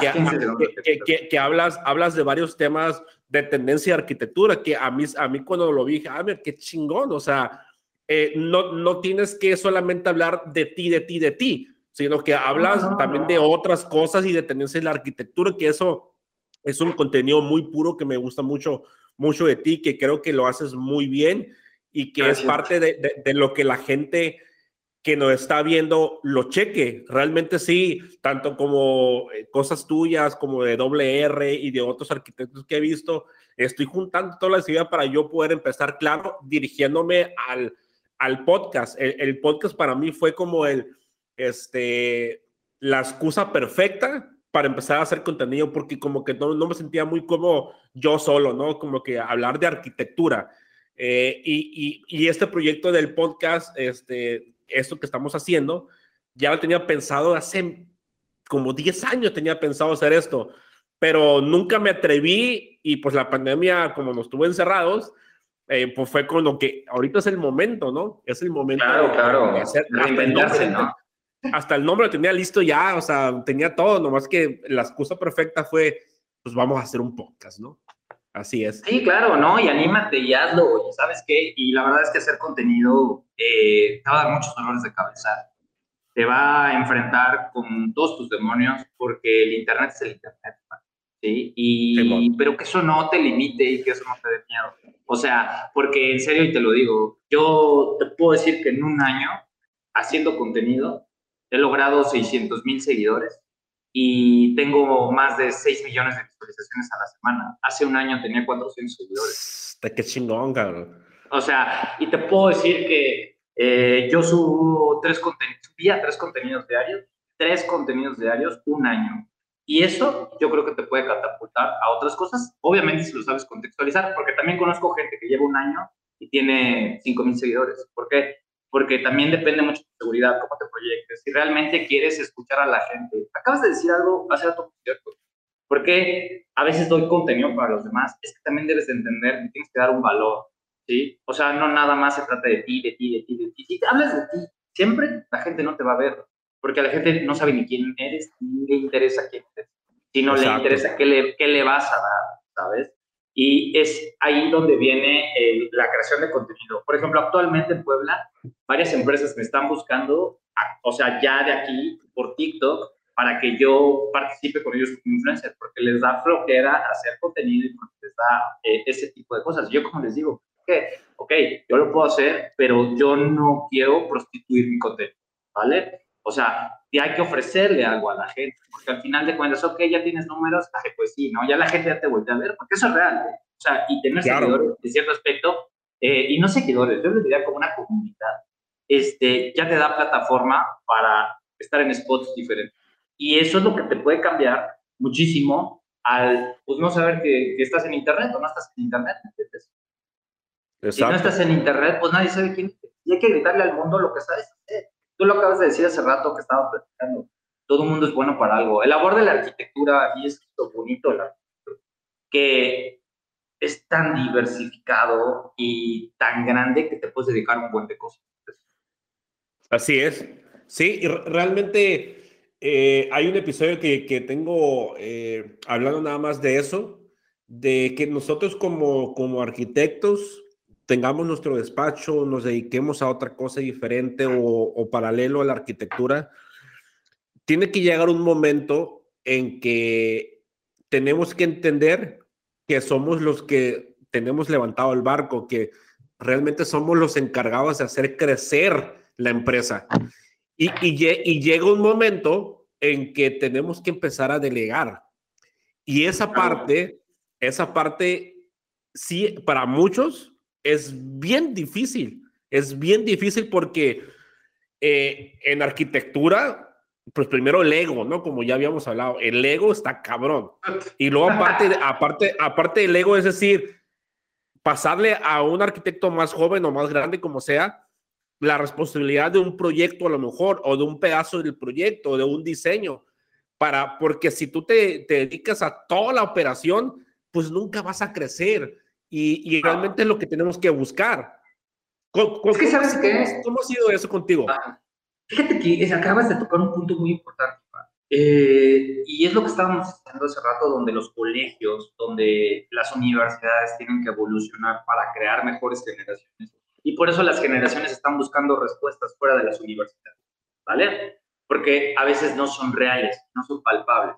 que, 0.84 1.00
que, 1.06 1.28
que, 1.28 1.40
hablas, 1.40 1.80
hablas 1.84 2.16
de 2.16 2.24
varios 2.24 2.56
temas 2.56 3.02
de 3.30 3.44
tendencia 3.44 3.96
de 3.96 4.02
arquitectura, 4.02 4.62
que 4.62 4.76
a 4.76 4.90
mí, 4.92 5.06
a 5.16 5.28
mí 5.28 5.44
cuando 5.44 5.72
lo 5.72 5.86
vi, 5.86 5.94
dije, 5.94 6.10
ah, 6.10 6.24
mira, 6.24 6.42
qué 6.44 6.56
chingón, 6.56 7.12
o 7.12 7.20
sea, 7.20 7.62
eh, 8.08 8.34
no, 8.36 8.74
no 8.74 9.00
tienes 9.00 9.38
que 9.38 9.56
solamente 9.56 10.10
hablar 10.10 10.52
de 10.52 10.66
ti, 10.66 10.90
de 10.90 11.02
ti, 11.02 11.20
de 11.20 11.32
ti, 11.32 11.68
sino 11.92 12.24
que 12.24 12.34
hablas 12.34 12.98
también 12.98 13.28
de 13.28 13.38
otras 13.38 13.86
cosas 13.86 14.26
y 14.26 14.34
de 14.34 14.42
tendencia 14.42 14.80
de 14.80 14.86
la 14.86 14.92
arquitectura, 14.92 15.56
que 15.58 15.68
eso 15.68 16.16
es 16.64 16.82
un 16.82 16.94
contenido 16.94 17.42
muy 17.42 17.70
puro 17.70 17.96
que 17.96 18.06
me 18.06 18.18
gusta 18.18 18.42
mucho, 18.42 18.84
mucho 19.16 19.46
de 19.46 19.56
ti, 19.56 19.82
que 19.82 19.98
creo 19.98 20.22
que 20.22 20.34
lo 20.34 20.48
haces 20.48 20.74
muy 20.74 21.08
bien 21.08 21.54
y 21.92 22.12
que 22.12 22.28
es. 22.30 22.42
parte 22.42 22.80
de, 22.80 22.94
de, 22.96 23.22
de, 23.24 23.34
lo 23.34 23.54
que 23.54 23.64
la 23.64 23.78
gente 23.78 24.40
que 25.02 25.16
nos 25.16 25.32
está 25.32 25.62
viendo 25.64 26.20
lo 26.24 26.50
cheque. 26.50 27.06
Realmente 27.08 27.60
sí, 27.60 28.02
tanto 28.22 28.58
como 28.58 29.32
eh, 29.32 29.48
cosas 29.50 29.88
tuyas, 29.88 30.36
como 30.36 30.64
de 30.64 30.76
WR 30.76 31.54
y 31.54 31.72
de 31.72 31.82
otros 31.82 32.12
arquitectos 32.12 32.66
que 32.66 32.78
he 32.78 32.82
visto, 32.82 33.26
estoy 33.56 33.86
juntando 33.86 34.38
todas 34.40 34.58
las 34.58 34.70
ideas 34.70 34.88
para 34.88 35.06
yo 35.06 35.30
poder 35.30 35.54
empezar, 35.54 35.98
claro, 35.98 36.38
dirigiéndome 36.44 37.34
al, 37.48 37.74
al 38.18 38.44
podcast. 38.44 39.00
El, 39.00 39.16
el 39.20 39.40
podcast 39.40 39.76
para 39.76 39.96
mí 39.96 40.12
fue 40.12 40.34
como 40.34 40.66
el, 40.66 40.88
este, 41.38 42.44
la 42.80 43.00
excusa 43.00 43.52
perfecta 43.52 44.30
para 44.52 44.68
empezar 44.68 44.98
a 44.98 45.04
hacer 45.04 45.24
contenido 45.24 45.72
porque 45.72 46.00
como 46.00 46.24
que 46.24 46.34
no, 46.34 46.54
no 46.54 46.68
me 46.68 46.76
sentía 46.76 47.06
muy 47.06 47.26
como 47.26 47.74
yo 47.94 48.20
solo, 48.20 48.54
¿no? 48.54 48.80
Como 48.80 49.04
que 49.04 49.20
hablar 49.20 49.60
de 49.60 49.68
arquitectura. 49.68 50.50
Eh, 50.96 51.42
y, 51.46 52.04
y, 52.10 52.24
y, 52.24 52.28
este 52.28 52.46
proyecto 52.48 52.92
del 52.92 53.14
podcast, 53.14 53.78
este, 53.78 54.54
esto 54.70 55.00
que 55.00 55.06
estamos 55.06 55.36
haciendo, 55.36 55.88
ya 56.34 56.52
lo 56.52 56.60
tenía 56.60 56.86
pensado 56.86 57.36
hace 57.36 57.86
como 58.48 58.74
10 58.74 59.04
años, 59.06 59.34
tenía 59.34 59.60
pensado 59.60 59.92
hacer 59.92 60.14
esto, 60.14 60.50
pero 60.98 61.42
nunca 61.42 61.80
me 61.80 61.92
atreví 61.92 62.80
y 62.82 62.98
pues 62.98 63.14
la 63.16 63.30
pandemia, 63.30 63.94
como 63.94 64.14
nos 64.14 64.30
tuvo 64.30 64.46
encerrados, 64.46 65.14
eh, 65.68 65.94
pues 65.96 66.10
fue 66.10 66.26
con 66.26 66.44
lo 66.44 66.58
que 66.58 66.84
ahorita 66.88 67.20
es 67.20 67.28
el 67.28 67.38
momento, 67.38 67.92
¿no? 67.92 68.24
Es 68.26 68.42
el 68.42 68.50
momento 68.50 68.84
claro, 68.84 69.12
claro. 69.14 69.54
de 69.54 69.62
hacer, 69.62 69.86
reinventarse, 69.90 70.70
¿no? 70.70 70.96
hasta 71.54 71.76
el 71.76 71.86
nombre 71.86 72.08
lo 72.08 72.12
tenía 72.12 72.34
listo 72.34 72.62
ya, 72.62 72.96
o 72.96 73.02
sea, 73.02 73.44
tenía 73.46 73.76
todo, 73.76 74.00
nomás 74.00 74.28
que 74.28 74.62
la 74.68 74.82
excusa 74.82 75.16
perfecta 75.16 75.64
fue, 75.64 76.00
pues 76.44 76.56
vamos 76.56 76.80
a 76.80 76.84
hacer 76.84 77.00
un 77.02 77.16
podcast, 77.16 77.60
¿no? 77.60 77.80
Así 78.40 78.64
es. 78.64 78.82
Sí, 78.86 79.04
claro, 79.04 79.36
¿no? 79.36 79.60
Y 79.60 79.68
anímate 79.68 80.18
y 80.18 80.34
hazlo, 80.34 80.92
¿sabes 80.94 81.22
qué? 81.28 81.54
Y 81.58 81.74
la 81.74 81.84
verdad 81.84 82.04
es 82.04 82.10
que 82.12 82.20
hacer 82.20 82.38
contenido 82.38 83.26
eh, 83.38 84.02
te 84.02 84.10
va 84.10 84.22
a 84.22 84.24
dar 84.24 84.34
muchos 84.34 84.56
dolores 84.56 84.82
de 84.82 84.94
cabeza. 84.94 85.52
Te 86.14 86.24
va 86.24 86.68
a 86.68 86.78
enfrentar 86.78 87.52
con 87.52 87.94
todos 87.94 88.18
tus 88.18 88.30
demonios, 88.30 88.82
porque 88.96 89.44
el 89.44 89.54
Internet 89.56 89.92
es 89.94 90.02
el 90.04 90.12
Internet. 90.14 90.56
¿sí? 91.22 91.54
Y, 91.54 92.38
pero 92.38 92.56
que 92.56 92.64
eso 92.64 92.82
no 92.82 93.10
te 93.10 93.22
limite 93.22 93.64
y 93.64 93.84
que 93.84 93.92
eso 93.92 94.06
no 94.08 94.16
te 94.24 94.30
dé 94.30 94.44
miedo. 94.48 94.96
O 95.06 95.18
sea, 95.18 95.70
porque 95.74 96.14
en 96.14 96.22
serio, 96.22 96.46
y 96.46 96.54
te 96.54 96.62
lo 96.62 96.72
digo, 96.72 97.20
yo 97.30 97.98
te 98.00 98.06
puedo 98.06 98.32
decir 98.32 98.64
que 98.64 98.70
en 98.70 98.86
un 98.86 99.02
año, 99.02 99.30
haciendo 99.94 100.38
contenido, 100.38 101.06
he 101.52 101.58
logrado 101.58 102.06
600 102.06 102.64
mil 102.64 102.80
seguidores 102.80 103.42
y 103.92 104.56
tengo 104.56 105.12
más 105.12 105.38
de 105.38 105.52
6 105.52 105.84
millones 105.86 106.16
de 106.16 106.24
visualizaciones 106.24 106.90
a 106.92 107.00
la 107.00 107.08
semana. 107.08 107.58
Hace 107.62 107.86
un 107.86 107.96
año 107.96 108.22
tenía 108.22 108.46
400 108.46 108.96
seguidores. 108.96 109.80
Qué 109.82 110.04
chingón, 110.04 110.54
cabrón. 110.54 111.04
O 111.32 111.42
sea, 111.42 111.96
y 112.00 112.08
te 112.08 112.18
puedo 112.18 112.50
decir 112.50 112.88
que 112.88 113.40
eh, 113.56 114.10
yo 114.12 114.24
subo 114.24 115.00
tres 115.02 115.20
contenidos, 115.20 115.60
subía 115.64 116.02
tres 116.02 116.18
contenidos 116.18 116.68
diarios, 116.68 117.06
tres 117.38 117.64
contenidos 117.66 118.20
diarios, 118.20 118.62
un 118.66 118.86
año. 118.86 119.28
Y 119.66 119.84
eso 119.84 120.32
yo 120.40 120.50
creo 120.50 120.66
que 120.66 120.72
te 120.72 120.84
puede 120.84 121.06
catapultar 121.06 121.74
a 121.82 121.92
otras 121.92 122.16
cosas, 122.16 122.58
obviamente 122.62 123.04
si 123.04 123.14
lo 123.14 123.22
sabes 123.22 123.46
contextualizar, 123.46 124.16
porque 124.16 124.34
también 124.34 124.58
conozco 124.58 124.94
gente 124.94 125.18
que 125.20 125.28
lleva 125.28 125.46
un 125.46 125.56
año 125.56 125.90
y 126.20 126.30
tiene 126.30 127.00
5 127.04 127.24
mil 127.24 127.38
seguidores. 127.38 127.88
¿Por 127.94 128.08
qué? 128.10 128.38
Porque 128.72 129.00
también 129.00 129.32
depende 129.32 129.62
mucho 129.62 129.82
de 129.82 129.88
tu 129.98 130.06
seguridad, 130.06 130.40
cómo 130.40 130.58
te 130.60 130.66
proyectes, 130.72 131.22
si 131.24 131.32
realmente 131.32 131.88
quieres 131.88 132.20
escuchar 132.20 132.60
a 132.60 132.68
la 132.68 132.82
gente. 132.82 133.28
Acabas 133.34 133.62
de 133.62 133.70
decir 133.70 133.90
algo 133.92 134.28
hace 134.30 134.48
rato 134.48 134.74
cierto. 134.84 135.12
Porque 135.68 136.46
a 136.56 136.64
veces 136.64 136.90
doy 136.90 137.08
contenido 137.08 137.56
para 137.56 137.72
los 137.74 137.84
demás, 137.84 138.18
es 138.22 138.34
que 138.34 138.42
también 138.44 138.68
debes 138.68 138.88
de 138.88 138.94
entender 138.94 139.44
que 139.44 139.50
tienes 139.50 139.70
que 139.74 139.80
dar 139.80 139.92
un 139.92 140.02
valor. 140.02 140.46
¿sí? 140.90 141.20
O 141.26 141.34
sea, 141.34 141.54
no 141.54 141.68
nada 141.68 141.96
más 141.96 142.16
se 142.16 142.24
trata 142.24 142.48
de 142.48 142.64
ti, 142.64 142.82
de 142.82 142.94
ti, 142.94 143.14
de 143.14 143.24
ti, 143.24 143.38
de 143.38 143.52
ti. 143.52 143.66
Si 143.68 143.80
te 143.80 143.88
hablas 143.88 144.16
de 144.16 144.22
ti, 144.22 144.48
siempre 144.74 145.26
la 145.32 145.40
gente 145.40 145.64
no 145.64 145.78
te 145.78 145.84
va 145.84 145.94
a 145.94 145.98
ver, 145.98 146.26
porque 146.60 146.82
la 146.82 146.90
gente 146.90 147.22
no 147.22 147.36
sabe 147.36 147.54
ni 147.54 147.66
quién 147.68 147.94
eres, 147.98 148.32
ni 148.40 148.66
le 148.66 148.76
interesa 148.76 149.30
quién 149.30 149.44
eres, 149.56 149.70
si 150.12 150.24
no 150.24 150.36
le 150.36 150.48
interesa 150.48 150.98
qué 150.98 151.06
le, 151.06 151.36
qué 151.36 151.48
le 151.48 151.64
vas 151.64 151.92
a 151.92 151.96
dar, 151.96 152.40
¿sabes? 152.56 152.92
Y 153.42 153.72
es 153.80 154.18
ahí 154.20 154.52
donde 154.52 154.76
viene 154.76 155.32
la 155.72 155.90
creación 155.90 156.20
de 156.20 156.30
contenido. 156.30 156.84
Por 156.86 156.98
ejemplo, 156.98 157.22
actualmente 157.22 157.72
en 157.72 157.86
Puebla, 157.86 158.30
varias 158.68 158.92
empresas 158.92 159.34
me 159.38 159.44
están 159.44 159.70
buscando, 159.70 160.42
o 160.84 160.92
sea, 160.92 161.22
ya 161.22 161.46
de 161.46 161.54
aquí, 161.54 162.02
por 162.14 162.36
TikTok, 162.36 162.92
para 163.16 163.40
que 163.40 163.58
yo 163.58 164.10
participe 164.12 164.62
con 164.62 164.76
ellos 164.76 164.90
como 165.02 165.16
influencer, 165.16 165.56
porque 165.58 165.82
les 165.82 166.02
da 166.02 166.22
flojera 166.22 166.84
hacer 166.92 167.14
contenido 167.22 167.68
y 167.68 167.74
porque 167.76 167.96
les 168.02 168.14
da 168.14 168.60
eh, 168.62 168.84
ese 168.86 169.10
tipo 169.14 169.38
de 169.38 169.44
cosas. 169.44 169.70
Yo, 169.70 169.84
como 169.84 170.04
les 170.04 170.16
digo, 170.16 170.42
ok, 171.16 171.32
yo 171.70 171.78
lo 171.78 171.94
puedo 171.94 172.08
hacer, 172.08 172.52
pero 172.58 172.94
yo 172.98 173.16
no 173.16 173.68
quiero 173.72 174.10
prostituir 174.10 174.68
mi 174.68 174.80
contenido, 174.80 175.16
¿vale? 175.56 176.02
O 176.22 176.32
sea, 176.32 176.80
hay 176.92 177.14
que 177.14 177.22
ofrecerle 177.22 177.86
algo 177.86 178.10
a 178.10 178.16
la 178.16 178.28
gente, 178.30 178.58
porque 178.72 178.92
al 178.92 179.02
final 179.02 179.26
de 179.26 179.38
cuentas, 179.38 179.64
ok, 179.64 179.80
ya 179.90 180.04
tienes 180.04 180.28
números, 180.28 180.70
pues 180.96 181.14
sí, 181.14 181.32
¿no? 181.32 181.48
Ya 181.48 181.58
la 181.58 181.68
gente 181.68 181.90
ya 181.90 182.00
te 182.00 182.08
voltea 182.08 182.36
a 182.36 182.40
ver, 182.40 182.56
porque 182.58 182.76
eso 182.76 182.88
es 182.88 182.94
real, 182.94 183.26
¿eh? 183.28 183.36
O 183.58 183.62
sea, 183.62 183.86
y 183.90 184.02
tener 184.02 184.24
seguidores 184.24 184.78
en 184.82 184.92
cierto 184.92 185.12
aspecto, 185.12 185.70
eh, 186.02 186.28
y 186.30 186.40
no 186.40 186.48
seguidores, 186.48 187.04
yo 187.04 187.10
les 187.10 187.24
diría 187.24 187.44
como 187.44 187.58
una 187.58 187.76
comunidad, 187.76 188.44
este, 188.88 189.54
ya 189.56 189.68
te 189.68 189.76
da 189.76 189.96
plataforma 189.96 190.66
para 190.86 191.38
estar 191.58 191.82
en 191.82 191.94
spots 191.94 192.34
diferentes. 192.36 192.76
Y 193.18 193.38
eso 193.38 193.58
es 193.58 193.64
lo 193.64 193.76
que 193.76 193.84
te 193.84 193.98
puede 193.98 194.22
cambiar 194.22 194.78
muchísimo 194.98 195.84
al, 196.04 196.56
pues, 196.66 196.80
no 196.80 196.90
saber 196.90 197.22
que, 197.22 197.56
que 197.58 197.64
estás 197.64 197.86
en 197.86 197.94
internet 197.94 198.32
o 198.34 198.40
no 198.40 198.48
estás 198.48 198.72
en 198.78 198.86
internet, 198.86 199.18
¿entiendes? 199.26 199.72
Si 200.90 201.02
no 201.02 201.14
estás 201.14 201.40
en 201.42 201.52
internet, 201.52 201.98
pues 202.00 202.14
nadie 202.14 202.30
sabe 202.30 202.54
quién 202.54 202.68
es. 202.68 202.78
Y 203.04 203.14
hay 203.14 203.20
que 203.20 203.30
gritarle 203.30 203.64
al 203.64 203.74
mundo 203.74 204.00
lo 204.00 204.14
que 204.14 204.22
sabes 204.22 204.50
hacer. 204.52 204.90
Tú 205.20 205.26
lo 205.26 205.34
acabas 205.34 205.60
de 205.60 205.66
decir 205.66 205.86
hace 205.86 206.02
rato 206.02 206.34
que 206.34 206.40
estaba 206.40 206.72
platicando. 206.72 207.28
Todo 207.68 207.84
el 207.84 207.90
mundo 207.90 208.08
es 208.08 208.14
bueno 208.14 208.40
para 208.40 208.56
algo. 208.56 208.82
El 208.82 208.90
labor 208.90 209.16
de 209.16 209.26
la 209.26 209.34
arquitectura, 209.34 210.14
y 210.16 210.26
es 210.26 210.42
lo 210.58 210.72
bonito, 210.72 211.12
la 211.12 211.36
que 212.32 213.02
es 213.60 213.86
tan 213.90 214.16
diversificado 214.16 215.54
y 215.58 216.14
tan 216.18 216.46
grande 216.46 216.88
que 216.88 216.96
te 216.96 217.10
puedes 217.10 217.34
dedicar 217.34 217.58
a 217.58 217.66
un 217.66 217.72
buen 217.72 217.88
de 217.88 217.98
cosas. 217.98 218.24
Así 219.70 220.00
es. 220.00 220.26
Sí, 220.68 221.00
y 221.02 221.08
realmente 221.08 222.54
eh, 222.62 223.10
hay 223.12 223.28
un 223.28 223.36
episodio 223.36 223.78
que, 223.78 224.06
que 224.06 224.22
tengo 224.22 224.96
eh, 224.98 225.60
hablando 225.68 226.02
nada 226.02 226.18
más 226.18 226.42
de 226.42 226.60
eso, 226.60 227.02
de 227.46 227.94
que 227.98 228.08
nosotros 228.08 228.56
como, 228.56 229.14
como 229.16 229.42
arquitectos 229.42 230.46
tengamos 230.90 231.28
nuestro 231.28 231.56
despacho, 231.56 232.26
nos 232.26 232.46
dediquemos 232.46 233.04
a 233.04 233.10
otra 233.10 233.36
cosa 233.36 233.60
diferente 233.60 234.26
o, 234.28 234.90
paralelo 234.90 235.40
a 235.40 235.46
la 235.46 235.54
arquitectura, 235.54 236.32
tiene 237.46 237.70
que 237.70 237.82
llegar 237.82 238.10
un 238.10 238.22
momento 238.22 239.04
en 239.24 239.60
que 239.60 240.42
tenemos 240.90 241.36
que 241.36 241.44
entender 241.44 242.26
que 242.68 242.82
somos 242.82 243.22
los 243.22 243.44
que 243.44 243.98
tenemos 244.10 244.50
levantado 244.50 244.92
el 244.94 245.04
barco, 245.04 245.48
que 245.48 245.70
realmente 246.18 246.66
somos 246.66 246.98
los 246.98 247.18
encargados 247.18 247.78
de 247.78 247.84
hacer 247.84 248.18
crecer 248.18 249.12
la 249.16 249.30
empresa. 249.30 249.86
Y, 250.58 250.72
y, 250.82 251.40
llega 251.40 251.72
un 251.72 251.82
momento 251.82 252.66
en 252.82 253.14
que 253.14 253.30
tenemos 253.30 253.80
que 253.80 253.92
empezar 253.92 254.32
a 254.32 254.40
delegar. 254.40 255.04
Y 255.86 256.06
esa 256.06 256.34
parte, 256.34 257.04
esa 257.40 257.76
parte, 257.76 258.38
sí, 258.92 259.36
para 259.46 259.68
muchos 259.68 260.34
es 260.64 260.94
bien 261.20 261.54
difícil. 261.54 262.24
Es 262.50 262.78
bien 262.78 263.06
difícil 263.06 263.50
porque 263.50 264.04
eh, 264.82 265.38
en 265.44 265.62
arquitectura, 265.62 266.76
pues 267.14 267.28
primero 267.28 267.62
el 267.62 267.72
ego, 267.72 268.06
¿no? 268.06 268.24
Como 268.24 268.44
ya 268.44 268.56
habíamos 268.56 268.88
hablado, 268.88 269.20
el 269.20 269.44
ego 269.44 269.72
está 269.72 270.02
cabrón. 270.02 270.52
Y 270.98 271.10
luego 271.10 271.30
aparte, 271.32 271.70
aparte, 271.82 272.36
aparte 272.40 272.82
del 272.82 272.96
ego, 272.96 273.18
es 273.18 273.24
decir, 273.24 273.82
pasarle 274.64 275.18
a 275.22 275.42
un 275.44 275.62
arquitecto 275.62 276.10
más 276.12 276.34
joven 276.34 276.66
o 276.66 276.72
más 276.72 276.90
grande, 276.90 277.20
como 277.20 277.42
sea, 277.42 277.86
la 278.40 278.58
responsabilidad 278.58 279.32
de 279.32 279.40
un 279.40 279.58
proyecto 279.58 280.08
a 280.08 280.12
lo 280.12 280.20
mejor, 280.20 280.62
o 280.64 280.78
de 280.78 280.84
un 280.84 281.00
pedazo 281.00 281.44
del 281.44 281.58
proyecto, 281.58 282.12
o 282.12 282.18
de 282.18 282.24
un 282.24 282.44
diseño, 282.44 283.04
para, 283.58 283.98
porque 284.00 284.32
si 284.32 284.48
tú 284.48 284.64
te, 284.64 285.00
te 285.00 285.26
dedicas 285.26 285.62
a 285.62 285.86
toda 285.88 286.14
la 286.14 286.24
operación, 286.24 287.06
pues 287.32 287.52
nunca 287.52 287.82
vas 287.82 288.02
a 288.02 288.14
crecer 288.14 288.78
y, 289.10 289.62
realmente 289.62 290.04
es 290.04 290.08
lo 290.08 290.20
que 290.20 290.28
tenemos 290.28 290.58
que 290.58 290.70
buscar. 290.70 291.40
es 292.14 292.58
que 292.58 292.68
sabes 292.68 292.98
qué? 292.98 293.42
¿Cómo 293.44 293.60
ha 293.60 293.64
sido 293.64 293.90
eso 293.90 294.08
contigo? 294.08 294.46
Ah, 294.50 294.80
fíjate 295.28 295.60
que 295.60 295.94
acabas 295.94 296.30
de 296.30 296.36
tocar 296.36 296.60
un 296.60 296.74
punto 296.74 296.96
muy 296.96 297.12
importante. 297.12 297.60
Eh, 298.12 299.04
y 299.06 299.26
es 299.26 299.34
lo 299.34 299.42
que 299.42 299.50
estábamos 299.50 299.86
diciendo 299.86 300.26
hace 300.26 300.40
rato, 300.42 300.70
donde 300.70 300.92
los 300.92 301.14
colegios, 301.14 301.94
donde 301.96 302.68
las 302.72 302.96
universidades 302.96 303.78
tienen 303.78 304.04
que 304.04 304.10
evolucionar 304.10 304.84
para 304.86 305.12
crear 305.14 305.46
mejores 305.46 305.84
generaciones. 305.86 306.52
Y 306.82 306.94
por 306.94 307.10
eso 307.10 307.22
las 307.22 307.40
generaciones 307.40 307.92
están 307.92 308.18
buscando 308.18 308.60
respuestas 308.60 309.16
fuera 309.20 309.38
de 309.38 309.44
las 309.44 309.62
universidades, 309.62 310.18
¿vale? 310.66 311.20
Porque 311.48 311.94
a 311.98 312.06
veces 312.06 312.36
no 312.36 312.48
son 312.48 312.74
reales, 312.74 313.20
no 313.36 313.44
son 313.44 313.62
palpables 313.62 314.16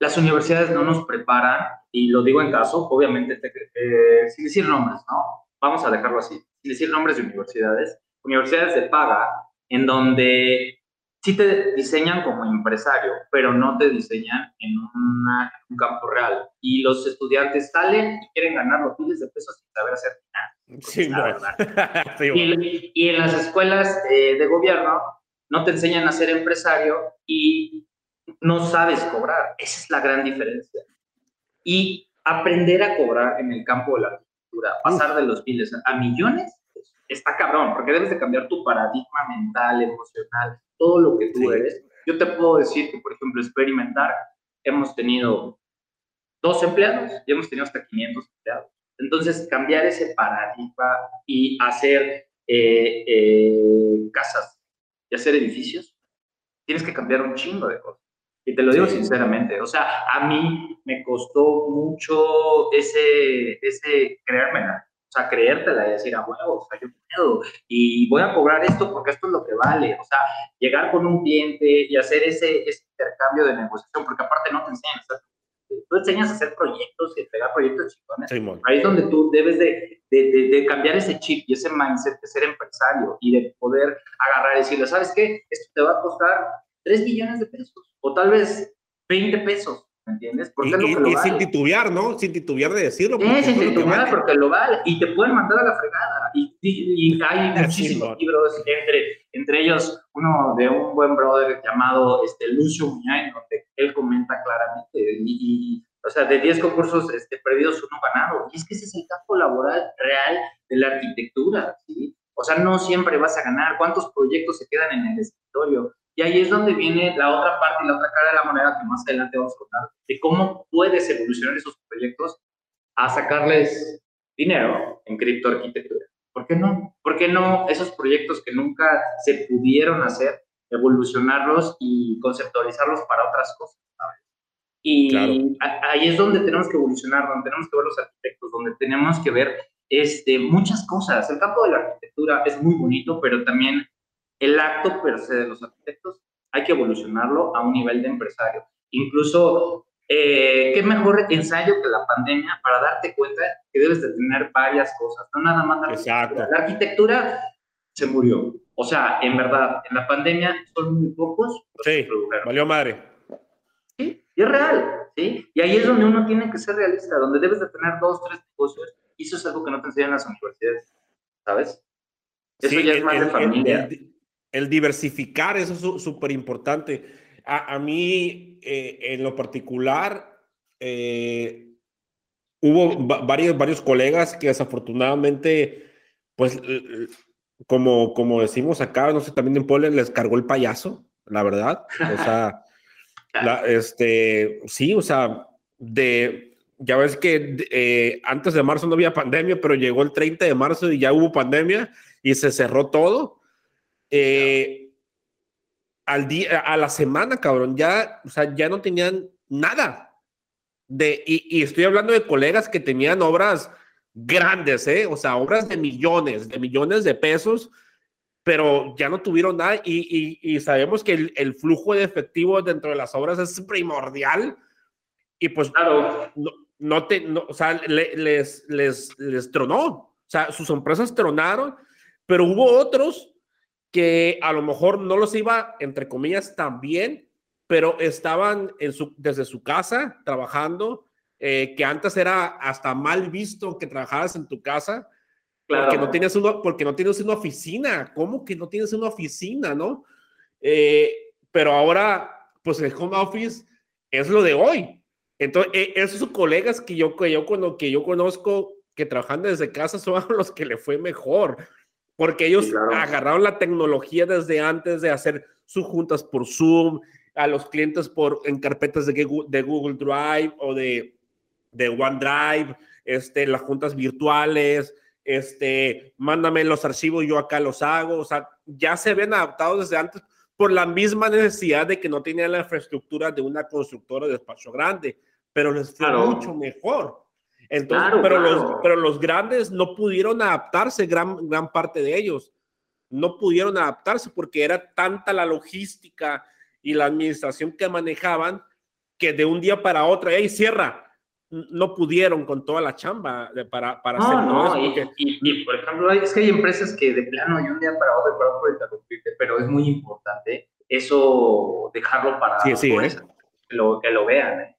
las 0.00 0.16
universidades 0.18 0.70
no 0.70 0.82
nos 0.82 1.04
preparan, 1.06 1.66
y 1.92 2.08
lo 2.08 2.22
digo 2.22 2.42
en 2.42 2.50
caso, 2.50 2.88
obviamente, 2.88 3.40
eh, 3.42 4.28
sin 4.28 4.44
decir 4.44 4.68
nombres, 4.68 5.00
¿no? 5.10 5.46
Vamos 5.60 5.84
a 5.84 5.90
dejarlo 5.90 6.18
así, 6.18 6.34
sin 6.34 6.70
decir 6.70 6.90
nombres 6.90 7.16
de 7.16 7.22
universidades, 7.22 7.98
universidades 8.22 8.74
de 8.74 8.82
paga, 8.82 9.28
en 9.68 9.86
donde 9.86 10.78
sí 11.22 11.36
te 11.36 11.74
diseñan 11.74 12.22
como 12.22 12.44
empresario, 12.44 13.12
pero 13.30 13.54
no 13.54 13.78
te 13.78 13.88
diseñan 13.88 14.52
en, 14.58 14.76
un 14.78 15.76
campo 15.76 16.10
real. 16.10 16.48
Y 16.60 16.82
los 16.82 17.06
estudiantes 17.06 17.70
salen 17.70 18.22
y 18.22 18.28
quieren 18.34 18.54
ganar 18.56 18.80
los 18.80 18.98
miles 18.98 19.20
de 19.20 19.28
pesos 19.28 19.56
sin 19.58 19.72
saber 19.72 19.94
hacer 19.94 20.12
nada. 20.34 20.54
Sí, 20.82 21.04
sí, 22.18 22.30
y, 22.34 22.92
y, 22.94 23.08
en 23.08 23.18
las 23.18 23.34
escuelas 23.34 24.02
eh, 24.10 24.36
de 24.38 24.46
gobierno 24.46 25.00
no 25.50 25.64
te 25.64 25.70
enseñan 25.70 26.06
a 26.06 26.12
ser 26.12 26.30
empresario 26.30 26.96
y 27.26 27.86
no 28.44 28.64
sabes 28.66 29.00
cobrar. 29.04 29.54
Esa 29.58 29.80
es 29.80 29.90
la 29.90 30.00
gran 30.00 30.22
diferencia. 30.22 30.82
Y 31.64 32.06
aprender 32.24 32.82
a 32.82 32.96
cobrar 32.96 33.40
en 33.40 33.50
el 33.52 33.64
campo 33.64 33.96
de 33.96 34.02
la 34.02 34.08
arquitectura, 34.08 34.74
pasar 34.84 35.16
de 35.16 35.22
los 35.22 35.42
miles 35.46 35.72
a 35.84 35.96
millones, 35.96 36.54
está 37.08 37.36
cabrón, 37.38 37.72
porque 37.74 37.92
debes 37.92 38.10
de 38.10 38.18
cambiar 38.18 38.46
tu 38.48 38.62
paradigma 38.62 39.28
mental, 39.28 39.82
emocional, 39.82 40.60
todo 40.76 41.00
lo 41.00 41.18
que 41.18 41.32
tú 41.32 41.52
eres. 41.52 41.82
Yo 42.06 42.18
te 42.18 42.26
puedo 42.26 42.58
decir 42.58 42.90
que, 42.90 42.98
por 42.98 43.14
ejemplo, 43.14 43.40
experimentar, 43.40 44.14
hemos 44.62 44.94
tenido 44.94 45.58
dos 46.42 46.62
empleados 46.62 47.12
y 47.26 47.32
hemos 47.32 47.48
tenido 47.48 47.64
hasta 47.64 47.86
500 47.86 48.28
empleados. 48.36 48.70
Entonces, 48.98 49.48
cambiar 49.50 49.86
ese 49.86 50.12
paradigma 50.14 50.98
y 51.26 51.56
hacer 51.62 52.28
eh, 52.46 53.04
eh, 53.06 54.10
casas 54.12 54.60
y 55.08 55.14
hacer 55.14 55.34
edificios, 55.34 55.96
tienes 56.66 56.82
que 56.82 56.92
cambiar 56.92 57.22
un 57.22 57.34
chingo 57.34 57.68
de 57.68 57.80
cosas. 57.80 58.03
Y 58.44 58.54
te 58.54 58.62
lo 58.62 58.72
digo 58.72 58.86
sinceramente, 58.86 59.60
o 59.60 59.66
sea, 59.66 60.04
a 60.12 60.26
mí 60.26 60.78
me 60.84 61.02
costó 61.02 61.68
mucho 61.70 62.70
ese, 62.72 63.58
ese 63.62 64.18
creérmela, 64.24 64.86
o 64.86 65.10
sea, 65.10 65.28
creértela 65.28 65.88
y 65.88 65.92
decir, 65.92 66.14
ah, 66.14 66.24
bueno, 66.26 66.42
o 66.46 66.66
sea, 66.68 66.78
yo 66.80 66.88
puedo 67.14 67.42
y 67.68 68.08
voy 68.10 68.20
a 68.20 68.34
cobrar 68.34 68.62
esto 68.64 68.92
porque 68.92 69.12
esto 69.12 69.28
es 69.28 69.32
lo 69.32 69.44
que 69.46 69.54
vale, 69.54 69.96
o 69.98 70.04
sea, 70.04 70.18
llegar 70.58 70.90
con 70.90 71.06
un 71.06 71.22
cliente 71.22 71.86
y 71.88 71.96
hacer 71.96 72.22
ese, 72.24 72.68
ese 72.68 72.84
intercambio 72.90 73.46
de 73.46 73.56
negociación, 73.56 74.04
porque 74.04 74.22
aparte 74.22 74.52
no 74.52 74.64
te 74.64 74.70
enseñan 74.70 74.98
a 74.98 75.00
hacer 75.00 75.18
Tú 75.88 75.96
enseñas 75.96 76.30
a 76.30 76.34
hacer 76.34 76.54
proyectos 76.54 77.14
y 77.16 77.20
entregar 77.22 77.52
proyectos 77.54 77.96
chingones. 78.28 78.60
Ahí 78.66 78.78
es 78.78 78.82
donde 78.82 79.02
tú 79.02 79.30
debes 79.30 79.58
de, 79.58 80.02
de, 80.10 80.48
de, 80.50 80.66
cambiar 80.66 80.96
ese 80.96 81.18
chip 81.18 81.44
y 81.46 81.54
ese 81.54 81.70
mindset 81.70 82.20
de 82.20 82.26
ser 82.26 82.44
empresario 82.44 83.18
y 83.20 83.32
de 83.32 83.54
poder 83.58 83.98
agarrar 84.18 84.56
y 84.56 84.58
decirle, 84.60 84.86
¿sabes 84.86 85.12
qué? 85.14 85.42
Esto 85.50 85.72
te 85.74 85.82
va 85.82 85.98
a 85.98 86.02
costar 86.02 86.46
3 86.84 87.04
millones 87.04 87.40
de 87.40 87.46
pesos 87.46 87.72
o 88.04 88.14
tal 88.14 88.30
vez 88.30 88.72
20 89.08 89.38
pesos 89.38 89.84
¿Me 90.06 90.12
entiendes? 90.12 90.52
Porque 90.54 90.68
y, 90.68 91.16
sin 91.16 91.38
titubear, 91.38 91.90
¿no? 91.90 92.18
Sin 92.18 92.30
titubear 92.30 92.72
de 92.72 92.82
decirlo. 92.82 93.16
Sí, 93.18 93.42
sin 93.42 93.58
titubear, 93.58 94.10
porque 94.10 94.34
lo 94.34 94.50
vale. 94.50 94.80
Y 94.84 95.00
te 95.00 95.06
pueden 95.08 95.34
mandar 95.34 95.60
a 95.60 95.64
la 95.64 95.78
fregada. 95.78 96.30
Y, 96.34 97.22
hay 97.22 97.58
muchísimos 97.58 98.18
libros, 98.18 98.62
entre, 98.66 99.26
entre 99.32 99.60
ellos 99.62 99.98
uno 100.12 100.54
de 100.58 100.68
un 100.68 100.94
buen 100.94 101.16
brother 101.16 101.62
llamado 101.64 102.22
este, 102.22 102.48
Lucio 102.48 102.86
Muñay, 102.86 103.30
donde 103.30 103.66
él 103.76 103.94
comenta 103.94 104.42
claramente, 104.44 105.22
y, 105.24 105.82
o 106.06 106.10
sea, 106.10 106.24
de 106.24 106.38
10 106.38 106.58
concursos 106.60 107.12
este, 107.14 107.38
perdidos, 107.38 107.82
uno 107.82 107.98
ganado. 108.02 108.48
Y 108.52 108.56
es 108.56 108.66
que 108.66 108.74
ese 108.74 108.84
es 108.84 108.94
el 108.94 109.06
campo 109.08 109.36
laboral 109.36 109.82
real 109.98 110.38
de 110.68 110.76
la 110.76 110.88
arquitectura, 110.88 111.76
¿sí? 111.86 112.14
O 112.34 112.44
sea, 112.44 112.58
no 112.58 112.78
siempre 112.78 113.16
vas 113.16 113.38
a 113.38 113.42
ganar. 113.42 113.78
¿Cuántos 113.78 114.12
proyectos 114.14 114.58
se 114.58 114.66
quedan 114.68 114.92
en 114.92 115.12
el 115.12 115.20
escritorio? 115.20 115.94
Y 116.16 116.22
ahí 116.22 116.40
es 116.40 116.50
donde 116.50 116.74
viene 116.74 117.16
la 117.16 117.38
otra 117.38 117.58
parte 117.58 117.84
y 117.84 117.88
la 117.88 117.96
otra 117.96 118.10
cara 118.14 118.30
de 118.30 118.36
la 118.36 118.44
moneda 118.44 118.78
que 118.78 118.86
más 118.86 119.02
adelante 119.06 119.36
vamos 119.36 119.54
a 119.54 119.58
contar, 119.58 119.80
de 120.08 120.20
cómo 120.20 120.66
puedes 120.70 121.10
evolucionar 121.10 121.56
esos 121.56 121.76
proyectos 121.88 122.40
a 122.96 123.08
sacarles 123.08 124.00
dinero 124.36 125.02
en 125.06 125.16
criptoarquitectura. 125.16 126.06
¿Por 126.32 126.46
qué 126.46 126.56
no? 126.56 126.96
¿Por 127.02 127.16
qué 127.16 127.28
no 127.28 127.68
esos 127.68 127.92
proyectos 127.92 128.42
que 128.44 128.52
nunca 128.52 129.02
se 129.24 129.46
pudieron 129.48 130.02
hacer, 130.02 130.42
evolucionarlos 130.70 131.76
y 131.80 132.18
conceptualizarlos 132.20 133.00
para 133.08 133.28
otras 133.28 133.54
cosas? 133.58 133.84
Y 134.86 135.16
ahí 135.16 136.08
es 136.08 136.18
donde 136.18 136.40
tenemos 136.40 136.68
que 136.68 136.76
evolucionar, 136.76 137.26
donde 137.26 137.44
tenemos 137.44 137.70
que 137.70 137.76
ver 137.76 137.86
los 137.86 137.98
arquitectos, 137.98 138.50
donde 138.52 138.76
tenemos 138.78 139.18
que 139.20 139.30
ver 139.30 139.56
este, 139.88 140.38
muchas 140.38 140.86
cosas. 140.86 141.30
El 141.30 141.38
campo 141.38 141.64
de 141.64 141.70
la 141.70 141.78
arquitectura 141.78 142.42
es 142.44 142.62
muy 142.62 142.74
bonito, 142.74 143.18
pero 143.18 143.44
también 143.44 143.86
el 144.38 144.58
acto 144.58 145.02
per 145.02 145.18
se 145.18 145.34
de 145.34 145.48
los 145.48 145.62
arquitectos 145.62 146.20
hay 146.52 146.64
que 146.64 146.72
evolucionarlo 146.72 147.54
a 147.56 147.62
un 147.62 147.72
nivel 147.72 148.00
de 148.00 148.08
empresario. 148.08 148.64
Incluso, 148.90 149.86
eh, 150.08 150.72
qué 150.72 150.82
mejor 150.84 151.26
ensayo 151.28 151.82
que 151.82 151.88
la 151.88 152.06
pandemia 152.06 152.60
para 152.62 152.80
darte 152.80 153.14
cuenta 153.16 153.42
que 153.72 153.80
debes 153.80 154.00
de 154.00 154.12
tener 154.12 154.50
varias 154.52 154.94
cosas, 154.96 155.26
no 155.34 155.42
nada 155.42 155.64
más 155.64 155.80
la 155.80 155.88
arquitectura. 155.88 156.48
La 156.50 156.58
arquitectura 156.58 157.40
se 157.92 158.06
murió. 158.06 158.54
O 158.76 158.84
sea, 158.84 159.18
en 159.20 159.36
verdad, 159.36 159.82
en 159.88 159.96
la 159.96 160.06
pandemia 160.06 160.54
son 160.74 161.00
muy 161.00 161.10
pocos. 161.12 161.64
sí, 161.82 162.06
valió 162.44 162.64
madre. 162.64 163.02
Sí, 163.96 164.24
y 164.34 164.42
es 164.42 164.48
real, 164.48 165.08
¿sí? 165.16 165.50
Y 165.54 165.60
ahí 165.60 165.76
es 165.76 165.86
donde 165.86 166.04
uno 166.04 166.26
tiene 166.26 166.50
que 166.50 166.58
ser 166.58 166.76
realista, 166.76 167.16
donde 167.18 167.40
debes 167.40 167.60
de 167.60 167.68
tener 167.68 167.94
dos, 168.00 168.20
tres 168.28 168.40
negocios, 168.50 168.94
y 169.16 169.24
eso 169.24 169.36
es 169.36 169.46
algo 169.46 169.64
que 169.64 169.70
no 169.70 169.80
te 169.80 169.88
enseñan 169.88 170.12
las 170.12 170.26
universidades, 170.26 170.94
¿sabes? 171.44 171.84
Eso 172.60 172.80
ya 172.80 172.94
es 172.94 173.04
más 173.04 173.20
de 173.20 173.26
familia 173.26 173.88
el 173.90 174.13
diversificar, 174.68 175.56
eso 175.56 175.96
es 175.96 176.02
súper 176.02 176.30
importante. 176.32 177.04
A, 177.44 177.78
mí, 177.78 178.58
eh, 178.62 178.98
en 179.02 179.22
lo 179.22 179.36
particular, 179.36 180.38
eh, 180.80 181.68
hubo 182.60 182.96
varios, 183.26 183.58
varios 183.58 183.82
colegas 183.82 184.34
que 184.36 184.46
desafortunadamente, 184.46 185.90
pues, 186.36 186.58
como, 187.66 188.14
como 188.14 188.40
decimos 188.40 188.80
acá, 188.80 189.12
no 189.12 189.20
sé, 189.20 189.32
también 189.32 189.56
en 189.58 189.66
Puebla 189.66 189.90
les 189.90 190.10
cargó 190.10 190.36
el 190.36 190.46
payaso, 190.46 191.04
la 191.26 191.42
verdad. 191.42 191.84
O 192.00 192.24
sea, 192.24 192.62
este, 193.66 194.60
sí, 194.66 194.94
o 194.94 195.02
sea, 195.02 195.48
de, 195.78 196.56
ya 196.78 196.96
ves 196.96 197.16
que 197.16 197.56
eh, 197.70 198.20
antes 198.24 198.54
de 198.54 198.62
marzo 198.62 198.86
no 198.86 198.94
había 198.94 199.14
pandemia, 199.14 199.60
pero 199.60 199.74
llegó 199.74 200.02
el 200.02 200.12
30 200.12 200.44
de 200.44 200.54
marzo 200.54 200.92
y 200.92 200.98
ya 200.98 201.12
hubo 201.12 201.32
pandemia 201.32 201.90
y 202.22 202.34
se 202.34 202.50
cerró 202.50 202.90
todo. 202.90 203.40
Eh, 204.10 204.84
al 206.06 206.28
día, 206.28 206.60
a 206.60 206.76
la 206.76 206.88
semana, 206.88 207.38
cabrón, 207.38 207.76
ya, 207.76 208.20
o 208.24 208.28
sea, 208.28 208.54
ya 208.54 208.68
no 208.68 208.80
tenían 208.80 209.28
nada. 209.48 210.12
De, 210.86 211.22
y, 211.26 211.62
estoy 211.62 211.84
hablando 211.84 212.12
de 212.12 212.26
colegas 212.26 212.68
que 212.68 212.80
tenían 212.80 213.22
obras 213.22 213.70
grandes, 214.12 214.86
¿eh? 214.86 215.06
O 215.06 215.16
sea, 215.16 215.36
obras 215.36 215.68
de 215.68 215.76
millones, 215.76 216.48
de 216.48 216.58
millones 216.58 217.04
de 217.04 217.14
pesos, 217.14 217.70
pero 218.42 218.94
ya 218.98 219.08
no 219.08 219.22
tuvieron 219.22 219.56
nada 219.56 219.80
y, 219.84 220.38
y, 220.42 220.60
sabemos 220.60 221.02
que 221.02 221.32
el, 221.34 221.54
flujo 221.54 221.94
de 221.94 222.04
efectivo 222.04 222.60
dentro 222.60 222.90
de 222.90 222.96
las 222.96 223.14
obras 223.14 223.38
es 223.38 223.58
primordial 223.62 224.56
y 225.38 225.48
pues 225.48 225.70
claro. 225.70 226.30
no, 226.36 226.50
no 226.78 227.06
te, 227.06 227.20
no, 227.20 227.46
o 227.48 227.54
sea, 227.54 227.80
les, 227.86 228.68
les, 228.68 229.18
les 229.18 229.50
tronó, 229.50 229.86
o 229.86 230.14
sea, 230.26 230.52
sus 230.52 230.68
empresas 230.68 231.14
tronaron, 231.14 231.74
pero 232.26 232.44
hubo 232.44 232.78
otros 232.78 233.33
que 233.94 234.40
a 234.42 234.52
lo 234.52 234.60
mejor 234.60 234.98
no 234.98 235.16
los 235.16 235.36
iba, 235.36 235.76
entre 235.78 236.08
comillas, 236.08 236.56
tan 236.56 236.80
bien, 236.80 237.28
pero 237.68 237.96
estaban 238.00 238.72
en 238.80 238.92
su, 238.92 239.14
desde 239.16 239.44
su 239.44 239.62
casa 239.62 240.20
trabajando, 240.24 241.06
eh, 241.38 241.74
que 241.76 241.84
antes 241.84 242.16
era 242.16 242.46
hasta 242.56 242.92
mal 242.92 243.30
visto 243.30 243.78
que 243.78 243.86
trabajaras 243.86 244.34
en 244.34 244.48
tu 244.48 244.60
casa, 244.60 245.08
porque, 245.68 245.96
no 245.96 246.10
tienes 246.10 246.34
uno, 246.34 246.60
porque 246.60 246.84
no 246.84 246.96
tienes 246.96 247.20
una 247.20 247.34
oficina. 247.34 248.12
¿Cómo 248.12 248.44
que 248.44 248.56
no 248.56 248.68
tienes 248.68 248.92
una 248.92 249.06
oficina, 249.06 249.76
no? 249.76 250.04
Eh, 250.60 251.12
pero 251.52 251.70
ahora, 251.70 252.50
pues 252.64 252.80
el 252.80 252.92
home 252.98 253.16
office 253.16 253.64
es 254.10 254.28
lo 254.28 254.42
de 254.42 254.54
hoy. 254.54 255.00
Entonces, 255.38 255.70
eh, 255.72 255.92
esos 255.94 256.28
colegas 256.30 256.80
que 256.80 256.96
yo, 256.96 257.14
que, 257.14 257.30
yo, 257.30 257.46
que 257.78 257.92
yo 257.92 258.02
conozco 258.02 258.74
que 258.96 259.06
trabajan 259.06 259.42
desde 259.42 259.70
casa 259.70 259.98
son 260.00 260.26
los 260.30 260.50
que 260.50 260.66
le 260.66 260.78
fue 260.78 260.98
mejor 260.98 261.58
porque 262.16 262.46
ellos 262.46 262.72
agarraron 262.92 263.42
la 263.42 263.58
tecnología 263.58 264.26
desde 264.26 264.60
antes 264.60 265.00
de 265.00 265.10
hacer 265.10 265.44
sus 265.64 265.84
juntas 265.84 266.22
por 266.22 266.46
Zoom, 266.46 267.00
a 267.34 267.46
los 267.46 267.68
clientes 267.68 268.08
por, 268.08 268.40
en 268.44 268.60
carpetas 268.60 269.06
de 269.06 269.24
Google, 269.24 269.48
de 269.48 269.62
Google 269.62 269.94
Drive 269.94 270.54
o 270.58 270.74
de, 270.74 271.16
de 271.72 271.88
OneDrive, 271.88 272.76
este, 273.04 273.46
las 273.46 273.62
juntas 273.62 273.94
virtuales, 273.94 274.94
este, 275.24 276.14
mándame 276.16 276.64
los 276.64 276.84
archivos, 276.84 277.24
yo 277.26 277.38
acá 277.38 277.58
los 277.58 277.82
hago, 277.82 278.18
o 278.18 278.24
sea, 278.24 278.48
ya 278.66 278.96
se 278.96 279.14
ven 279.14 279.34
adaptados 279.34 279.80
desde 279.80 279.96
antes 279.96 280.22
por 280.56 280.70
la 280.70 280.86
misma 280.86 281.28
necesidad 281.28 281.86
de 281.86 281.98
que 281.98 282.08
no 282.08 282.22
tenían 282.22 282.52
la 282.52 282.60
infraestructura 282.60 283.30
de 283.32 283.42
una 283.42 283.66
constructora 283.66 284.26
de 284.26 284.32
despacho 284.32 284.70
grande, 284.70 285.18
pero 285.52 285.72
les 285.72 285.96
fue 285.96 286.12
mucho 286.12 286.54
mejor. 286.54 287.23
Entonces, 287.76 288.20
pero, 288.22 288.38
Los, 288.38 288.76
pero 288.82 288.96
los 288.96 289.18
grandes 289.18 289.70
no 289.70 289.94
pudieron 289.94 290.40
adaptarse, 290.40 291.06
gran, 291.06 291.48
gran 291.48 291.70
parte 291.72 292.02
de 292.02 292.16
ellos. 292.16 292.52
No 293.10 293.36
pudieron 293.36 293.76
adaptarse 293.76 294.30
porque 294.30 294.62
era 294.62 294.92
tanta 294.94 295.32
la 295.32 295.44
logística 295.44 296.44
y 296.82 296.94
la 296.94 297.06
administración 297.06 297.72
que 297.72 297.88
manejaban 297.88 298.62
que 299.18 299.32
de 299.32 299.44
un 299.44 299.60
día 299.60 299.82
para 299.82 300.04
otro, 300.04 300.30
¡hey, 300.30 300.48
cierra! 300.48 301.00
No 301.50 301.94
pudieron 301.94 302.44
con 302.44 302.64
toda 302.64 302.80
la 302.80 302.94
chamba 302.94 303.50
para, 303.70 304.02
para 304.02 304.18
hacer 304.18 304.36
no, 304.36 304.74
Y, 305.16 305.64
por 305.64 305.76
ejemplo, 305.76 306.10
es 306.10 306.32
que 306.32 306.40
hay 306.40 306.48
empresas 306.50 306.96
que 306.96 307.12
de 307.12 307.22
plano 307.24 307.60
y 307.60 307.70
un 307.70 307.78
día 307.78 307.92
para 307.98 308.18
otro, 308.18 308.38
para 308.38 308.56
otro 308.56 308.72
interrumpirte, 308.72 309.30
pero 309.38 309.58
es 309.58 309.68
muy 309.68 309.88
importante 309.88 310.68
eso 310.88 311.90
dejarlo 311.94 312.38
para 312.38 312.60
sí, 312.60 312.76
sí, 312.76 312.92
¿eh? 312.92 313.08
que, 313.68 313.76
lo, 313.76 314.00
que 314.00 314.10
lo 314.10 314.26
vean. 314.26 314.60
¿eh? 314.60 314.76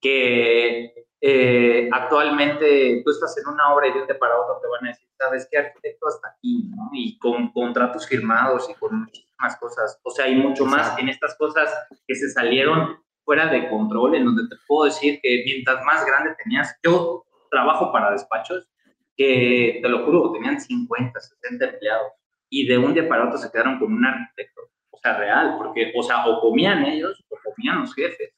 Que 0.00 1.05
eh, 1.28 1.88
actualmente 1.90 3.02
tú 3.04 3.10
estás 3.10 3.36
en 3.38 3.52
una 3.52 3.74
obra 3.74 3.88
y 3.88 3.92
de 3.92 4.00
un 4.00 4.06
día 4.06 4.16
para 4.16 4.40
otro 4.40 4.60
te 4.62 4.68
van 4.68 4.84
a 4.84 4.88
decir, 4.90 5.08
¿sabes 5.18 5.48
qué 5.50 5.58
arquitecto 5.58 6.06
hasta 6.06 6.28
aquí? 6.28 6.70
¿no? 6.72 6.88
Y 6.92 7.18
con 7.18 7.50
contratos 7.50 8.06
firmados 8.06 8.70
y 8.70 8.74
con 8.74 9.00
muchísimas 9.00 9.56
cosas. 9.56 9.98
O 10.04 10.10
sea, 10.10 10.26
hay 10.26 10.36
mucho 10.36 10.64
más 10.64 10.96
en 11.00 11.08
estas 11.08 11.36
cosas 11.36 11.68
que 12.06 12.14
se 12.14 12.30
salieron 12.30 12.98
fuera 13.24 13.48
de 13.48 13.68
control, 13.68 14.14
en 14.14 14.24
donde 14.24 14.44
te 14.48 14.54
puedo 14.68 14.84
decir 14.84 15.18
que 15.20 15.42
mientras 15.44 15.84
más 15.84 16.06
grande 16.06 16.36
tenías, 16.44 16.78
yo 16.84 17.24
trabajo 17.50 17.90
para 17.90 18.12
despachos 18.12 18.68
que, 19.16 19.80
te 19.82 19.88
lo 19.88 20.04
juro, 20.04 20.30
tenían 20.30 20.60
50, 20.60 21.18
60 21.18 21.64
empleados 21.64 22.12
y 22.48 22.68
de 22.68 22.78
un 22.78 22.94
día 22.94 23.08
para 23.08 23.26
otro 23.26 23.36
se 23.36 23.50
quedaron 23.50 23.80
con 23.80 23.92
un 23.92 24.06
arquitecto. 24.06 24.60
O 24.90 24.98
sea, 24.98 25.18
real, 25.18 25.56
porque, 25.58 25.92
o 25.96 26.04
sea, 26.04 26.24
o 26.24 26.40
comían 26.40 26.84
ellos 26.84 27.24
o 27.30 27.36
comían 27.42 27.80
los 27.80 27.92
jefes. 27.96 28.32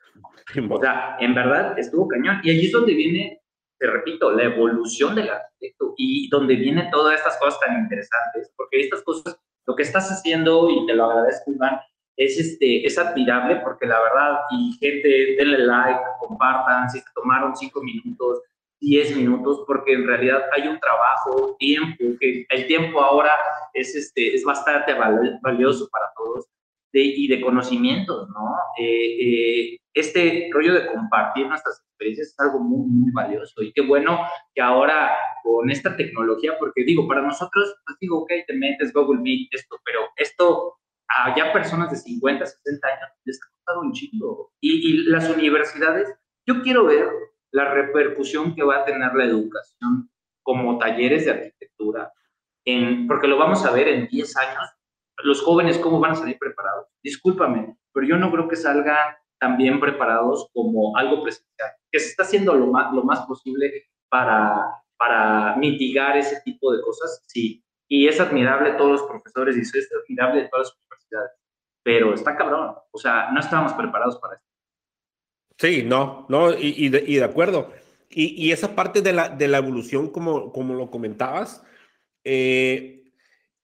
O 0.70 0.80
sea, 0.80 1.16
en 1.20 1.34
verdad 1.34 1.78
estuvo 1.78 2.08
cañón. 2.08 2.40
Y 2.42 2.50
allí 2.50 2.66
es 2.66 2.72
donde 2.72 2.94
viene, 2.94 3.42
te 3.78 3.86
repito, 3.86 4.30
la 4.32 4.44
evolución 4.44 5.14
del 5.14 5.28
arquitecto 5.30 5.94
y 5.96 6.28
donde 6.28 6.56
vienen 6.56 6.90
todas 6.90 7.18
estas 7.18 7.38
cosas 7.38 7.60
tan 7.60 7.78
interesantes, 7.80 8.52
porque 8.56 8.80
estas 8.80 9.02
cosas, 9.02 9.38
lo 9.66 9.76
que 9.76 9.82
estás 9.82 10.10
haciendo, 10.10 10.70
y 10.70 10.86
te 10.86 10.94
lo 10.94 11.04
agradezco, 11.04 11.52
Iván, 11.52 11.80
es, 12.16 12.38
este, 12.38 12.84
es 12.84 12.98
admirable 12.98 13.56
porque 13.56 13.86
la 13.86 14.00
verdad, 14.00 14.40
y 14.50 14.72
gente, 14.80 15.36
denle 15.36 15.58
like, 15.58 16.00
compartan, 16.18 16.90
si 16.90 16.98
se 16.98 17.06
tomaron 17.14 17.56
cinco 17.56 17.82
minutos, 17.82 18.42
10 18.80 19.16
minutos, 19.16 19.64
porque 19.66 19.92
en 19.92 20.06
realidad 20.06 20.44
hay 20.52 20.68
un 20.68 20.78
trabajo, 20.78 21.56
tiempo, 21.58 22.04
que 22.20 22.46
el 22.48 22.66
tiempo 22.66 23.00
ahora 23.00 23.32
es, 23.74 23.94
este, 23.94 24.34
es 24.34 24.44
bastante 24.44 24.94
valioso 25.42 25.88
para 25.90 26.06
todos 26.16 26.46
y 26.92 27.28
de 27.28 27.40
conocimientos, 27.40 28.28
¿no? 28.30 28.56
Eh, 28.78 29.16
eh, 29.20 29.78
este 29.94 30.48
rollo 30.52 30.74
de 30.74 30.86
compartir 30.86 31.46
nuestras 31.46 31.80
experiencias 31.80 32.28
es 32.28 32.40
algo 32.40 32.60
muy, 32.60 32.86
muy 32.86 33.10
valioso 33.10 33.62
y 33.62 33.72
qué 33.72 33.82
bueno 33.82 34.20
que 34.54 34.62
ahora 34.62 35.12
con 35.42 35.70
esta 35.70 35.96
tecnología, 35.96 36.56
porque 36.58 36.84
digo, 36.84 37.08
para 37.08 37.22
nosotros, 37.22 37.74
pues 37.84 37.98
digo, 38.00 38.22
ok, 38.22 38.30
te 38.46 38.54
metes 38.54 38.92
Google 38.92 39.20
Meet, 39.20 39.48
esto, 39.52 39.76
pero 39.84 40.00
esto 40.16 40.74
a 41.08 41.34
ya 41.34 41.52
personas 41.52 41.90
de 41.90 41.96
50, 41.96 42.46
60 42.46 42.86
años 42.86 43.10
les 43.24 43.40
ha 43.42 43.50
costado 43.50 43.80
un 43.80 43.92
chingo. 43.92 44.52
Y, 44.60 45.04
las 45.04 45.28
universidades, 45.30 46.08
yo 46.46 46.62
quiero 46.62 46.84
ver 46.84 47.08
la 47.50 47.72
repercusión 47.72 48.54
que 48.54 48.62
va 48.62 48.78
a 48.78 48.84
tener 48.84 49.14
la 49.14 49.24
educación 49.24 50.10
como 50.42 50.78
talleres 50.78 51.24
de 51.24 51.30
arquitectura, 51.32 52.12
porque 53.08 53.26
lo 53.26 53.38
vamos 53.38 53.64
a 53.64 53.70
ver 53.70 53.88
en 53.88 54.06
10 54.08 54.36
años, 54.36 54.68
los 55.24 55.42
jóvenes 55.42 55.78
cómo 55.78 56.00
van 56.00 56.12
a 56.12 56.16
salir 56.16 56.38
preparados. 56.38 56.86
Discúlpame, 57.02 57.76
pero 57.92 58.06
yo 58.06 58.16
no 58.16 58.30
creo 58.30 58.48
que 58.48 58.56
salgan 58.56 59.16
tan 59.38 59.56
bien 59.56 59.80
preparados 59.80 60.48
como 60.52 60.96
algo 60.96 61.22
presencial, 61.22 61.70
que 61.90 62.00
se 62.00 62.08
está 62.10 62.24
haciendo 62.24 62.54
lo 62.54 62.66
más, 62.66 62.92
lo 62.92 63.04
más 63.04 63.24
posible 63.26 63.84
para, 64.08 64.64
para 64.96 65.56
mitigar 65.56 66.16
ese 66.16 66.40
tipo 66.42 66.72
de 66.72 66.82
cosas, 66.82 67.22
sí. 67.26 67.64
Y 67.88 68.06
es 68.08 68.20
admirable 68.20 68.72
todos 68.72 68.92
los 68.92 69.02
profesores 69.04 69.56
y 69.56 69.60
es 69.60 69.90
admirable 70.04 70.42
de 70.42 70.48
todas 70.48 70.68
las 70.68 70.76
universidades, 70.76 71.30
pero 71.82 72.14
está 72.14 72.36
cabrón, 72.36 72.74
o 72.90 72.98
sea, 72.98 73.30
no 73.30 73.40
estábamos 73.40 73.72
preparados 73.72 74.18
para 74.18 74.34
esto. 74.34 74.46
Sí, 75.56 75.82
no, 75.82 76.26
no, 76.28 76.52
y, 76.52 76.88
de, 76.88 77.24
acuerdo. 77.24 77.72
Y, 78.08 78.46
y, 78.46 78.52
esa 78.52 78.76
parte 78.76 79.02
de 79.02 79.12
la, 79.12 79.28
de 79.28 79.48
la 79.48 79.58
evolución, 79.58 80.10
como, 80.10 80.52
como 80.52 80.74
lo 80.74 80.88
comentabas, 80.88 81.64
eh, 82.22 82.97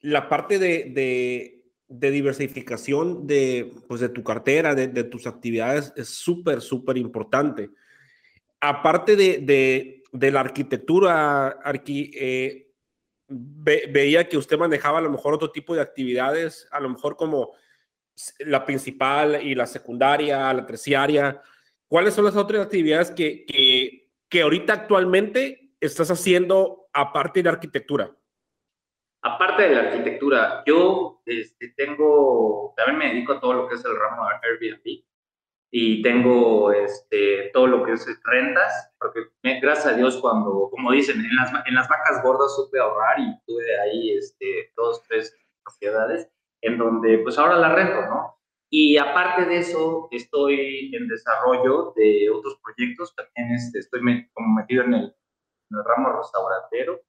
la 0.04 0.28
parte 0.28 0.58
de, 0.58 1.62
de, 1.88 2.10
diversificación 2.10 3.26
de, 3.26 3.72
pues 3.88 4.02
de 4.02 4.10
tu 4.10 4.22
cartera, 4.22 4.74
de, 4.74 5.04
tus 5.04 5.26
actividades, 5.26 5.94
es 5.96 6.10
súper, 6.10 6.60
súper 6.60 6.98
importante. 6.98 7.70
Aparte 8.60 9.16
de, 9.16 10.02
de, 10.12 10.30
la 10.30 10.40
arquitectura, 10.40 11.46
Arqui, 11.46 12.10
eh, 12.14 12.70
ve, 13.28 13.88
veía 13.90 14.28
que 14.28 14.36
usted 14.36 14.58
manejaba 14.58 14.98
a 14.98 15.02
lo 15.02 15.10
mejor 15.10 15.32
otro 15.32 15.50
tipo 15.50 15.74
de 15.74 15.80
actividades, 15.80 16.68
a 16.70 16.80
lo 16.80 16.90
mejor 16.90 17.16
como 17.16 17.52
la 18.40 18.66
principal 18.66 19.42
y 19.42 19.54
la 19.54 19.66
secundaria, 19.66 20.52
la 20.52 20.66
terciaria. 20.66 21.40
¿Cuáles 21.88 22.12
son 22.12 22.26
las 22.26 22.36
otras 22.36 22.66
actividades 22.66 23.10
que, 23.10 23.46
que, 23.46 24.10
que 24.28 24.42
ahorita 24.42 24.74
actualmente 24.74 25.72
estás 25.80 26.10
haciendo 26.10 26.88
aparte 26.92 27.42
de 27.42 27.48
arquitectura? 27.48 28.14
Aparte 29.26 29.62
de 29.62 29.74
la 29.74 29.80
arquitectura, 29.80 30.62
yo 30.66 31.22
este, 31.24 31.72
tengo, 31.78 32.74
también 32.76 32.98
me 32.98 33.08
dedico 33.08 33.32
a 33.32 33.40
todo 33.40 33.54
lo 33.54 33.68
que 33.68 33.76
es 33.76 33.84
el 33.86 33.96
ramo 33.98 34.22
de 34.28 34.34
Airbnb 34.46 35.02
y 35.72 36.02
tengo 36.02 36.70
este, 36.70 37.50
todo 37.54 37.66
lo 37.66 37.82
que 37.84 37.92
es 37.92 38.06
rentas, 38.22 38.94
porque 38.98 39.20
gracias 39.62 39.86
a 39.86 39.96
Dios 39.96 40.18
cuando, 40.20 40.68
como 40.70 40.92
dicen, 40.92 41.24
en 41.24 41.34
las, 41.36 41.50
en 41.66 41.74
las 41.74 41.88
vacas 41.88 42.22
gordas 42.22 42.54
supe 42.54 42.78
ahorrar 42.78 43.18
y 43.18 43.34
tuve 43.46 43.80
ahí 43.80 44.10
este, 44.10 44.70
dos, 44.76 45.02
tres 45.08 45.34
propiedades 45.64 46.30
en 46.60 46.76
donde 46.76 47.16
pues 47.20 47.38
ahora 47.38 47.56
la 47.56 47.74
rento, 47.74 48.02
¿no? 48.02 48.36
Y 48.70 48.98
aparte 48.98 49.46
de 49.46 49.56
eso, 49.56 50.08
estoy 50.10 50.94
en 50.94 51.08
desarrollo 51.08 51.94
de 51.96 52.28
otros 52.28 52.60
proyectos, 52.62 53.14
también 53.16 53.54
este, 53.54 53.78
estoy 53.78 54.28
como 54.34 54.54
metido 54.54 54.84
en 54.84 54.92
el, 54.92 55.04
en 55.04 55.78
el 55.78 55.84
ramo 55.84 56.12
restaurantero 56.12 57.00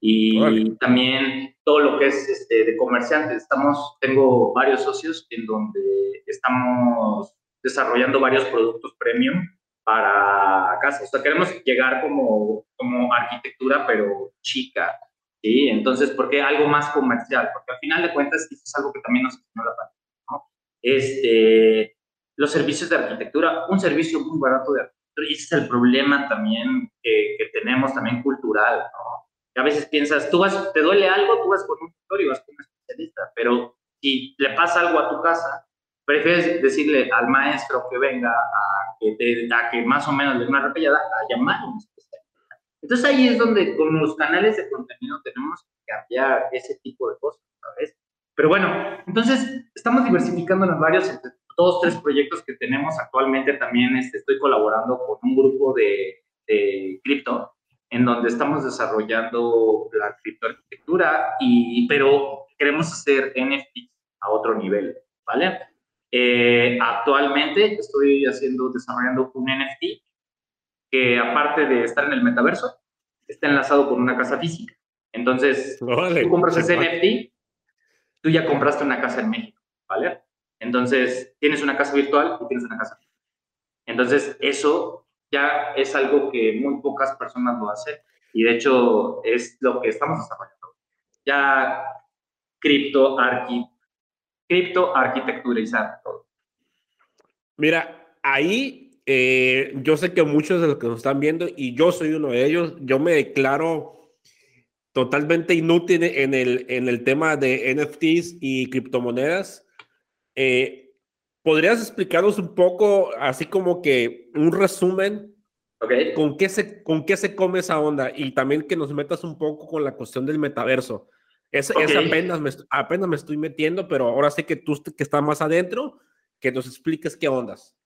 y 0.00 0.76
también 0.76 1.54
todo 1.62 1.80
lo 1.80 1.98
que 1.98 2.06
es 2.06 2.28
este, 2.28 2.64
de 2.64 2.76
comerciantes. 2.76 3.42
Estamos, 3.42 3.98
tengo 4.00 4.52
varios 4.54 4.82
socios 4.82 5.26
en 5.30 5.44
donde 5.44 6.22
estamos 6.26 7.34
desarrollando 7.62 8.18
varios 8.18 8.44
productos 8.46 8.96
premium 8.98 9.46
para 9.84 10.78
casa. 10.80 11.04
O 11.04 11.06
sea, 11.06 11.22
queremos 11.22 11.54
llegar 11.64 12.00
como, 12.00 12.64
como 12.76 13.12
arquitectura, 13.12 13.86
pero 13.86 14.32
chica. 14.42 14.98
¿sí? 15.42 15.68
Entonces, 15.68 16.10
¿por 16.10 16.30
qué 16.30 16.40
algo 16.40 16.66
más 16.66 16.88
comercial? 16.90 17.50
Porque 17.52 17.72
al 17.72 17.78
final 17.80 18.02
de 18.02 18.14
cuentas, 18.14 18.48
eso 18.50 18.62
es 18.64 18.74
algo 18.76 18.92
que 18.92 19.00
también 19.00 19.24
nos 19.24 19.34
enseñó 19.34 19.64
la 19.64 19.76
pandemia, 19.76 20.16
¿no? 20.30 20.50
Este, 20.82 21.96
los 22.36 22.50
servicios 22.50 22.88
de 22.88 22.96
arquitectura, 22.96 23.66
un 23.68 23.78
servicio 23.78 24.20
muy 24.20 24.38
barato 24.38 24.72
de 24.72 24.80
arquitectura, 24.80 25.28
y 25.28 25.32
ese 25.34 25.56
es 25.56 25.62
el 25.62 25.68
problema 25.68 26.26
también 26.28 26.90
que, 27.02 27.36
que 27.36 27.46
tenemos, 27.52 27.92
también 27.92 28.22
cultural, 28.22 28.78
¿no? 28.78 29.29
A 29.56 29.62
veces 29.62 29.86
piensas, 29.86 30.30
tú 30.30 30.38
vas, 30.38 30.72
te 30.72 30.80
duele 30.80 31.08
algo, 31.08 31.42
tú 31.42 31.48
vas 31.48 31.64
con 31.64 31.76
un 31.80 31.92
tutor 31.92 32.20
y 32.20 32.28
vas 32.28 32.40
con 32.40 32.54
un 32.54 32.60
especialista, 32.60 33.32
pero 33.34 33.76
si 34.00 34.34
le 34.38 34.50
pasa 34.50 34.80
algo 34.80 34.98
a 34.98 35.10
tu 35.10 35.20
casa, 35.22 35.66
prefieres 36.04 36.62
decirle 36.62 37.10
al 37.12 37.28
maestro 37.28 37.84
que 37.90 37.98
venga 37.98 38.30
a 38.30 38.96
que, 38.98 39.14
te, 39.16 39.54
a 39.54 39.70
que 39.70 39.82
más 39.84 40.06
o 40.08 40.12
menos 40.12 40.38
dé 40.38 40.46
una 40.46 40.66
repellada 40.66 40.98
a 40.98 41.34
llamar 41.34 41.60
a 41.60 41.66
un 41.66 41.78
especialista. 41.78 42.58
Entonces 42.82 43.06
ahí 43.06 43.28
es 43.28 43.38
donde 43.38 43.76
con 43.76 43.98
los 43.98 44.16
canales 44.16 44.56
de 44.56 44.70
contenido 44.70 45.20
tenemos 45.22 45.62
que 45.62 45.68
cambiar 45.86 46.48
ese 46.52 46.78
tipo 46.82 47.10
de 47.10 47.18
cosas, 47.18 47.42
¿sabes? 47.60 47.96
Pero 48.34 48.48
bueno, 48.48 48.68
entonces 49.06 49.66
estamos 49.74 50.04
diversificando 50.04 50.64
en 50.64 50.80
varios, 50.80 51.08
entre 51.10 51.32
todos 51.56 51.82
tres 51.82 51.96
proyectos 51.96 52.42
que 52.42 52.54
tenemos 52.54 52.98
actualmente. 52.98 53.52
También 53.54 53.96
este, 53.96 54.18
estoy 54.18 54.38
colaborando 54.38 54.98
con 54.98 55.18
un 55.22 55.36
grupo 55.36 55.74
de, 55.74 56.24
de 56.46 57.00
cripto 57.04 57.52
en 57.90 58.04
donde 58.04 58.28
estamos 58.28 58.64
desarrollando 58.64 59.90
la 59.92 60.16
criptoarquitectura, 60.22 61.34
y, 61.40 61.86
pero 61.88 62.46
queremos 62.56 62.92
hacer 62.92 63.32
NFTs 63.36 63.90
a 64.20 64.30
otro 64.30 64.54
nivel, 64.54 64.96
¿vale? 65.26 65.58
Eh, 66.12 66.78
actualmente 66.80 67.74
estoy 67.74 68.24
haciendo, 68.26 68.70
desarrollando 68.70 69.30
un 69.34 69.44
NFT 69.44 70.02
que 70.90 71.18
aparte 71.18 71.66
de 71.66 71.84
estar 71.84 72.04
en 72.04 72.12
el 72.12 72.22
metaverso, 72.22 72.80
está 73.26 73.48
enlazado 73.48 73.88
con 73.88 74.00
una 74.00 74.16
casa 74.16 74.38
física. 74.38 74.74
Entonces, 75.12 75.78
vale. 75.80 76.22
tú 76.22 76.30
compras 76.30 76.56
ese 76.56 76.76
NFT, 76.76 77.32
tú 78.20 78.30
ya 78.30 78.46
compraste 78.46 78.84
una 78.84 79.00
casa 79.00 79.20
en 79.20 79.30
México, 79.30 79.60
¿vale? 79.88 80.22
Entonces, 80.58 81.36
tienes 81.38 81.62
una 81.62 81.76
casa 81.76 81.94
virtual 81.94 82.38
y 82.40 82.48
tienes 82.48 82.64
una 82.64 82.78
casa. 82.78 82.98
Entonces, 83.86 84.36
eso 84.40 84.99
ya 85.30 85.72
es 85.76 85.94
algo 85.94 86.30
que 86.30 86.52
muy 86.60 86.80
pocas 86.80 87.16
personas 87.16 87.58
lo 87.58 87.70
hacen 87.70 87.96
y 88.32 88.42
de 88.42 88.52
hecho 88.52 89.22
es 89.24 89.56
lo 89.60 89.80
que 89.80 89.88
estamos 89.88 90.18
desarrollando. 90.18 90.76
Ya 91.24 91.84
cripto, 92.58 93.18
arqui, 93.18 93.66
cripto 94.48 94.96
arquitecturizar 94.96 96.00
todo. 96.02 96.26
Mira, 97.56 98.14
ahí 98.22 98.90
eh, 99.06 99.72
yo 99.82 99.96
sé 99.96 100.12
que 100.12 100.22
muchos 100.22 100.60
de 100.60 100.68
los 100.68 100.78
que 100.78 100.86
nos 100.86 100.98
están 100.98 101.20
viendo, 101.20 101.48
y 101.56 101.74
yo 101.74 101.90
soy 101.90 102.12
uno 102.12 102.28
de 102.28 102.46
ellos, 102.46 102.74
yo 102.80 102.98
me 102.98 103.12
declaro 103.12 104.12
totalmente 104.92 105.54
inútil 105.54 106.02
en 106.04 106.32
el, 106.34 106.66
en 106.68 106.88
el 106.88 107.02
tema 107.04 107.36
de 107.36 107.74
NFTs 107.74 108.36
y 108.40 108.70
criptomonedas. 108.70 109.66
Eh, 110.34 110.89
¿Podrías 111.42 111.80
explicarnos 111.80 112.38
un 112.38 112.54
poco, 112.54 113.10
así 113.18 113.46
como 113.46 113.80
que 113.80 114.30
un 114.34 114.52
resumen, 114.52 115.34
okay. 115.80 116.12
con, 116.14 116.36
qué 116.36 116.48
se, 116.48 116.82
con 116.82 117.04
qué 117.06 117.16
se 117.16 117.34
come 117.34 117.60
esa 117.60 117.80
onda? 117.80 118.12
Y 118.14 118.32
también 118.32 118.62
que 118.62 118.76
nos 118.76 118.92
metas 118.92 119.24
un 119.24 119.38
poco 119.38 119.66
con 119.66 119.82
la 119.82 119.94
cuestión 119.94 120.26
del 120.26 120.38
metaverso. 120.38 121.08
Es, 121.50 121.70
okay. 121.70 121.84
es 121.84 121.96
apenas, 121.96 122.40
me, 122.40 122.50
apenas 122.70 123.08
me 123.08 123.16
estoy 123.16 123.36
metiendo, 123.36 123.88
pero 123.88 124.08
ahora 124.08 124.30
sí 124.30 124.44
que 124.44 124.56
tú 124.56 124.82
que 124.96 125.02
estás 125.02 125.22
más 125.22 125.40
adentro, 125.40 125.98
que 126.40 126.52
nos 126.52 126.66
expliques 126.66 127.16
qué 127.16 127.28
ondas. 127.28 127.76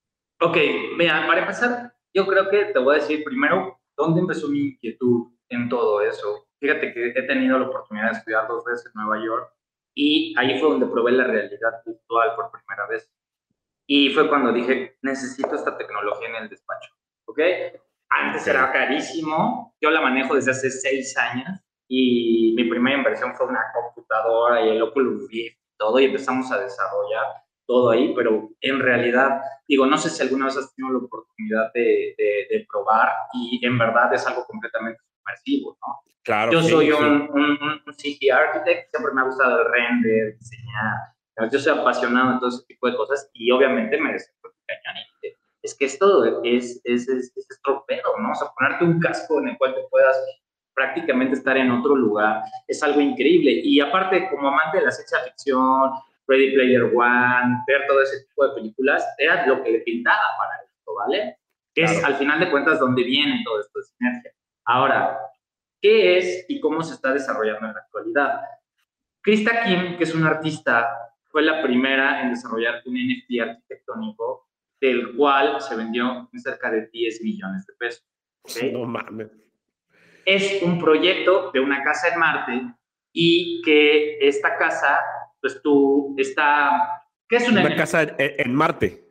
Ok, 0.40 0.56
mira, 0.96 1.26
para 1.26 1.40
empezar, 1.40 1.94
yo 2.12 2.26
creo 2.26 2.48
que 2.50 2.66
te 2.66 2.78
voy 2.78 2.96
a 2.96 2.98
decir 2.98 3.24
primero 3.24 3.80
dónde 3.96 4.20
empezó 4.20 4.48
mi 4.48 4.60
inquietud 4.68 5.32
en 5.48 5.68
todo 5.68 6.00
eso. 6.00 6.46
Fíjate 6.60 6.92
que 6.92 7.08
he 7.08 7.22
tenido 7.26 7.58
la 7.58 7.66
oportunidad 7.66 8.12
de 8.12 8.18
estudiar 8.18 8.48
dos 8.48 8.64
veces 8.64 8.86
en 8.86 9.02
Nueva 9.02 9.24
York 9.24 9.52
y 9.94 10.34
ahí 10.38 10.58
fue 10.58 10.70
donde 10.70 10.86
probé 10.86 11.12
la 11.12 11.24
realidad 11.24 11.82
virtual 11.84 12.34
por 12.36 12.50
primera 12.50 12.88
vez. 12.88 13.10
Y 13.86 14.10
fue 14.10 14.28
cuando 14.28 14.52
dije, 14.52 14.96
necesito 15.02 15.54
esta 15.54 15.76
tecnología 15.76 16.28
en 16.28 16.36
el 16.36 16.48
despacho, 16.48 16.90
¿ok? 17.26 17.40
Antes 18.08 18.46
era 18.46 18.72
carísimo, 18.72 19.74
yo 19.80 19.90
la 19.90 20.00
manejo 20.00 20.34
desde 20.34 20.52
hace 20.52 20.70
seis 20.70 21.16
años 21.16 21.60
y 21.88 22.54
mi 22.56 22.64
primera 22.64 22.96
inversión 22.96 23.34
fue 23.34 23.46
una 23.46 23.64
computadora 23.74 24.64
y 24.64 24.70
el 24.70 24.82
Oculus 24.82 25.28
Rift 25.30 25.58
y 25.58 25.76
todo 25.76 25.98
y 26.00 26.06
empezamos 26.06 26.50
a 26.50 26.58
desarrollar 26.58 27.26
todo 27.66 27.90
ahí, 27.90 28.12
pero 28.14 28.50
en 28.60 28.80
realidad, 28.80 29.40
digo, 29.66 29.86
no 29.86 29.98
sé 29.98 30.10
si 30.10 30.22
alguna 30.22 30.46
vez 30.46 30.56
has 30.56 30.74
tenido 30.74 30.98
la 30.98 31.04
oportunidad 31.04 31.72
de, 31.72 32.14
de, 32.16 32.46
de 32.50 32.66
probar 32.70 33.08
y 33.32 33.64
en 33.64 33.78
verdad 33.78 34.12
es 34.14 34.26
algo 34.26 34.44
completamente 34.46 35.00
inmersivo, 35.20 35.76
¿no? 35.80 36.00
Claro. 36.22 36.52
Yo 36.52 36.62
sí, 36.62 36.70
soy 36.70 36.90
un, 36.90 36.98
sí. 36.98 37.28
un, 37.32 37.40
un, 37.40 37.82
un 37.86 37.94
CG 37.94 38.32
architect, 38.32 38.90
siempre 38.90 39.12
me 39.12 39.20
ha 39.20 39.24
gustado 39.24 39.60
el 39.60 39.70
render, 39.70 40.38
diseñar, 40.38 41.13
yo 41.50 41.58
soy 41.58 41.78
apasionado 41.78 42.32
en 42.32 42.38
todo 42.40 42.48
ese 42.48 42.64
tipo 42.66 42.88
de 42.88 42.96
cosas 42.96 43.30
y 43.32 43.50
obviamente 43.50 43.98
me 43.98 44.12
desarrollo 44.12 44.54
cañón. 44.66 45.04
Es 45.62 45.74
que 45.74 45.86
esto 45.86 46.42
es, 46.44 46.80
es, 46.84 47.08
es, 47.08 47.32
es 47.34 47.60
¿no? 47.64 48.30
O 48.30 48.34
sea, 48.34 48.48
ponerte 48.56 48.84
un 48.84 49.00
casco 49.00 49.40
en 49.40 49.48
el 49.48 49.58
cual 49.58 49.74
te 49.74 49.82
puedas 49.90 50.16
prácticamente 50.74 51.34
estar 51.34 51.56
en 51.56 51.70
otro 51.70 51.96
lugar 51.96 52.42
es 52.68 52.82
algo 52.82 53.00
increíble. 53.00 53.50
Y 53.64 53.80
aparte, 53.80 54.28
como 54.28 54.48
amante 54.48 54.78
de 54.78 54.84
la 54.84 54.90
ciencia 54.90 55.20
ficción, 55.20 55.90
Ready 56.26 56.52
Player 56.52 56.84
One, 56.84 57.62
ver 57.66 57.86
todo 57.86 58.02
ese 58.02 58.24
tipo 58.26 58.46
de 58.46 58.54
películas, 58.54 59.06
era 59.18 59.46
lo 59.46 59.62
que 59.62 59.70
le 59.70 59.78
pintaba 59.80 60.22
para 60.38 60.62
esto, 60.62 60.94
¿vale? 60.94 61.38
Que 61.74 61.84
es 61.84 62.04
al 62.04 62.16
final 62.16 62.40
de 62.40 62.50
cuentas 62.50 62.78
donde 62.78 63.02
viene 63.02 63.42
todo 63.44 63.60
esto 63.60 63.78
de 63.78 63.84
sinergia. 63.84 64.32
Ahora, 64.66 65.18
¿qué 65.80 66.18
es 66.18 66.44
y 66.48 66.60
cómo 66.60 66.82
se 66.82 66.94
está 66.94 67.12
desarrollando 67.12 67.66
en 67.66 67.74
la 67.74 67.80
actualidad? 67.80 68.40
Krista 69.22 69.64
Kim, 69.64 69.96
que 69.96 70.04
es 70.04 70.14
una 70.14 70.28
artista, 70.28 71.13
fue 71.34 71.42
la 71.42 71.60
primera 71.60 72.22
en 72.22 72.30
desarrollar 72.30 72.80
un 72.86 72.94
NFT 72.94 73.40
arquitectónico 73.42 74.46
del 74.80 75.16
cual 75.16 75.60
se 75.60 75.74
vendió 75.74 76.30
en 76.32 76.38
cerca 76.38 76.70
de 76.70 76.86
10 76.92 77.22
millones 77.22 77.66
de 77.66 77.74
pesos. 77.76 78.06
No 78.72 78.84
mames. 78.84 79.32
Es 80.24 80.62
un 80.62 80.78
proyecto 80.78 81.50
de 81.50 81.58
una 81.58 81.82
casa 81.82 82.10
en 82.12 82.20
Marte 82.20 82.62
y 83.12 83.60
que 83.62 84.16
esta 84.20 84.56
casa, 84.56 85.00
pues 85.40 85.60
tú, 85.60 86.14
está... 86.16 87.02
¿Qué 87.28 87.38
es 87.38 87.48
una, 87.48 87.62
una 87.62 87.74
casa 87.74 88.14
en, 88.16 88.54
Marte? 88.54 89.04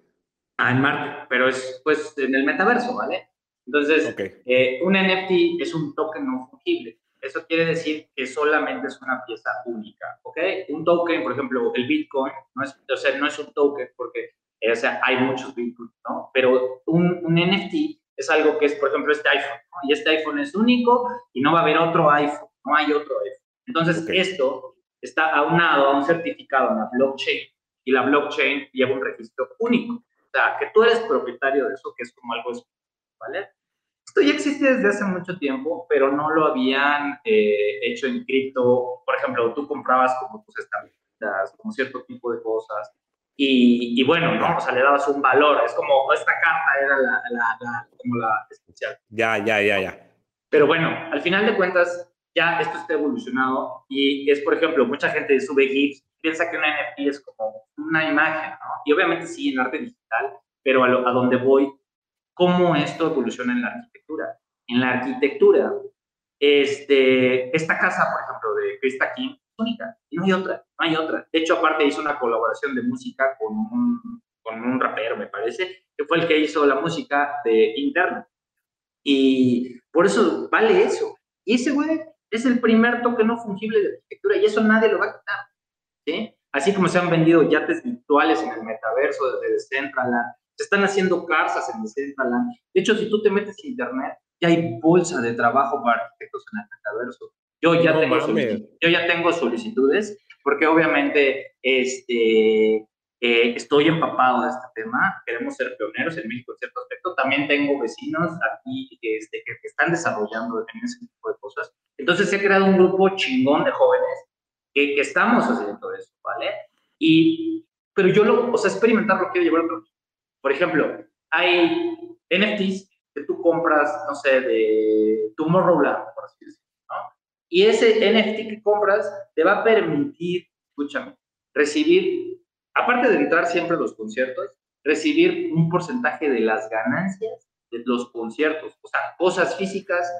Ah, 0.58 0.72
en 0.72 0.80
Marte, 0.80 1.26
pero 1.28 1.50
es 1.50 1.82
pues 1.84 2.18
en 2.20 2.36
el 2.36 2.46
metaverso, 2.46 2.96
¿vale? 2.96 3.28
Entonces, 3.66 4.16
eh, 4.46 4.80
un 4.82 4.94
NFT 4.94 5.60
es 5.60 5.74
un 5.74 5.94
token 5.94 6.26
no 6.26 6.48
fungible. 6.50 7.02
Eso 7.24 7.48
quiere 7.48 7.64
decir 7.64 8.10
que 8.14 8.28
solamente 8.28 8.88
es 8.88 9.02
una 9.02 9.24
pieza 9.26 9.50
única, 9.66 10.20
¿ok? 10.24 10.38
Un 10.68 10.84
token, 10.84 11.24
por 11.24 11.32
ejemplo, 11.32 11.72
el 11.74 11.88
Bitcoin, 11.88 12.34
no 12.54 12.64
es, 12.66 12.78
o 12.92 12.98
sea, 12.98 13.18
no 13.18 13.28
es 13.28 13.40
un 13.40 13.54
token 13.54 13.92
porque, 13.96 14.32
eh, 14.60 14.74
o 14.74 14.76
sea, 14.76 15.00
hay 15.02 15.16
muchos 15.16 15.56
Bitcoins, 15.56 15.94
¿no? 16.06 16.30
Pero 16.34 16.82
un, 16.86 17.22
un, 17.24 17.36
NFT 17.36 18.02
es 18.18 18.30
algo 18.30 18.58
que 18.58 18.66
es, 18.66 18.76
por 18.76 18.90
ejemplo, 18.90 19.14
este 19.14 19.30
iPhone, 19.30 19.58
¿no? 19.72 19.78
Y 19.88 19.94
este 19.94 20.10
iPhone 20.10 20.40
es 20.40 20.54
único 20.54 21.10
y 21.32 21.40
no 21.40 21.54
va 21.54 21.60
a 21.60 21.62
haber 21.62 21.78
otro 21.78 22.12
iPhone, 22.12 22.50
no 22.66 22.76
hay 22.76 22.92
otro 22.92 23.18
iPhone. 23.22 23.48
Entonces, 23.68 24.06
esto 24.10 24.76
está 25.00 25.34
aunado 25.34 25.88
a 25.88 25.96
un 25.96 26.04
certificado 26.04 26.72
en 26.72 26.80
la 26.80 26.90
blockchain 26.92 27.48
y 27.86 27.92
la 27.94 28.02
blockchain 28.02 28.68
lleva 28.74 28.96
un 28.96 29.02
registro 29.02 29.48
único. 29.60 29.94
O 29.94 30.30
sea, 30.34 30.58
que 30.60 30.72
tú 30.74 30.84
eres 30.84 31.00
propietario 31.00 31.70
de 31.70 31.76
eso, 31.76 31.94
que 31.96 32.04
es 32.04 32.14
como 32.14 32.34
algo, 32.34 32.52
¿vale? 33.18 33.50
Esto 34.16 34.28
ya 34.30 34.36
existe 34.36 34.76
desde 34.76 34.89
hace 34.89 35.05
mucho 35.05 35.39
tiempo, 35.39 35.88
pero 35.89 36.11
no 36.11 36.30
lo 36.30 36.45
habían 36.45 37.20
eh, 37.24 37.80
hecho 37.82 38.05
en 38.05 38.24
cripto. 38.24 39.01
Por 39.03 39.16
ejemplo, 39.16 39.51
tú 39.55 39.68
comprabas 39.68 40.16
como 40.22 40.43
tus 40.43 40.59
estampitas, 40.59 41.55
como 41.57 41.72
cierto 41.72 42.03
tipo 42.03 42.32
de 42.32 42.39
cosas. 42.43 42.91
Y, 43.36 43.99
y, 43.99 44.03
bueno, 44.03 44.36
¿no? 44.36 44.57
O 44.57 44.59
sea, 44.59 44.72
le 44.72 44.84
dabas 44.84 45.07
un 45.07 45.20
valor. 45.20 45.64
Es 45.66 45.74
como, 45.74 46.14
esta 46.14 46.32
carta 46.32 46.86
era 46.86 46.97
la, 46.99 47.24
la, 47.32 47.88
como 47.97 48.18
la 48.18 48.45
especial. 48.51 48.95
Ya, 49.09 49.39
ya, 49.39 49.59
ya, 49.59 49.80
ya. 49.80 50.07
Pero 50.47 50.68
bueno, 50.68 50.95
al 51.11 51.22
final 51.22 51.47
de 51.47 51.55
cuentas, 51.55 52.14
ya 52.36 52.59
esto 52.61 52.78
está 52.78 52.93
evolucionado 52.93 53.88
y 53.89 54.30
es, 54.30 54.41
por 54.41 54.53
ejemplo, 54.53 54.86
mucha 54.86 55.09
gente 55.09 55.39
sube 55.39 55.70
GIFs, 55.70 56.05
piensa 56.22 56.51
que 56.51 56.57
una 56.57 56.68
NFT 56.68 56.99
es 56.99 57.20
como 57.20 57.64
una 57.78 58.07
imagen, 58.07 58.51
¿no? 58.51 58.82
Y 58.86 58.93
obviamente 58.93 59.26
sí, 59.26 59.51
en 59.51 59.59
arte 59.59 59.80
digital, 59.80 60.38
pero 60.61 60.84
a, 60.84 61.09
a 61.09 61.11
donde 61.14 61.38
voy, 61.38 61.74
¿cómo 62.34 62.76
esto 62.76 63.08
evoluciona 63.08 63.54
en 63.54 63.62
la 63.62 63.68
arquitectura? 63.70 64.40
En 64.68 64.80
la 64.80 64.92
arquitectura, 64.92 65.74
este, 66.40 67.56
esta 67.56 67.78
casa, 67.78 68.04
por 68.12 68.22
ejemplo, 68.22 68.56
de 68.56 68.80
Krista 68.80 69.14
Kim, 69.14 69.32
es 69.32 69.56
única, 69.58 69.98
no 70.12 70.24
hay 70.24 70.32
otra, 70.34 70.66
no 70.80 70.86
hay 70.86 70.96
otra. 70.96 71.28
De 71.32 71.40
hecho, 71.40 71.58
aparte 71.58 71.86
hizo 71.86 72.02
una 72.02 72.20
colaboración 72.20 72.76
de 72.76 72.84
música 72.84 73.38
con 73.38 73.56
un, 73.56 74.22
con 74.42 74.62
un 74.62 74.80
rapero, 74.80 75.18
me 75.18 75.28
parece, 75.28 75.86
que 75.96 76.06
fue 76.06 76.20
el 76.20 76.28
que 76.28 76.40
hizo 76.40 76.66
la 76.66 76.76
música 76.76 77.42
de 77.44 77.74
Internet. 77.78 78.26
Y 79.06 79.80
por 79.92 80.06
eso 80.06 80.50
vale 80.50 80.84
eso. 80.84 81.16
Y 81.46 81.56
ese 81.56 81.72
güey 81.72 82.02
es 82.32 82.46
el 82.46 82.60
primer 82.60 83.02
toque 83.02 83.24
no 83.24 83.38
fungible 83.38 83.80
de 83.80 83.88
arquitectura 83.96 84.38
y 84.38 84.46
eso 84.46 84.62
nadie 84.62 84.90
lo 84.90 85.00
va 85.00 85.06
a 85.06 85.20
quitar. 85.20 85.40
¿sí? 86.06 86.36
Así 86.52 86.74
como 86.74 86.88
se 86.88 87.00
han 87.00 87.10
vendido 87.10 87.44
yates 87.44 87.84
virtuales 87.84 88.42
en 88.42 88.52
el 88.52 88.64
metaverso 88.64 89.40
desde 89.40 89.54
Decentraland, 89.54 90.36
se 90.56 90.64
están 90.64 90.84
haciendo 90.84 91.26
casas 91.26 91.74
en 91.74 91.84
Decentraland. 91.84 92.51
De 92.74 92.82
hecho, 92.82 92.95
si 92.95 93.10
tú 93.10 93.22
te 93.22 93.30
metes 93.30 93.56
en 93.64 93.72
internet, 93.72 94.14
ya 94.41 94.49
hay 94.49 94.80
bolsa 94.82 95.22
de 95.22 95.34
trabajo 95.34 95.82
para 95.84 96.04
arquitectos 96.04 96.43
en 96.51 96.60
el 96.60 96.66
metaverso. 96.70 97.34
Yo 97.62 97.82
ya, 97.82 97.97
tengo, 97.97 98.18
yo 98.82 98.89
ya 98.89 99.08
tengo 99.08 99.32
solicitudes 99.32 100.18
porque 100.43 100.68
obviamente 100.68 101.56
este, 101.62 102.76
eh, 103.26 103.56
estoy 103.56 103.88
empapado 103.88 104.43
de 104.43 104.49
este 104.49 104.68
tema, 104.76 105.24
queremos 105.26 105.56
ser 105.56 105.78
pioneros 105.78 106.18
en 106.18 106.28
México 106.28 106.51
en 106.51 106.58
cierto 106.58 106.82
aspecto. 106.82 107.16
También 107.16 107.47
tengo 107.47 107.80
vecinos 107.80 108.34
aquí 108.51 108.99
este, 109.01 109.41
que, 109.45 109.54
están 109.64 109.91
desarrollando 109.91 110.66
ese 110.84 110.99
tipo 110.99 111.30
de 111.30 111.38
cosas. 111.39 111.74
Entonces 111.97 112.34
ha 112.34 112.38
creado 112.38 112.66
un 112.66 112.78
grupo 112.78 113.16
chingón 113.16 113.64
de 113.64 113.72
jóvenes 113.72 114.26
que, 114.74 114.95
que 114.95 115.01
estamos 115.01 115.45
haciendo 115.45 115.93
eso, 115.93 116.12
¿vale? 116.22 116.51
Y, 116.99 117.66
pero 117.93 118.10
yo 118.10 118.26
lo, 118.26 118.51
o 118.51 118.58
sea, 118.58 118.70
experimentar 118.70 119.22
lo 119.22 119.32
quiero 119.32 119.45
llevar 119.45 119.62
a 119.62 119.66
otro. 119.66 119.86
Por 120.44 120.52
ejemplo, 120.52 121.04
hay 121.32 122.18
NFTs 122.30 122.89
que 123.16 123.24
tú 123.24 123.41
compras, 123.41 124.06
no 124.10 124.14
sé, 124.14 124.41
de 124.41 125.34
Tomorrowland, 125.38 126.14
por 126.14 126.26
así 126.26 126.44
decirlo, 126.44 126.68
¿no? 126.89 126.96
Y 127.50 127.64
ese 127.64 128.12
NFT 128.12 128.50
que 128.50 128.62
compras 128.62 129.10
te 129.34 129.44
va 129.46 129.60
a 129.60 129.64
permitir, 129.64 130.46
escúchame, 130.70 131.16
recibir 131.54 132.41
aparte 132.74 133.10
de 133.10 133.18
entrar 133.18 133.46
siempre 133.46 133.78
a 133.78 133.80
los 133.80 133.96
conciertos, 133.96 134.60
recibir 134.84 135.54
un 135.54 135.70
porcentaje 135.70 136.30
de 136.30 136.41
las 136.41 136.70
ganancias 136.70 137.48
de 137.72 137.82
los 137.86 138.12
conciertos, 138.12 138.78
o 138.82 138.88
sea, 138.88 139.00
cosas 139.18 139.58
físicas 139.58 140.12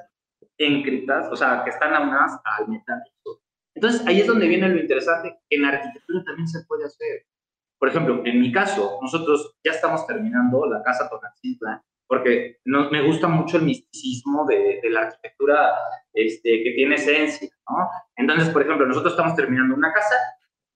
encriptadas, 0.56 1.30
o 1.30 1.36
sea, 1.36 1.62
que 1.64 1.70
están 1.70 1.92
aunadas 1.92 2.40
al 2.44 2.68
metaverso. 2.68 3.42
Entonces, 3.74 4.06
ahí 4.06 4.20
es 4.20 4.26
donde 4.26 4.48
viene 4.48 4.68
lo 4.68 4.80
interesante, 4.80 5.38
en 5.50 5.64
arquitectura 5.66 6.24
también 6.24 6.48
se 6.48 6.64
puede 6.66 6.84
hacer. 6.84 7.26
Por 7.84 7.90
ejemplo, 7.90 8.22
en 8.24 8.40
mi 8.40 8.50
caso, 8.50 8.98
nosotros 9.02 9.58
ya 9.62 9.72
estamos 9.72 10.06
terminando 10.06 10.64
la 10.64 10.82
casa 10.82 11.06
Tonantzintlan, 11.06 11.82
porque 12.06 12.56
no, 12.64 12.88
me 12.90 13.02
gusta 13.02 13.28
mucho 13.28 13.58
el 13.58 13.64
misticismo 13.64 14.46
de, 14.46 14.80
de, 14.82 14.88
la 14.88 15.02
arquitectura 15.02 15.74
este, 16.14 16.62
que 16.62 16.70
tiene 16.70 16.94
esencia, 16.94 17.50
¿no? 17.68 17.86
Entonces, 18.16 18.48
por 18.48 18.62
ejemplo, 18.62 18.86
nosotros 18.86 19.12
estamos 19.12 19.36
terminando 19.36 19.74
una 19.74 19.92
casa 19.92 20.14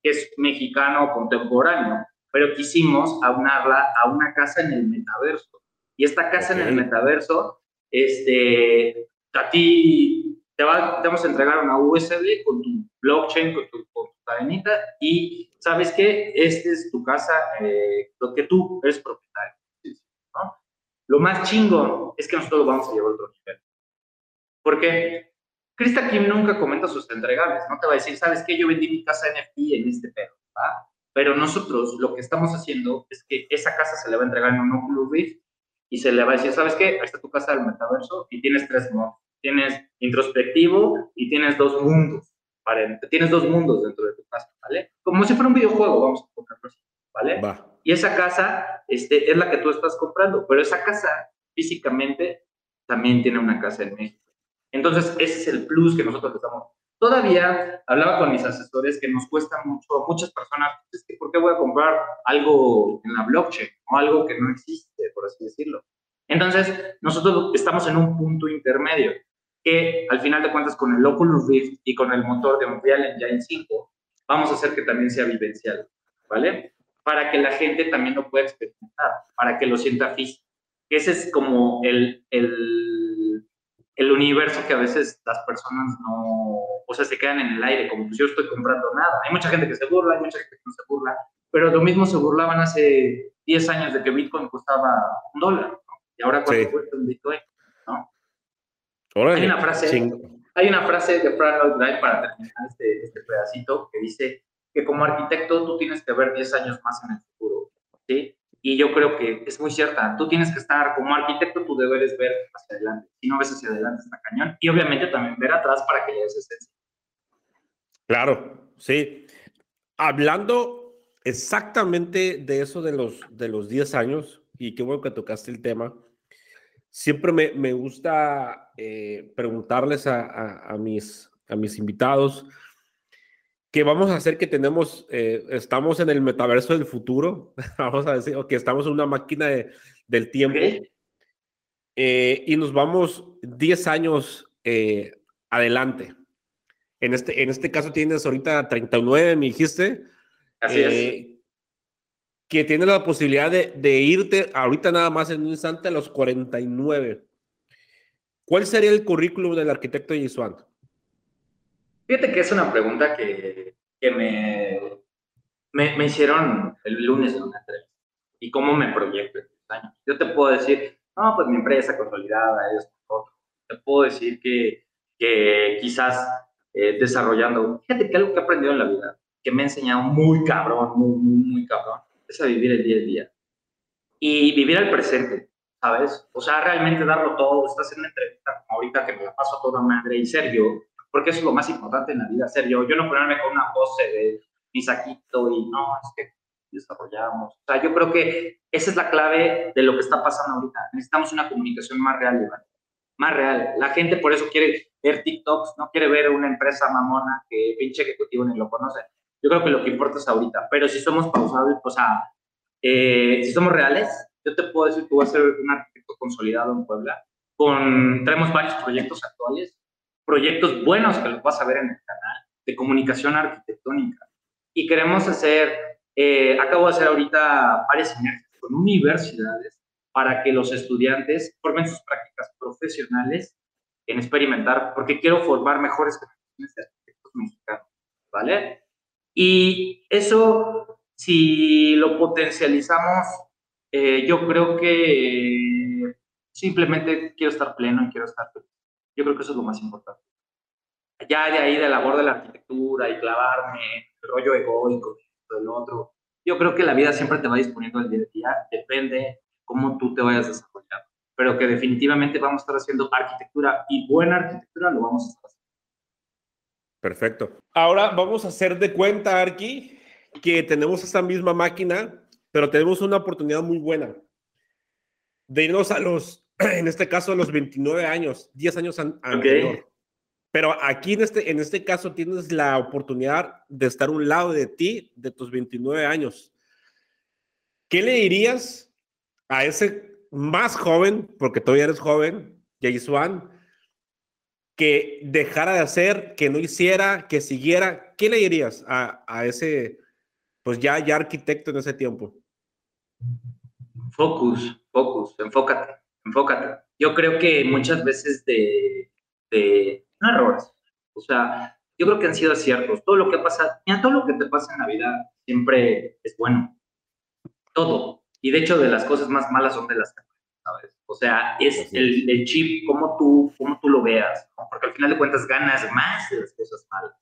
que 0.02 0.11
es 0.11 0.34
mexicano 0.36 1.14
contemporáneo, 1.14 2.04
pero 2.30 2.54
quisimos 2.54 3.18
aunarla 3.22 3.86
a 4.04 4.11
una 4.11 4.34
casa 4.34 4.61
en 4.61 4.74
el 4.74 4.86
metaverso. 4.86 5.62
Y 5.96 6.04
esta 6.04 6.28
casa 6.30 6.52
en 6.52 6.61
el 6.61 6.74
metaverso, 6.74 7.62
este, 7.90 9.09
a 9.32 9.48
ti 9.48 10.44
te, 10.56 10.62
va, 10.62 11.00
vamos 11.02 11.24
a 11.24 11.28
entregar 11.28 11.64
una 11.64 11.78
USB 11.78 12.44
con 12.44 12.61
tu 12.61 12.68
blockchain, 13.00 13.54
con 13.54 13.64
tu, 13.70 13.86
cadenita, 14.29 14.70
y 15.01 15.53
sabes 15.59 15.93
que 15.93 16.33
esta 16.35 16.70
es 16.70 16.91
tu 16.91 17.03
casa, 17.03 17.33
eh, 17.61 18.12
lo 18.20 18.35
que 18.35 18.45
tú 18.45 18.81
eres 18.83 18.99
propietario. 18.99 19.55
¿no? 20.35 20.57
Lo 21.09 21.18
más 21.18 21.49
chingo 21.49 22.14
es 22.16 22.29
que 22.29 22.37
nosotros 22.37 22.61
lo 22.61 22.66
vamos 22.66 22.89
a 22.89 22.93
llevar 22.93 23.12
a 23.12 23.14
otro 23.14 23.33
nivel. 23.33 23.61
Porque 24.62 25.33
Krista 25.74 26.11
Kim 26.11 26.29
nunca 26.29 26.59
comenta 26.59 26.89
sus 26.89 27.09
entregables, 27.11 27.62
no 27.70 27.79
te 27.81 27.87
va 27.87 27.93
a 27.95 27.97
decir, 27.97 28.16
¿sabes 28.16 28.45
qué? 28.47 28.59
Yo 28.59 28.68
vendí 28.68 28.89
mi 28.89 29.05
casa 29.05 29.26
NFT 29.29 29.74
en 29.74 29.89
este 29.89 30.09
perro, 30.09 30.37
¿va? 30.57 30.89
Pero 31.12 31.37
nosotros 31.37 31.97
lo 31.99 32.14
que 32.14 32.20
estamos 32.20 32.53
haciendo 32.53 33.07
es 33.11 33.24
que 33.29 33.47
esa 33.49 33.76
casa 33.76 33.97
se 33.97 34.11
le 34.11 34.16
va 34.16 34.24
a 34.24 34.26
entregar 34.26 34.55
en 34.55 34.61
un 34.61 34.72
Oculus 34.72 35.11
Rift 35.11 35.41
y 35.91 35.99
se 35.99 36.12
le 36.12 36.22
va 36.22 36.33
a 36.33 36.37
decir, 36.37 36.53
¿sabes 36.53 36.74
qué? 36.74 36.85
Ahí 36.85 37.01
está 37.05 37.20
tu 37.20 37.31
casa 37.31 37.55
del 37.55 37.64
metaverso 37.64 38.26
y 38.31 38.41
tienes 38.41 38.68
tres 38.68 38.93
modos. 38.93 39.14
Tienes 39.41 39.81
introspectivo 40.01 41.12
y 41.14 41.31
tienes 41.31 41.57
dos 41.57 41.81
mundos. 41.83 42.28
Tienes 43.10 43.30
dos 43.30 43.48
mundos 43.48 43.82
dentro 43.82 44.04
de 44.06 44.14
tu 44.14 44.22
casa, 44.28 44.50
¿vale? 44.62 44.92
Como 45.02 45.24
si 45.24 45.34
fuera 45.34 45.48
un 45.48 45.54
videojuego, 45.54 46.00
vamos 46.00 46.22
a 46.22 46.34
ponerlo 46.34 46.68
así, 46.68 46.78
¿vale? 47.12 47.40
Y 47.82 47.92
esa 47.92 48.14
casa 48.16 48.82
este, 48.88 49.30
es 49.30 49.36
la 49.36 49.50
que 49.50 49.58
tú 49.58 49.70
estás 49.70 49.96
comprando, 49.96 50.46
pero 50.46 50.60
esa 50.60 50.84
casa 50.84 51.08
físicamente 51.54 52.44
también 52.86 53.22
tiene 53.22 53.38
una 53.38 53.60
casa 53.60 53.84
en 53.84 53.94
México. 53.94 54.32
Entonces, 54.72 55.16
ese 55.18 55.40
es 55.40 55.48
el 55.48 55.66
plus 55.66 55.96
que 55.96 56.04
nosotros 56.04 56.34
estamos. 56.34 56.64
Todavía 56.98 57.82
hablaba 57.86 58.18
con 58.18 58.32
mis 58.32 58.44
asesores 58.44 59.00
que 59.00 59.08
nos 59.08 59.26
cuesta 59.28 59.56
mucho, 59.64 59.86
muchas 60.08 60.32
personas, 60.32 60.70
es 60.90 61.04
que 61.06 61.16
¿por 61.16 61.30
qué 61.30 61.38
voy 61.38 61.54
a 61.54 61.58
comprar 61.58 62.00
algo 62.24 63.00
en 63.04 63.14
la 63.14 63.22
blockchain 63.22 63.68
o 63.90 63.96
algo 63.96 64.26
que 64.26 64.38
no 64.38 64.50
existe, 64.50 65.10
por 65.14 65.26
así 65.26 65.44
decirlo? 65.44 65.84
Entonces, 66.28 66.96
nosotros 67.00 67.52
estamos 67.54 67.86
en 67.88 67.96
un 67.96 68.18
punto 68.18 68.48
intermedio 68.48 69.12
que 69.68 70.06
al 70.08 70.20
final 70.20 70.42
de 70.42 70.50
cuentas 70.50 70.76
con 70.76 70.96
el 70.96 71.04
Oculus 71.04 71.46
Rift 71.48 71.80
y 71.84 71.94
con 71.94 72.12
el 72.12 72.24
motor 72.24 72.58
de 72.58 72.66
Unreal 72.66 73.04
Engine 73.04 73.40
5 73.40 73.92
vamos 74.26 74.50
a 74.50 74.54
hacer 74.54 74.74
que 74.74 74.82
también 74.82 75.10
sea 75.10 75.24
vivencial, 75.24 75.86
¿vale? 76.28 76.74
Para 77.02 77.30
que 77.30 77.38
la 77.38 77.52
gente 77.52 77.84
también 77.84 78.14
lo 78.14 78.30
pueda 78.30 78.44
experimentar, 78.44 79.12
para 79.36 79.58
que 79.58 79.66
lo 79.66 79.76
sienta 79.76 80.14
físico. 80.14 80.44
Ese 80.90 81.10
es 81.10 81.30
como 81.32 81.80
el, 81.84 82.24
el 82.30 83.44
el 83.98 84.12
universo 84.12 84.60
que 84.66 84.74
a 84.74 84.78
veces 84.78 85.20
las 85.26 85.40
personas 85.44 85.98
no, 86.00 86.62
o 86.86 86.94
sea, 86.94 87.04
se 87.04 87.18
quedan 87.18 87.40
en 87.40 87.56
el 87.56 87.64
aire, 87.64 87.88
como 87.88 88.06
pues 88.06 88.16
yo 88.16 88.26
estoy 88.26 88.48
comprando 88.48 88.94
nada. 88.94 89.20
Hay 89.24 89.32
mucha 89.32 89.48
gente 89.48 89.66
que 89.66 89.74
se 89.74 89.86
burla, 89.86 90.14
hay 90.14 90.20
mucha 90.20 90.38
gente 90.38 90.56
que 90.56 90.62
no 90.64 90.72
se 90.72 90.82
burla, 90.88 91.16
pero 91.50 91.72
lo 91.72 91.80
mismo 91.80 92.06
se 92.06 92.16
burlaban 92.16 92.60
hace 92.60 93.32
10 93.44 93.68
años 93.70 93.92
de 93.92 94.04
que 94.04 94.10
Bitcoin 94.10 94.48
costaba 94.48 94.88
un 95.34 95.40
dólar, 95.40 95.72
¿no? 95.72 95.80
Y 96.16 96.22
ahora 96.22 96.44
cuánto 96.44 96.70
cuesta 96.70 96.96
un 96.96 97.06
Bitcoin. 97.08 97.40
Hay 99.26 99.44
una 99.44 99.60
frase, 99.60 100.12
hay 100.54 100.68
una 100.68 100.86
frase 100.86 101.20
de 101.20 101.36
Frank 101.36 101.62
Lloyd 101.62 102.00
para 102.00 102.22
terminar 102.22 102.54
este, 102.68 103.02
este 103.04 103.20
pedacito 103.20 103.90
que 103.92 104.00
dice 104.00 104.44
que 104.72 104.84
como 104.84 105.04
arquitecto 105.04 105.64
tú 105.64 105.78
tienes 105.78 106.02
que 106.02 106.12
ver 106.12 106.34
10 106.34 106.54
años 106.54 106.80
más 106.84 107.02
en 107.04 107.16
el 107.16 107.20
futuro, 107.22 107.70
¿sí? 108.06 108.34
Y 108.60 108.76
yo 108.76 108.92
creo 108.92 109.16
que 109.16 109.44
es 109.46 109.60
muy 109.60 109.70
cierta. 109.70 110.16
Tú 110.16 110.28
tienes 110.28 110.52
que 110.52 110.58
estar, 110.58 110.94
como 110.96 111.14
arquitecto, 111.14 111.64
tu 111.64 111.76
deber 111.76 112.02
es 112.02 112.18
ver 112.18 112.32
hacia 112.52 112.76
adelante. 112.76 113.08
Si 113.20 113.28
no 113.28 113.38
ves 113.38 113.52
hacia 113.52 113.68
adelante, 113.70 114.02
está 114.02 114.20
cañón. 114.20 114.56
Y 114.60 114.68
obviamente 114.68 115.06
también 115.06 115.36
ver 115.38 115.52
atrás 115.52 115.84
para 115.86 116.04
que 116.04 116.12
llegues 116.12 116.34
a 116.36 116.38
esencia. 116.40 116.72
Claro, 118.06 118.72
sí. 118.76 119.26
Hablando 119.96 120.78
exactamente 121.24 122.38
de 122.38 122.60
eso 122.60 122.82
de 122.82 122.92
los, 122.92 123.20
de 123.30 123.48
los 123.48 123.68
10 123.68 123.94
años, 123.94 124.42
y 124.58 124.74
qué 124.74 124.82
bueno 124.82 125.02
que 125.02 125.12
tocaste 125.12 125.50
el 125.52 125.62
tema, 125.62 125.94
siempre 126.91 127.32
me, 127.32 127.53
me 127.53 127.72
gusta 127.72 128.70
eh, 128.76 129.32
preguntarles 129.36 130.07
a, 130.07 130.61
a, 130.68 130.76
mis, 130.78 131.30
a 131.49 131.57
mis 131.57 131.78
invitados 131.78 132.47
qué 133.70 133.82
vamos 133.82 134.11
a 134.11 134.16
hacer 134.16 134.39
que 134.39 134.47
tenemos, 134.47 135.07
eh, 135.11 135.45
estamos 135.51 136.01
en 136.01 136.09
el 136.09 136.22
metaverso 136.22 136.72
del 136.72 136.86
futuro, 136.86 137.55
vamos 137.78 138.07
a 138.07 138.14
decir, 138.14 138.34
o 138.36 138.47
que 138.47 138.57
estamos 138.57 138.86
en 138.86 138.93
una 138.93 139.07
máquina 139.07 139.47
de, 139.47 139.70
del 140.07 140.30
tiempo, 140.30 140.59
eh, 141.97 142.45
y 142.47 142.57
nos 142.57 142.72
vamos 142.72 143.24
10 143.43 143.86
años 143.86 144.45
adelante. 145.51 146.14
En 147.01 147.14
este, 147.14 147.43
en 147.43 147.49
este 147.49 147.70
caso 147.70 147.93
tienes 147.93 148.26
ahorita 148.26 148.68
39, 148.68 149.36
me 149.36 149.47
dijiste. 149.47 150.03
Así 150.61 150.80
es 150.80 151.38
que 152.49 152.64
tiene 152.64 152.86
la 152.86 153.05
posibilidad 153.05 153.51
de, 153.51 154.01
irte 154.01 154.51
ahorita 154.55 154.90
nada 154.90 155.11
más 155.11 155.30
en 155.30 155.42
un 155.42 155.49
instante 155.49 155.88
a 155.88 155.90
los 155.90 156.09
49. 156.09 157.24
¿Cuál 158.46 158.66
sería 158.66 158.90
el 158.90 159.05
currículum 159.05 159.55
del 159.55 159.68
arquitecto 159.68 160.14
Yisuan? 160.14 160.57
Fíjate 162.07 162.32
que 162.32 162.40
es 162.40 162.51
una 162.51 162.72
pregunta 162.72 163.14
que, 163.14 163.74
me, 164.01 164.80
me, 165.72 165.96
me, 165.99 166.07
hicieron 166.07 166.74
el 166.84 167.05
lunes 167.05 167.34
en 167.34 167.42
una 167.42 167.59
entrevista. 167.59 167.92
¿Y 168.40 168.51
cómo 168.51 168.74
me 168.74 168.94
proyecto 168.94 169.40
en 169.40 169.46
10 169.46 169.61
años? 169.68 169.92
Yo 170.07 170.16
te 170.16 170.26
puedo 170.26 170.53
decir, 170.53 170.99
no, 171.14 171.34
pues 171.36 171.49
mi 171.49 171.57
empresa 171.57 171.99
consolidada, 171.99 172.62
otro. 173.09 173.34
Te 173.68 173.76
puedo 173.76 174.05
decir 174.05 174.40
que, 174.40 174.86
que 175.18 175.76
quizás 175.82 176.26
eh, 176.72 176.96
desarrollando, 176.99 177.80
fíjate 177.80 178.09
que 178.09 178.16
algo 178.16 178.32
que 178.32 178.40
he 178.40 178.42
aprendido 178.42 178.72
en 178.72 178.78
la 178.78 178.84
vida, 178.86 179.18
que 179.42 179.53
me 179.53 179.62
ha 179.62 179.66
enseñado 179.66 180.01
muy 180.01 180.44
cabrón, 180.44 180.92
muy, 180.96 181.18
muy, 181.18 181.44
muy 181.44 181.66
cabrón, 181.66 182.01
es 182.29 182.41
a 182.41 182.47
vivir 182.47 182.72
el 182.72 182.85
día 182.85 182.97
a 182.97 183.01
día. 183.01 183.33
Y 184.20 184.55
vivir 184.55 184.79
al 184.79 184.91
presente, 184.91 185.51
¿sabes? 185.81 186.29
O 186.33 186.41
sea, 186.41 186.62
realmente 186.62 187.05
darlo 187.05 187.37
todo. 187.37 187.66
Estás 187.66 187.93
en 187.93 188.01
una 188.01 188.09
entrevista 188.09 188.64
ahorita 188.68 189.07
que 189.07 189.16
me 189.16 189.24
la 189.24 189.35
paso 189.35 189.59
a 189.59 189.62
toda 189.62 189.81
madre 189.81 190.16
y 190.16 190.26
ser 190.26 190.53
yo, 190.53 190.83
porque 191.11 191.31
eso 191.31 191.39
es 191.39 191.45
lo 191.45 191.53
más 191.53 191.68
importante 191.70 192.12
en 192.12 192.18
la 192.18 192.29
vida, 192.29 192.49
ser 192.49 192.68
yo. 192.68 192.87
Yo 192.87 192.97
no 192.97 193.09
ponerme 193.09 193.41
con 193.41 193.53
una 193.53 193.72
pose 193.72 194.05
de 194.12 194.41
mi 194.74 194.83
saquito 194.83 195.51
y 195.51 195.70
no, 195.70 195.95
es 196.03 196.11
que 196.16 196.35
desarrollamos. 196.70 197.55
O 197.55 197.62
sea, 197.66 197.83
yo 197.83 197.95
creo 197.95 198.12
que 198.12 198.61
esa 198.70 198.91
es 198.91 198.97
la 198.97 199.11
clave 199.11 199.72
de 199.74 199.83
lo 199.83 199.95
que 199.95 200.01
está 200.01 200.22
pasando 200.22 200.61
ahorita. 200.61 200.81
Necesitamos 200.93 201.33
una 201.33 201.49
comunicación 201.49 202.01
más 202.01 202.18
real, 202.18 202.43
Iván. 202.43 202.61
Más 203.18 203.35
real. 203.35 203.74
La 203.79 203.91
gente 203.91 204.18
por 204.18 204.33
eso 204.33 204.47
quiere 204.51 204.93
ver 205.03 205.22
TikToks, 205.22 205.74
no 205.79 205.91
quiere 205.91 206.09
ver 206.09 206.31
una 206.31 206.49
empresa 206.49 206.91
mamona 206.93 207.43
que 207.49 207.76
pinche 207.79 208.03
ejecutivo 208.03 208.45
ni 208.45 208.57
lo 208.57 208.68
conoce. 208.68 209.01
Yo 209.43 209.51
creo 209.51 209.64
que 209.64 209.70
lo 209.70 209.84
que 209.84 209.91
importa 209.91 210.18
es 210.18 210.28
ahorita, 210.28 210.68
pero 210.70 210.89
si 210.89 211.01
somos 211.01 211.28
pausables, 211.28 211.78
o 211.82 211.91
sea, 211.91 212.24
eh, 212.82 213.41
si 213.45 213.53
somos 213.53 213.72
reales, 213.72 214.09
yo 214.45 214.55
te 214.55 214.64
puedo 214.64 214.86
decir 214.86 215.09
que 215.09 215.14
voy 215.14 215.24
a 215.24 215.28
ser 215.28 215.43
un 215.43 215.70
arquitecto 215.70 216.14
consolidado 216.18 216.72
en 216.72 216.86
Puebla. 216.86 217.22
Con, 217.57 218.24
tenemos 218.24 218.53
varios 218.53 218.74
proyectos 218.74 219.22
actuales, 219.24 219.76
proyectos 220.24 220.84
buenos 220.84 221.18
que 221.18 221.28
los 221.28 221.43
vas 221.43 221.61
a 221.61 221.64
ver 221.64 221.78
en 221.78 221.91
el 221.91 222.01
canal, 222.05 222.36
de 222.66 222.76
comunicación 222.76 223.34
arquitectónica. 223.34 224.26
Y 224.74 224.86
queremos 224.86 225.26
hacer, 225.26 226.01
eh, 226.16 226.59
acabo 226.61 226.86
de 226.86 226.95
hacer 226.95 227.09
ahorita 227.09 227.86
varias 227.89 228.14
sinergias 228.14 228.51
con 228.61 228.74
universidades 228.74 229.80
para 230.12 230.43
que 230.43 230.53
los 230.53 230.72
estudiantes 230.72 231.57
formen 231.61 231.89
sus 231.89 232.01
prácticas 232.03 232.51
profesionales 232.59 233.57
en 234.07 234.18
experimentar, 234.18 234.95
porque 234.95 235.20
quiero 235.20 235.43
formar 235.43 235.80
mejores 235.80 236.18
de 236.20 236.26
arquitectos 236.66 237.32
mexicanos, 237.34 237.86
¿vale? 238.32 238.88
Y 239.41 240.05
eso, 240.11 240.99
si 241.16 241.95
lo 241.95 242.18
potencializamos, 242.18 243.24
eh, 243.93 244.26
yo 244.26 244.45
creo 244.49 244.76
que 244.76 246.16
simplemente 246.53 247.36
quiero 247.36 247.53
estar 247.53 247.76
pleno 247.76 248.03
y 248.03 248.11
quiero 248.11 248.24
estar 248.24 248.51
feliz. 248.53 248.68
Yo 249.16 249.22
creo 249.22 249.36
que 249.36 249.43
eso 249.45 249.53
es 249.53 249.57
lo 249.57 249.62
más 249.62 249.80
importante. 249.80 250.20
Ya 251.28 251.53
de 251.53 251.59
ahí, 251.59 251.76
de 251.76 251.82
la 251.82 252.01
labor 252.01 252.16
de 252.16 252.24
la 252.24 252.32
arquitectura 252.32 253.09
y 253.09 253.20
clavarme, 253.20 254.09
el 254.20 254.28
rollo 254.28 254.55
egoico, 254.57 255.16
el 255.57 255.68
otro, 255.68 256.14
yo 256.45 256.59
creo 256.59 256.74
que 256.74 256.82
la 256.82 256.95
vida 256.95 257.12
siempre 257.12 257.39
te 257.39 257.47
va 257.47 257.59
disponiendo 257.59 258.01
el 258.01 258.11
día 258.11 258.22
a 258.22 258.32
día, 258.32 258.57
depende 258.72 259.39
cómo 259.64 259.99
tú 259.99 260.16
te 260.16 260.22
vayas 260.22 260.49
desarrollando. 260.49 261.07
Pero 261.36 261.57
que 261.57 261.68
definitivamente 261.68 262.41
vamos 262.41 262.62
a 262.62 262.64
estar 262.64 262.74
haciendo 262.74 263.09
arquitectura 263.12 263.86
y 263.89 264.09
buena 264.09 264.39
arquitectura 264.39 264.91
lo 264.91 265.01
vamos 265.01 265.26
a 265.26 265.28
estar 265.28 265.43
haciendo. 265.45 265.57
Perfecto. 267.01 267.59
Ahora 267.72 268.11
vamos 268.11 268.44
a 268.44 268.49
hacer 268.49 268.78
de 268.78 268.92
cuenta, 268.92 269.40
Arki, 269.40 269.99
que 270.42 270.62
tenemos 270.62 271.05
esta 271.05 271.22
misma 271.22 271.55
máquina, 271.55 272.22
pero 272.51 272.70
tenemos 272.70 273.01
una 273.01 273.16
oportunidad 273.16 273.62
muy 273.62 273.78
buena 273.78 274.14
de 275.46 275.64
irnos 275.64 275.90
a 275.90 275.99
los, 275.99 276.46
en 276.59 276.88
este 276.88 277.09
caso, 277.09 277.32
a 277.32 277.36
los 277.36 277.51
29 277.51 278.05
años, 278.05 278.51
10 278.55 278.76
años 278.76 278.99
anterior. 278.99 279.88
Pero 280.51 280.74
aquí 280.82 281.12
en 281.12 281.20
este, 281.22 281.51
en 281.51 281.61
este 281.61 281.84
caso 281.84 282.14
tienes 282.14 282.51
la 282.53 282.78
oportunidad 282.78 283.64
de 283.68 283.86
estar 283.86 284.09
a 284.09 284.12
un 284.12 284.28
lado 284.28 284.53
de 284.53 284.66
ti, 284.66 285.12
de 285.14 285.30
tus 285.30 285.51
29 285.51 286.07
años. 286.07 286.55
¿Qué 287.88 288.03
le 288.03 288.12
dirías 288.12 288.90
a 289.49 289.64
ese 289.64 290.09
más 290.30 290.76
joven, 290.76 291.28
porque 291.38 291.61
todavía 291.61 291.84
eres 291.84 292.01
joven, 292.01 292.62
Jason, 292.80 293.51
que 294.79 295.18
dejara 295.24 295.72
de 295.72 295.81
hacer, 295.81 296.37
que 296.37 296.49
no 296.51 296.61
hiciera, 296.61 297.26
que 297.26 297.41
siguiera, 297.41 298.14
¿qué 298.16 298.31
le 298.31 298.37
dirías 298.37 298.85
a, 298.87 299.24
a 299.26 299.45
ese, 299.45 299.99
pues 300.62 300.79
ya, 300.79 301.05
ya 301.05 301.16
arquitecto 301.16 301.72
en 301.72 301.79
ese 301.79 301.93
tiempo? 301.93 302.33
Focus, 304.12 304.81
focus, 304.93 305.35
enfócate, 305.41 305.95
enfócate. 306.24 306.81
Yo 306.97 307.12
creo 307.12 307.41
que 307.41 307.64
muchas 307.64 308.05
veces 308.05 308.45
de, 308.45 309.11
de 309.51 310.07
errores, 310.22 310.72
o 311.12 311.20
sea, 311.20 311.76
yo 311.99 312.07
creo 312.07 312.20
que 312.20 312.29
han 312.29 312.37
sido 312.37 312.53
aciertos. 312.53 313.03
Todo 313.03 313.16
lo 313.16 313.31
que 313.33 313.39
pasa, 313.39 313.83
mira, 313.85 314.01
todo 314.01 314.12
lo 314.12 314.26
que 314.26 314.35
te 314.35 314.47
pasa 314.47 314.72
en 314.74 314.81
la 314.81 314.87
vida 314.87 315.31
siempre 315.45 316.20
es 316.22 316.37
bueno. 316.37 316.79
Todo. 317.74 318.22
Y 318.41 318.53
de 318.53 318.59
hecho, 318.59 318.79
de 318.79 318.89
las 318.89 319.05
cosas 319.05 319.29
más 319.29 319.51
malas 319.51 319.74
son 319.74 319.89
de 319.89 319.97
las 319.97 320.14
que 320.14 320.22
o 321.06 321.14
sea, 321.14 321.56
es 321.58 321.92
el, 321.92 322.28
el, 322.28 322.44
chip, 322.44 322.86
como 322.86 323.16
tú, 323.16 323.52
cómo 323.56 323.78
tú 323.80 323.88
lo 323.88 324.02
veas, 324.02 324.48
porque 324.70 324.88
al 324.88 324.92
final 324.92 325.10
de 325.10 325.18
cuentas 325.18 325.46
ganas 325.46 325.90
más 325.92 326.28
de 326.30 326.40
las 326.40 326.52
cosas 326.52 326.86
malas. 326.90 327.12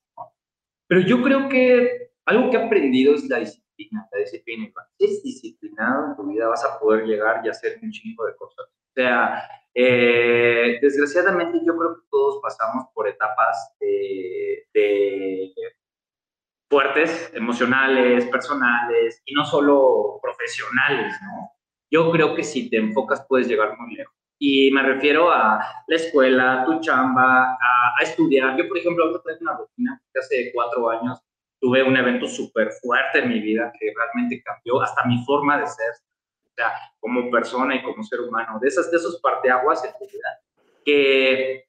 Pero 0.89 1.01
yo 1.01 1.23
creo 1.23 1.49
que 1.49 2.13
algo 2.25 2.51
que 2.51 2.57
he 2.57 2.65
aprendido 2.65 3.15
es 3.15 3.29
la 3.29 3.39
disciplina, 3.39 4.09
la 4.13 4.21
disciplina. 4.21 4.73
Si 4.99 5.05
eres 5.05 5.23
disciplinado 5.23 6.09
en 6.09 6.17
tu 6.17 6.27
vida, 6.27 6.49
vas 6.49 6.65
a 6.65 6.79
poder 6.79 7.07
llegar 7.07 7.43
y 7.45 7.49
hacer 7.49 7.79
un 7.83 7.91
chingo 7.91 8.27
de 8.27 8.37
cosas. 8.37 8.67
O 8.67 8.93
sea, 8.95 9.49
eh, 9.75 10.79
desgraciadamente 10.81 11.61
yo 11.65 11.77
creo 11.77 11.97
que 11.97 12.07
todos 12.11 12.41
pasamos 12.43 12.87
por 12.95 13.09
etapas 13.09 13.77
de, 13.81 14.67
de 14.73 15.53
fuertes, 16.69 17.31
emocionales, 17.35 18.27
personales, 18.27 19.23
y 19.25 19.35
no 19.35 19.45
solo 19.45 20.19
profesionales, 20.23 21.15
¿no? 21.23 21.56
Yo 21.97 22.11
creo 22.11 22.35
que 22.35 22.45
si 22.45 22.69
te 22.69 22.77
enfocas 22.77 23.25
puedes 23.27 23.49
llegar 23.49 23.79
muy 23.79 23.95
lejos. 23.95 24.15
Y 24.39 24.71
me 24.71 24.83
refiero 24.83 25.31
a 25.31 25.67
la 25.87 25.97
escuela, 25.97 26.63
tu 26.67 26.79
chamba, 26.81 27.53
a, 27.53 28.03
estudiar. 28.03 28.55
Yo, 28.59 28.69
por 28.69 28.77
ejemplo, 28.77 29.05
ahora 29.05 29.23
tengo 29.25 29.39
una 29.41 29.57
rutina 29.57 30.03
que 30.13 30.21
hace 30.21 30.51
cuatro 30.53 30.91
años 30.91 31.19
tuve 31.59 31.83
un 31.83 31.97
evento 31.97 32.27
súper 32.27 32.71
fuerte 32.83 33.21
en 33.21 33.31
mi 33.31 33.41
vida 33.41 33.73
que 33.81 33.95
realmente 33.97 34.43
cambió 34.43 34.83
hasta 34.83 35.07
mi 35.07 35.25
forma 35.25 35.59
de 35.59 35.67
ser, 35.67 35.93
o 36.45 36.53
sea, 36.55 36.71
como 37.01 37.31
persona 37.31 37.77
y 37.77 37.83
como 37.83 38.03
ser 38.03 38.21
humano, 38.21 38.59
de, 38.61 38.69
esas, 38.69 38.91
de 38.91 38.99
esos 38.99 39.19
parteaguas 39.23 39.83
en 39.83 39.93
mi 39.99 40.07
vida, 40.07 40.29
que, 40.85 41.65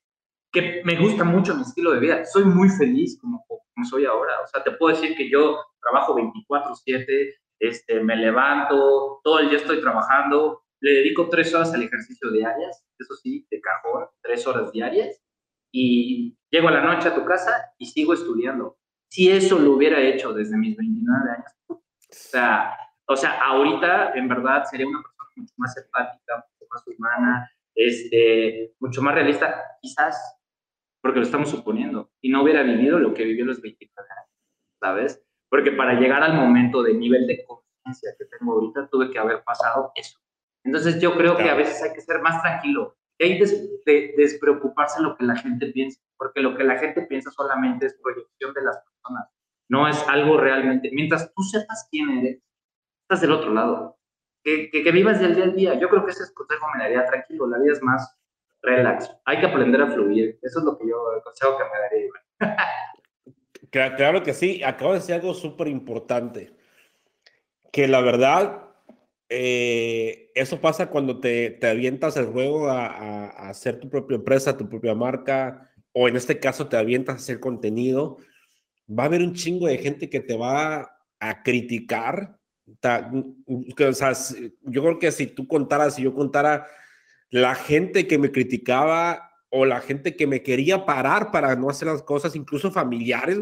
que 0.52 0.82
me 0.84 0.98
gusta 0.98 1.24
mucho 1.24 1.56
mi 1.56 1.62
estilo 1.62 1.94
de 1.94 2.02
vida. 2.02 2.26
Soy 2.26 2.44
muy 2.44 2.68
feliz 2.68 3.18
como, 3.22 3.46
como 3.48 3.86
soy 3.90 4.04
ahora. 4.06 4.34
O 4.44 4.48
sea, 4.48 4.62
te 4.62 4.72
puedo 4.72 4.94
decir 4.94 5.16
que 5.16 5.30
yo 5.30 5.58
trabajo 5.80 6.18
24/7, 6.18 7.34
este, 7.60 8.02
me 8.02 8.16
levanto, 8.16 9.20
todo 9.24 9.40
el 9.40 9.50
día 9.50 9.58
estoy 9.58 9.82
trabajando, 9.82 10.64
le 10.80 10.92
dedico 10.92 11.30
tres 11.30 11.54
horas 11.54 11.74
al 11.74 11.84
ejercicio 11.84 12.32
diarias, 12.32 12.86
eso 12.98 13.16
sí, 13.16 13.48
de 13.50 13.62
cajón, 13.62 14.08
tres 14.22 14.46
horas 14.48 14.72
diarias, 14.72 15.22
y 15.72 16.38
llego 16.50 16.68
a 16.68 16.72
la 16.72 16.82
noche 16.82 17.10
a 17.10 17.16
tu 17.16 17.26
casa 17.26 17.72
y 17.78 17.86
sigo 17.86 18.14
estudiando. 18.14 18.78
Si 19.10 19.30
eso 19.32 19.60
lo 19.60 19.74
hubiera 19.74 20.02
hecho 20.02 20.34
desde 20.34 20.58
mis 20.58 20.76
29 20.76 21.32
años, 21.32 21.52
o 21.70 21.82
sea, 22.10 22.78
o 23.08 23.16
sea, 23.16 23.42
ahorita 23.42 24.14
en 24.16 24.28
verdad 24.28 24.66
sería 24.66 24.88
una 24.88 25.02
persona 25.02 25.30
mucho 25.36 25.54
más 25.58 25.78
empática, 25.78 26.36
mucho 26.36 26.68
más 26.70 26.84
humana, 26.88 27.52
este, 27.74 28.74
mucho 28.80 29.02
más 29.02 29.16
realista, 29.16 29.64
quizás 29.82 30.38
porque 31.02 31.20
lo 31.20 31.26
estamos 31.26 31.50
suponiendo, 31.50 32.12
y 32.22 32.30
no 32.30 32.44
hubiera 32.44 32.64
vivido 32.64 33.00
lo 33.00 33.14
que 33.14 33.24
vivió 33.24 33.46
los 33.46 33.62
29 33.62 34.10
años, 34.12 34.32
¿sabes? 34.80 35.27
Porque 35.50 35.72
para 35.72 36.00
llegar 36.00 36.24
al 36.24 36.36
momento 36.36 36.84
de 36.84 36.94
nivel 36.94 37.28
de 37.28 37.46
conciencia 37.46 38.16
que 38.18 38.26
tengo 38.26 38.54
ahorita, 38.54 38.88
tuve 38.90 39.10
que 39.12 39.20
haber 39.20 39.44
pasado 39.44 39.92
eso. 39.96 40.20
Entonces 40.64 41.00
yo 41.00 41.16
creo 41.16 41.38
que 41.38 41.50
a 41.50 41.56
veces 41.56 41.82
hay 41.82 41.94
que 41.94 42.02
ser 42.02 42.22
más 42.22 42.42
tranquilo, 42.42 42.98
hay 43.20 43.40
que 43.40 44.14
despreocuparse 44.18 45.02
lo 45.02 45.16
que 45.16 45.24
la 45.24 45.36
gente 45.36 45.68
piensa, 45.68 46.02
porque 46.18 46.42
lo 46.42 46.58
que 46.58 46.64
la 46.64 46.78
gente 46.78 47.04
piensa 47.04 47.32
solamente 47.32 47.86
es 47.86 47.98
proyección 48.02 48.54
de 48.54 48.64
las 48.64 48.78
personas, 48.84 49.30
no 49.70 49.88
es 49.88 50.08
algo 50.08 50.38
realmente. 50.38 50.90
Mientras 50.92 51.34
tú 51.34 51.44
sepas 51.44 51.88
quién 51.90 52.10
eres, 52.10 52.42
estás 53.04 53.22
del 53.22 53.32
otro 53.32 53.54
lado. 53.54 53.98
Que, 54.44 54.70
que, 54.72 54.92
vivas 54.92 55.20
del 55.20 55.36
día 55.36 55.44
al 55.44 55.56
día. 55.56 55.74
Yo 55.74 55.90
creo 55.90 56.06
que 56.06 56.12
ese 56.12 56.24
es 56.24 56.32
consejo 56.32 56.68
me 56.74 56.82
daría 56.82 57.06
tranquilo, 57.06 57.48
la 57.48 57.60
vida 57.60 57.74
es 57.74 57.82
más 57.82 58.18
relax. 58.62 59.12
Hay 59.26 59.40
que 59.42 59.46
aprender 59.46 59.82
a 59.82 59.92
fluir. 59.92 60.40
Eso 60.42 60.60
es 60.60 60.66
lo 60.66 60.78
que 60.78 60.88
yo, 60.88 61.14
el 61.14 61.22
consejo 61.22 61.58
que 61.58 61.64
me 61.66 61.80
daría. 61.80 62.10
Claro 63.70 64.24
que 64.24 64.34
sí, 64.34 64.64
acabo 64.64 64.94
de 64.94 65.00
decir 65.00 65.16
algo 65.16 65.34
súper 65.34 65.68
importante, 65.68 66.54
que 67.72 67.88
la 67.88 68.02
verdad, 68.02 68.64
eh, 69.30 70.32
eso 70.36 70.62
pasa 70.62 70.90
cuando 70.90 71.20
te, 71.20 71.52
te, 71.52 71.68
avientas 71.68 72.16
el 72.18 72.28
juego 72.28 72.70
a, 72.70 72.86
a, 72.88 73.50
hacer 73.50 73.80
tu 73.80 73.90
propia 73.90 74.16
empresa, 74.16 74.58
tu 74.58 74.70
propia 74.70 74.96
marca, 74.96 75.70
o 75.92 76.08
en 76.08 76.16
este 76.16 76.40
caso 76.40 76.68
te 76.68 76.78
avientas 76.78 77.16
a 77.16 77.18
hacer 77.18 77.40
contenido, 77.40 78.18
va 78.88 79.04
a 79.04 79.06
haber 79.08 79.22
un 79.22 79.34
chingo 79.34 79.68
de 79.68 79.78
gente 79.78 80.10
que 80.10 80.22
te 80.22 80.38
va 80.38 80.98
a 81.20 81.44
criticar. 81.44 82.38
O 82.68 82.74
sea, 82.82 83.10
yo 84.64 84.82
creo 84.84 85.00
que 85.00 85.12
si 85.12 85.28
tú 85.28 85.48
contaras, 85.48 85.96
si 85.96 86.04
yo 86.04 86.14
contara 86.14 86.68
la 87.30 87.56
gente 87.56 88.08
que 88.08 88.18
me 88.18 88.32
criticaba 88.32 89.27
o 89.50 89.66
la 89.66 89.82
gente 89.82 90.16
que 90.16 90.28
me 90.28 90.44
quería 90.44 90.86
parar 90.86 91.32
para 91.32 91.56
no 91.56 91.70
hacer 91.70 91.88
las 91.88 92.04
cosas, 92.04 92.36
incluso 92.36 92.72
familiares, 92.72 93.40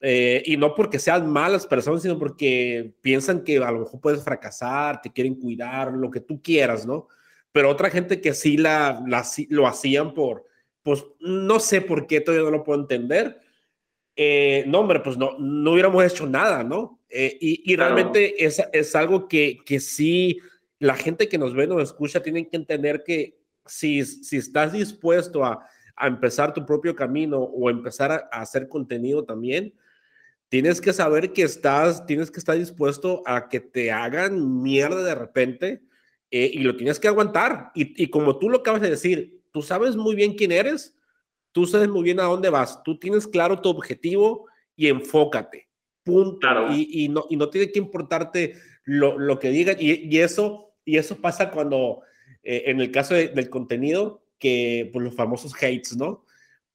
eh, 0.00 0.42
y 0.46 0.56
no 0.56 0.74
porque 0.74 0.98
sean 0.98 1.30
malas 1.30 1.66
personas, 1.66 2.02
sino 2.02 2.18
porque 2.18 2.92
piensan 3.00 3.42
que 3.42 3.58
a 3.58 3.72
lo 3.72 3.80
mejor 3.80 4.00
puedes 4.00 4.22
fracasar, 4.22 5.00
te 5.00 5.12
quieren 5.12 5.34
cuidar, 5.34 5.92
lo 5.92 6.10
que 6.10 6.20
tú 6.20 6.40
quieras, 6.40 6.86
¿no? 6.86 7.08
Pero 7.50 7.70
otra 7.70 7.90
gente 7.90 8.20
que 8.20 8.34
sí 8.34 8.56
la, 8.56 9.02
lo 9.48 9.66
hacían 9.66 10.14
por, 10.14 10.44
pues 10.82 11.04
no 11.20 11.58
sé 11.58 11.80
por 11.80 12.06
qué, 12.06 12.20
todavía 12.20 12.44
no 12.44 12.58
lo 12.58 12.64
puedo 12.64 12.80
entender. 12.80 13.40
Eh, 14.14 14.64
no, 14.66 14.80
hombre, 14.80 15.00
pues 15.00 15.16
no, 15.16 15.36
no 15.38 15.72
hubiéramos 15.72 16.04
hecho 16.04 16.26
nada, 16.26 16.62
¿no? 16.62 17.00
Eh, 17.08 17.36
y, 17.40 17.72
y 17.72 17.76
realmente 17.76 18.44
es, 18.44 18.62
es 18.72 18.94
algo 18.94 19.28
que, 19.28 19.58
que 19.64 19.80
sí, 19.80 20.40
la 20.78 20.94
gente 20.94 21.28
que 21.28 21.38
nos 21.38 21.54
ve, 21.54 21.66
nos 21.66 21.82
escucha, 21.82 22.22
tienen 22.22 22.46
que 22.46 22.56
entender 22.56 23.02
que 23.04 23.37
si, 23.68 24.04
si 24.04 24.36
estás 24.36 24.72
dispuesto 24.72 25.44
a, 25.44 25.66
a 25.98 26.06
empezar 26.06 26.54
tu 26.54 26.64
propio 26.64 26.94
camino 26.94 27.38
o 27.38 27.68
empezar 27.70 28.12
a, 28.12 28.40
hacer 28.40 28.68
contenido 28.68 29.24
también, 29.24 29.74
tienes 30.48 30.80
que 30.80 30.92
saber 30.92 31.32
que 31.32 31.42
estás, 31.42 32.06
tienes 32.06 32.30
que 32.30 32.38
estar 32.38 32.56
dispuesto 32.56 33.22
a 33.26 33.48
que 33.48 33.60
te 33.60 33.90
hagan 33.90 34.62
mierda 34.62 35.02
de 35.02 35.14
repente 35.14 35.82
eh, 36.30 36.50
y 36.52 36.60
lo 36.60 36.76
tienes 36.76 37.00
que 37.00 37.08
aguantar. 37.08 37.72
Y, 37.74 38.02
y, 38.02 38.08
como 38.08 38.38
tú 38.38 38.48
lo 38.48 38.58
acabas 38.58 38.80
de 38.80 38.90
decir, 38.90 39.42
tú 39.52 39.62
sabes 39.62 39.96
muy 39.96 40.14
bien 40.14 40.34
quién 40.34 40.52
eres, 40.52 40.94
tú 41.52 41.66
sabes 41.66 41.88
muy 41.88 42.04
bien 42.04 42.20
a 42.20 42.24
dónde 42.24 42.50
vas, 42.50 42.82
tú 42.84 42.98
tienes 42.98 43.26
claro 43.26 43.60
tu 43.60 43.68
objetivo 43.68 44.46
y 44.76 44.88
enfócate. 44.88 45.68
Punto. 46.04 46.46
Y, 46.70 47.04
y, 47.04 47.08
no, 47.08 47.26
y 47.28 47.36
no 47.36 47.50
tiene 47.50 47.70
que 47.70 47.78
importarte 47.80 48.54
lo, 48.84 49.18
lo 49.18 49.38
que 49.38 49.50
digan. 49.50 49.76
Y, 49.78 50.14
y, 50.14 50.20
eso, 50.20 50.74
y 50.84 50.96
eso 50.96 51.16
pasa 51.16 51.50
cuando 51.50 52.02
eh, 52.42 52.64
en 52.66 52.80
el 52.80 52.90
caso 52.90 53.14
del 53.14 53.50
contenido, 53.50 54.22
que 54.38 54.90
pues, 54.92 55.04
los 55.04 55.14
famosos 55.14 55.54
hates, 55.54 55.96
¿no? 55.96 56.24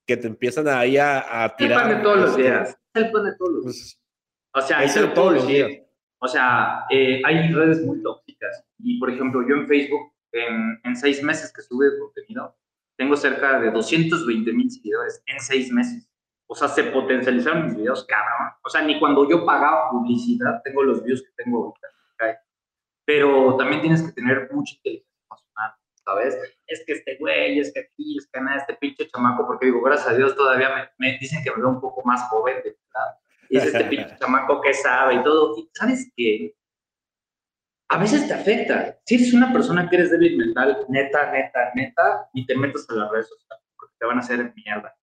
Que 0.06 0.18
te 0.18 0.28
empiezan 0.28 0.68
ahí 0.68 0.98
a, 0.98 1.44
a 1.44 1.56
tirar. 1.56 1.84
El 1.84 1.88
pan 1.88 1.98
de 1.98 2.04
todos 2.04 2.20
los 2.20 2.38
días. 2.38 2.78
El 2.94 3.12
pan 3.12 3.24
de 3.26 3.36
todos 3.38 3.52
los 3.52 3.64
pues, 3.64 3.76
días. 3.76 4.00
O 4.56 4.62
sea, 4.62 4.84
es 4.84 4.96
el 4.96 5.14
todos 5.14 5.34
los 5.34 5.48
días. 5.48 5.72
O 6.20 6.28
sea, 6.28 6.86
eh, 6.90 7.22
hay 7.26 7.52
redes 7.52 7.82
muy 7.84 8.02
tóxicas. 8.02 8.64
Y, 8.80 9.00
por 9.00 9.10
ejemplo, 9.10 9.46
yo 9.48 9.56
en 9.56 9.68
Facebook, 9.68 10.14
en, 10.32 10.80
en 10.84 10.96
seis 10.96 11.22
meses 11.24 11.52
que 11.52 11.62
sube 11.62 11.88
contenido, 12.00 12.56
tengo 12.96 13.16
cerca 13.16 13.60
de 13.60 13.72
220 13.72 14.54
mil 14.54 14.70
seguidores 14.70 15.22
en 15.26 15.40
seis 15.40 15.72
meses. 15.72 16.08
O 16.48 16.56
sea, 16.56 16.68
se 16.68 16.84
potencializaron 16.84 17.66
mis 17.66 17.78
videos, 17.78 18.06
cabrón. 18.06 18.54
O 18.64 18.70
sea, 18.70 18.84
ni 18.84 19.00
cuando 19.00 19.28
yo 19.30 19.46
pagaba 19.46 19.90
publicidad 19.90 20.62
tengo 20.64 20.84
los 20.84 21.04
views 21.04 21.24
que 21.24 21.44
tengo 21.44 21.66
ahorita. 21.66 21.88
Pero 23.06 23.58
también 23.58 23.82
tienes 23.82 24.02
que 24.02 24.14
tener 24.14 24.50
mucha 24.54 24.76
inteligencia 24.76 25.13
¿sabes? 26.06 26.38
Es 26.68 26.84
que 26.86 26.94
este 26.94 27.18
güey, 27.18 27.60
es 27.60 27.74
que 27.74 27.82
aquí, 27.82 28.18
es 28.18 28.28
que 28.32 28.42
nada, 28.42 28.58
este 28.58 28.76
pinche 28.76 29.08
chamaco, 29.10 29.46
porque 29.46 29.68
digo, 29.68 29.82
gracias 29.82 30.10
a 30.10 30.16
Dios 30.16 30.36
todavía 30.36 30.92
me, 30.98 31.18
dicen 31.20 31.44
que 31.44 31.52
me 31.52 31.58
veo 31.58 31.70
un 31.70 31.82
poco 31.82 32.02
más 32.06 32.28
joven, 32.30 32.56
¿verdad? 32.58 33.18
Y 33.50 33.58
es 33.58 33.66
este 33.66 33.84
pinche 33.86 34.16
chamaco 34.20 34.62
que 34.62 34.74
sabe 34.74 35.16
y 35.16 35.24
todo. 35.24 35.58
Y 35.58 35.70
sabes 35.74 36.12
qué? 36.16 36.56
A 37.90 37.98
veces 37.98 38.28
te 38.28 38.34
afecta. 38.34 39.00
Si 39.06 39.16
eres 39.16 39.34
una 39.34 39.54
persona 39.54 39.90
que 39.90 39.98
eres 39.98 40.12
débil 40.12 40.38
mental, 40.38 40.86
neta, 40.90 41.32
neta, 41.32 41.72
neta, 41.76 42.30
y 42.34 42.46
te 42.46 42.56
metes 42.56 42.90
a 42.90 42.96
las 42.96 43.12
redes 43.12 43.28
sociales, 43.28 43.64
porque 43.78 43.94
te 44.00 44.06
van 44.06 44.18
a 44.18 44.22
hacer 44.22 44.54
mierda. 44.56 44.96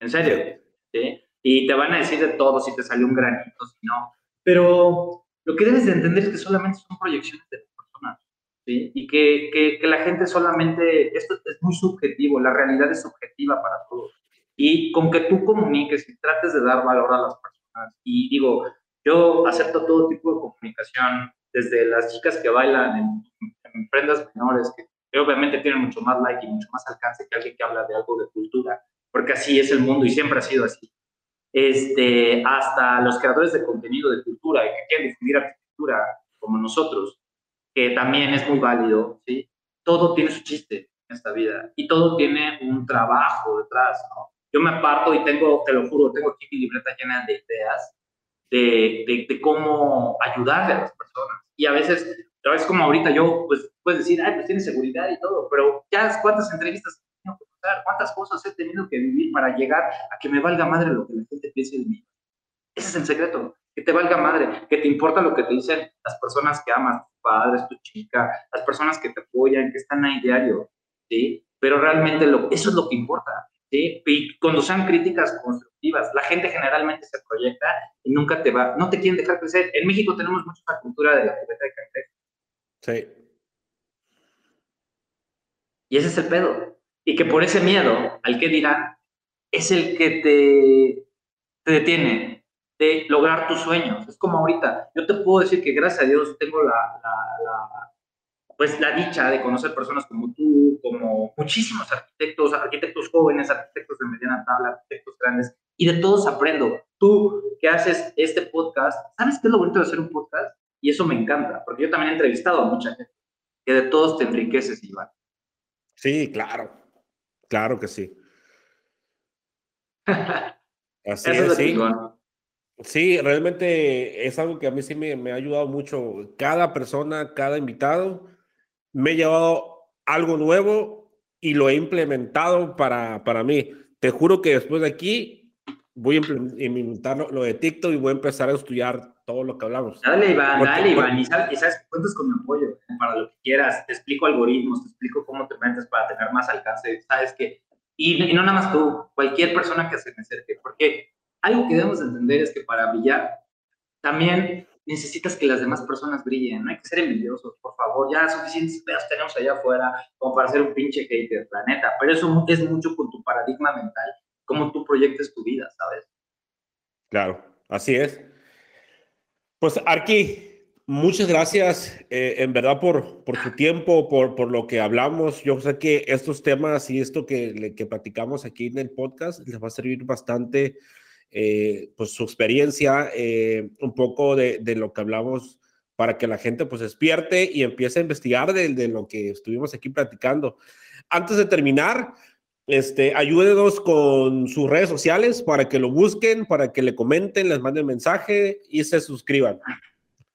En 0.00 0.10
serio. 0.10 0.60
¿sí? 0.92 1.22
Y 1.42 1.66
te 1.66 1.74
van 1.74 1.92
a 1.92 1.98
decir 1.98 2.20
de 2.20 2.34
todo, 2.34 2.60
si 2.60 2.74
te 2.74 2.82
salió 2.82 3.06
un 3.06 3.14
granito, 3.14 3.66
si 3.66 3.86
no. 3.86 4.12
Pero 4.42 5.24
lo 5.44 5.56
que 5.56 5.64
debes 5.64 5.86
de 5.86 5.92
entender 5.92 6.24
es 6.24 6.30
que 6.30 6.38
solamente 6.38 6.78
son 6.78 6.98
proyecciones 6.98 7.48
de 7.50 7.58
¿sí? 8.64 8.92
Y 8.94 9.06
que, 9.06 9.50
que, 9.52 9.78
que, 9.80 9.86
la 9.86 9.98
gente 9.98 10.26
solamente, 10.26 11.16
esto 11.16 11.34
es 11.34 11.58
muy 11.62 11.74
subjetivo, 11.74 12.40
la 12.40 12.52
realidad 12.52 12.90
es 12.90 13.02
subjetiva 13.02 13.60
para 13.62 13.76
todos. 13.88 14.12
Y 14.56 14.92
con 14.92 15.10
que 15.10 15.20
tú 15.20 15.44
comuniques 15.44 16.08
y 16.08 16.16
trates 16.18 16.54
de 16.54 16.62
dar 16.62 16.84
valor 16.84 17.12
a 17.12 17.22
las 17.22 17.34
personas. 17.36 17.94
Y 18.04 18.28
digo, 18.28 18.66
yo 19.04 19.46
acepto 19.46 19.84
todo 19.84 20.08
tipo 20.08 20.34
de 20.34 20.40
comunicación, 20.40 21.32
desde 21.52 21.86
las 21.86 22.12
chicas 22.12 22.38
que 22.38 22.48
bailan 22.48 22.98
en, 22.98 23.24
en 23.74 23.88
prendas 23.88 24.28
menores, 24.34 24.72
que, 24.76 24.86
obviamente 25.18 25.58
tienen 25.58 25.82
mucho 25.82 26.00
más 26.00 26.20
like 26.22 26.46
y 26.46 26.48
mucho 26.48 26.68
más 26.72 26.86
alcance 26.88 27.26
que 27.28 27.36
alguien 27.36 27.54
que 27.56 27.64
habla 27.64 27.84
de 27.86 27.94
algo 27.94 28.16
de 28.16 28.28
cultura, 28.30 28.82
porque 29.10 29.34
así 29.34 29.60
es 29.60 29.70
el 29.70 29.80
mundo 29.80 30.06
y 30.06 30.10
siempre 30.10 30.38
ha 30.38 30.42
sido 30.42 30.64
así. 30.64 30.90
Este, 31.52 32.42
hasta 32.46 33.02
los 33.02 33.18
creadores 33.18 33.52
de 33.52 33.62
contenido 33.64 34.10
de 34.10 34.22
cultura 34.22 34.64
y 34.64 34.68
que 34.68 34.86
quieren 34.88 35.08
difundir 35.08 35.36
arquitectura 35.36 35.98
como 36.38 36.56
nosotros, 36.56 37.21
que 37.74 37.90
también 37.90 38.34
es 38.34 38.48
muy 38.48 38.58
válido, 38.58 39.20
¿sí? 39.26 39.50
Todo 39.84 40.14
tiene 40.14 40.30
su 40.30 40.42
chiste 40.42 40.90
en 41.08 41.16
esta 41.16 41.32
vida 41.32 41.72
y 41.76 41.88
todo 41.88 42.16
tiene 42.16 42.58
un 42.62 42.86
trabajo 42.86 43.58
detrás, 43.58 44.00
¿no? 44.14 44.30
Yo 44.52 44.60
me 44.60 44.70
aparto 44.70 45.14
y 45.14 45.24
tengo, 45.24 45.62
te 45.64 45.72
lo 45.72 45.88
juro, 45.88 46.12
tengo 46.12 46.30
aquí 46.30 46.46
mi 46.52 46.58
libreta 46.58 46.94
llena 46.98 47.24
de 47.26 47.32
ideas 47.32 47.94
de, 48.50 49.26
de, 49.26 49.40
cómo 49.40 50.18
ayudarle 50.20 50.74
a 50.74 50.80
las 50.80 50.92
personas. 50.92 51.40
Y 51.56 51.64
a 51.64 51.72
veces, 51.72 52.28
a 52.44 52.50
veces 52.50 52.66
como 52.66 52.84
ahorita 52.84 53.10
yo, 53.10 53.46
pues 53.46 53.72
puedes 53.82 54.00
decir, 54.00 54.20
ay, 54.22 54.34
pues 54.34 54.46
tiene 54.46 54.60
seguridad 54.60 55.08
y 55.10 55.18
todo, 55.20 55.48
pero 55.50 55.86
ya 55.90 56.20
cuántas 56.20 56.52
entrevistas 56.52 57.00
he 57.00 57.22
tenido 57.22 57.38
que 57.38 57.46
pasar, 57.60 57.82
cuántas 57.84 58.12
cosas 58.12 58.44
he 58.44 58.54
tenido 58.54 58.88
que 58.90 58.98
vivir 58.98 59.32
para 59.32 59.56
llegar 59.56 59.84
a 59.84 60.18
que 60.20 60.28
me 60.28 60.40
valga 60.40 60.66
madre 60.66 60.90
lo 60.90 61.06
que 61.06 61.14
la 61.14 61.24
gente 61.30 61.50
piense 61.54 61.78
de 61.78 61.86
mí. 61.86 62.06
Ese 62.74 62.88
es 62.88 62.96
el 62.96 63.06
secreto 63.06 63.56
que 63.74 63.82
te 63.82 63.92
valga 63.92 64.16
madre, 64.16 64.66
que 64.68 64.78
te 64.78 64.88
importa 64.88 65.22
lo 65.22 65.34
que 65.34 65.44
te 65.44 65.54
dicen 65.54 65.90
las 66.04 66.18
personas 66.20 66.62
que 66.64 66.72
amas, 66.72 67.06
tus 67.06 67.20
padres, 67.22 67.62
tu 67.68 67.76
chica, 67.82 68.30
las 68.52 68.62
personas 68.64 68.98
que 68.98 69.10
te 69.10 69.20
apoyan, 69.20 69.70
que 69.72 69.78
están 69.78 70.04
ahí 70.04 70.20
diario, 70.20 70.70
¿sí? 71.08 71.46
Pero 71.58 71.80
realmente 71.80 72.26
lo, 72.26 72.50
eso 72.50 72.68
es 72.70 72.74
lo 72.74 72.88
que 72.88 72.96
importa, 72.96 73.30
¿sí? 73.70 74.02
Y 74.04 74.38
cuando 74.38 74.60
sean 74.60 74.86
críticas 74.86 75.40
constructivas, 75.42 76.10
la 76.14 76.22
gente 76.22 76.48
generalmente 76.48 77.06
se 77.06 77.18
proyecta 77.28 77.66
y 78.02 78.12
nunca 78.12 78.42
te 78.42 78.50
va, 78.50 78.76
no 78.76 78.90
te 78.90 79.00
quieren 79.00 79.16
dejar 79.16 79.40
crecer. 79.40 79.70
En 79.72 79.86
México 79.86 80.16
tenemos 80.16 80.44
mucha 80.44 80.62
cultura 80.82 81.16
de 81.16 81.24
la 81.24 81.38
cubeta 81.38 81.64
de 81.64 81.72
cangrejo. 81.72 82.12
Sí. 82.82 83.22
Y 85.88 85.96
ese 85.96 86.08
es 86.08 86.18
el 86.18 86.26
pedo. 86.26 86.78
Y 87.04 87.16
que 87.16 87.24
por 87.24 87.42
ese 87.42 87.60
miedo 87.60 88.20
al 88.22 88.38
que 88.38 88.48
dirán, 88.48 88.96
es 89.52 89.70
el 89.70 89.96
que 89.96 90.10
te, 90.22 91.06
te 91.64 91.72
detiene, 91.72 92.41
de 92.82 93.06
lograr 93.08 93.46
tus 93.46 93.60
sueños. 93.60 94.08
Es 94.08 94.18
como 94.18 94.38
ahorita, 94.38 94.90
yo 94.96 95.06
te 95.06 95.14
puedo 95.14 95.38
decir 95.38 95.62
que 95.62 95.70
gracias 95.70 96.02
a 96.02 96.06
Dios 96.06 96.36
tengo 96.36 96.64
la, 96.64 97.00
la, 97.04 97.92
pues 98.58 98.80
la 98.80 98.90
dicha 98.96 99.30
de 99.30 99.40
conocer 99.40 99.72
personas 99.72 100.04
como 100.06 100.34
tú, 100.34 100.80
como 100.82 101.32
muchísimos 101.36 101.90
arquitectos, 101.92 102.52
arquitectos 102.52 103.08
jóvenes, 103.10 103.48
arquitectos 103.50 103.98
de 103.98 104.06
mediana 104.06 104.44
tabla, 104.44 104.70
arquitectos 104.70 105.16
grandes, 105.20 105.56
y 105.76 105.86
de 105.86 106.00
todos 106.00 106.26
aprendo. 106.26 106.82
Tú 106.98 107.56
que 107.60 107.68
haces 107.68 108.12
este 108.16 108.42
podcast, 108.42 108.98
¿sabes 109.16 109.38
qué 109.40 109.46
es 109.46 109.52
lo 109.52 109.58
bonito 109.58 109.78
de 109.78 109.84
hacer 109.84 110.00
un 110.00 110.08
podcast? 110.08 110.56
Y 110.80 110.90
eso 110.90 111.06
me 111.06 111.14
encanta, 111.14 111.64
porque 111.64 111.84
yo 111.84 111.90
también 111.90 112.10
he 112.10 112.14
entrevistado 112.14 112.62
a 112.62 112.64
mucha 112.64 112.96
gente, 112.96 113.12
que 113.64 113.74
de 113.74 113.82
todos 113.82 114.18
te 114.18 114.24
enriqueces, 114.24 114.82
Iván. 114.82 115.08
Sí, 115.94 116.32
claro, 116.32 116.72
claro 117.48 117.78
que 117.78 117.86
sí. 117.86 118.12
Así 121.04 121.30
es, 121.30 121.54
sí. 121.54 121.76
Sí, 122.78 123.20
realmente 123.20 124.26
es 124.26 124.38
algo 124.38 124.58
que 124.58 124.66
a 124.66 124.70
mí 124.70 124.82
sí 124.82 124.94
me, 124.94 125.14
me, 125.16 125.32
ha 125.32 125.36
ayudado 125.36 125.68
mucho. 125.68 126.34
Cada 126.36 126.72
persona, 126.72 127.34
cada 127.34 127.58
invitado, 127.58 128.26
me 128.92 129.12
ha 129.12 129.14
llevado 129.14 129.90
algo 130.04 130.36
nuevo 130.36 131.12
y 131.40 131.54
lo 131.54 131.68
he 131.68 131.74
implementado 131.74 132.76
para, 132.76 133.24
para 133.24 133.44
mí. 133.44 133.70
Te 134.00 134.10
juro 134.10 134.42
que 134.42 134.54
después 134.54 134.82
de 134.82 134.88
aquí 134.88 135.54
voy 135.94 136.16
a 136.16 136.18
implementar 136.18 137.18
lo, 137.18 137.42
de 137.42 137.54
TikTok 137.54 137.92
y 137.92 137.96
voy 137.96 138.10
a 138.10 138.16
empezar 138.16 138.48
a 138.48 138.52
estudiar 138.52 139.14
todo 139.24 139.44
lo 139.44 139.58
que 139.58 139.66
hablamos. 139.66 140.00
Dale, 140.00 140.32
Iván, 140.32 140.62
dale, 140.62 140.90
Iván. 140.90 141.18
Y 141.18 141.24
sabes, 141.24 141.86
cuentas 141.88 142.14
con 142.14 142.28
mi 142.28 142.34
apoyo 142.42 142.78
para 142.98 143.16
lo 143.16 143.28
que 143.28 143.36
quieras. 143.42 143.86
Te 143.86 143.92
explico 143.92 144.26
algoritmos, 144.26 144.82
te 144.82 144.88
explico 144.88 145.24
cómo 145.24 145.46
te 145.46 145.54
metes 145.58 145.86
para 145.86 146.08
tener 146.08 146.32
más 146.32 146.48
alcance. 146.48 147.02
Sabes 147.02 147.34
que, 147.34 147.62
y, 147.96 148.22
y 148.22 148.32
no 148.32 148.42
nada 148.42 148.60
más 148.60 148.72
tú, 148.72 149.04
cualquier 149.14 149.54
persona 149.54 149.88
que 149.90 149.98
se 149.98 150.10
me 150.16 150.22
acerque, 150.22 150.58
porque 150.62 151.12
algo 151.42 151.68
que 151.68 151.74
debemos 151.74 152.00
entender 152.00 152.42
es 152.42 152.54
que 152.54 152.62
para 152.62 152.92
brillar 152.92 153.40
también 154.00 154.66
necesitas 154.86 155.36
que 155.36 155.46
las 155.46 155.60
demás 155.60 155.82
personas 155.82 156.24
brillen, 156.24 156.64
no 156.64 156.70
hay 156.70 156.78
que 156.78 156.88
ser 156.88 157.00
envidiosos, 157.00 157.54
por 157.60 157.74
favor, 157.76 158.08
ya 158.12 158.28
suficientes 158.28 158.82
pedos 158.82 159.02
tenemos 159.08 159.36
allá 159.36 159.54
afuera 159.54 159.92
como 160.18 160.34
para 160.34 160.48
ser 160.48 160.62
un 160.62 160.74
pinche 160.74 161.04
hater, 161.04 161.48
la 161.52 161.64
neta, 161.66 161.92
pero 162.00 162.12
eso 162.12 162.44
es 162.48 162.70
mucho 162.70 162.96
con 162.96 163.10
tu 163.10 163.22
paradigma 163.22 163.76
mental, 163.76 164.10
cómo 164.44 164.72
tú 164.72 164.84
proyectes 164.84 165.32
tu 165.34 165.44
vida, 165.44 165.68
¿sabes? 165.76 166.08
Claro, 167.10 167.44
así 167.68 167.94
es. 167.94 168.20
Pues 169.60 169.80
Arki, 169.86 170.50
muchas 170.86 171.28
gracias 171.28 172.00
eh, 172.10 172.36
en 172.38 172.52
verdad 172.52 172.80
por, 172.80 173.22
por 173.22 173.40
tu 173.40 173.52
tiempo, 173.52 174.08
por, 174.08 174.34
por 174.34 174.50
lo 174.50 174.66
que 174.66 174.80
hablamos. 174.80 175.44
Yo 175.44 175.60
sé 175.60 175.78
que 175.78 176.04
estos 176.08 176.42
temas 176.42 176.90
y 176.90 177.00
esto 177.00 177.24
que, 177.24 177.74
que 177.76 177.86
platicamos 177.86 178.44
aquí 178.44 178.66
en 178.66 178.78
el 178.78 178.90
podcast 178.90 179.46
les 179.46 179.62
va 179.62 179.68
a 179.68 179.70
servir 179.70 180.02
bastante 180.04 180.78
eh, 181.32 181.90
pues 181.96 182.12
su 182.12 182.24
experiencia, 182.24 183.10
eh, 183.14 183.70
un 183.80 183.94
poco 183.94 184.36
de, 184.36 184.58
de, 184.60 184.76
lo 184.76 184.92
que 184.92 185.00
hablamos 185.00 185.58
para 185.96 186.18
que 186.18 186.26
la 186.26 186.36
gente 186.36 186.66
pues 186.66 186.80
despierte 186.80 187.48
y 187.50 187.62
empiece 187.62 187.98
a 187.98 188.02
investigar 188.02 188.52
de, 188.52 188.88
lo 188.88 189.06
que 189.06 189.30
estuvimos 189.30 189.72
aquí 189.72 189.88
platicando. 189.88 190.58
Antes 191.08 191.36
de 191.38 191.44
terminar, 191.44 192.12
este, 192.66 193.14
ayúdenos 193.14 193.80
con 193.80 194.48
sus 194.48 194.68
redes 194.68 194.88
sociales 194.88 195.42
para 195.42 195.68
que 195.68 195.78
lo 195.78 195.90
busquen, 195.90 196.44
para 196.44 196.72
que 196.72 196.82
le 196.82 196.94
comenten, 196.94 197.48
les 197.48 197.60
manden 197.60 197.86
mensaje 197.86 198.60
y 198.68 198.84
se 198.84 199.00
suscriban. 199.00 199.60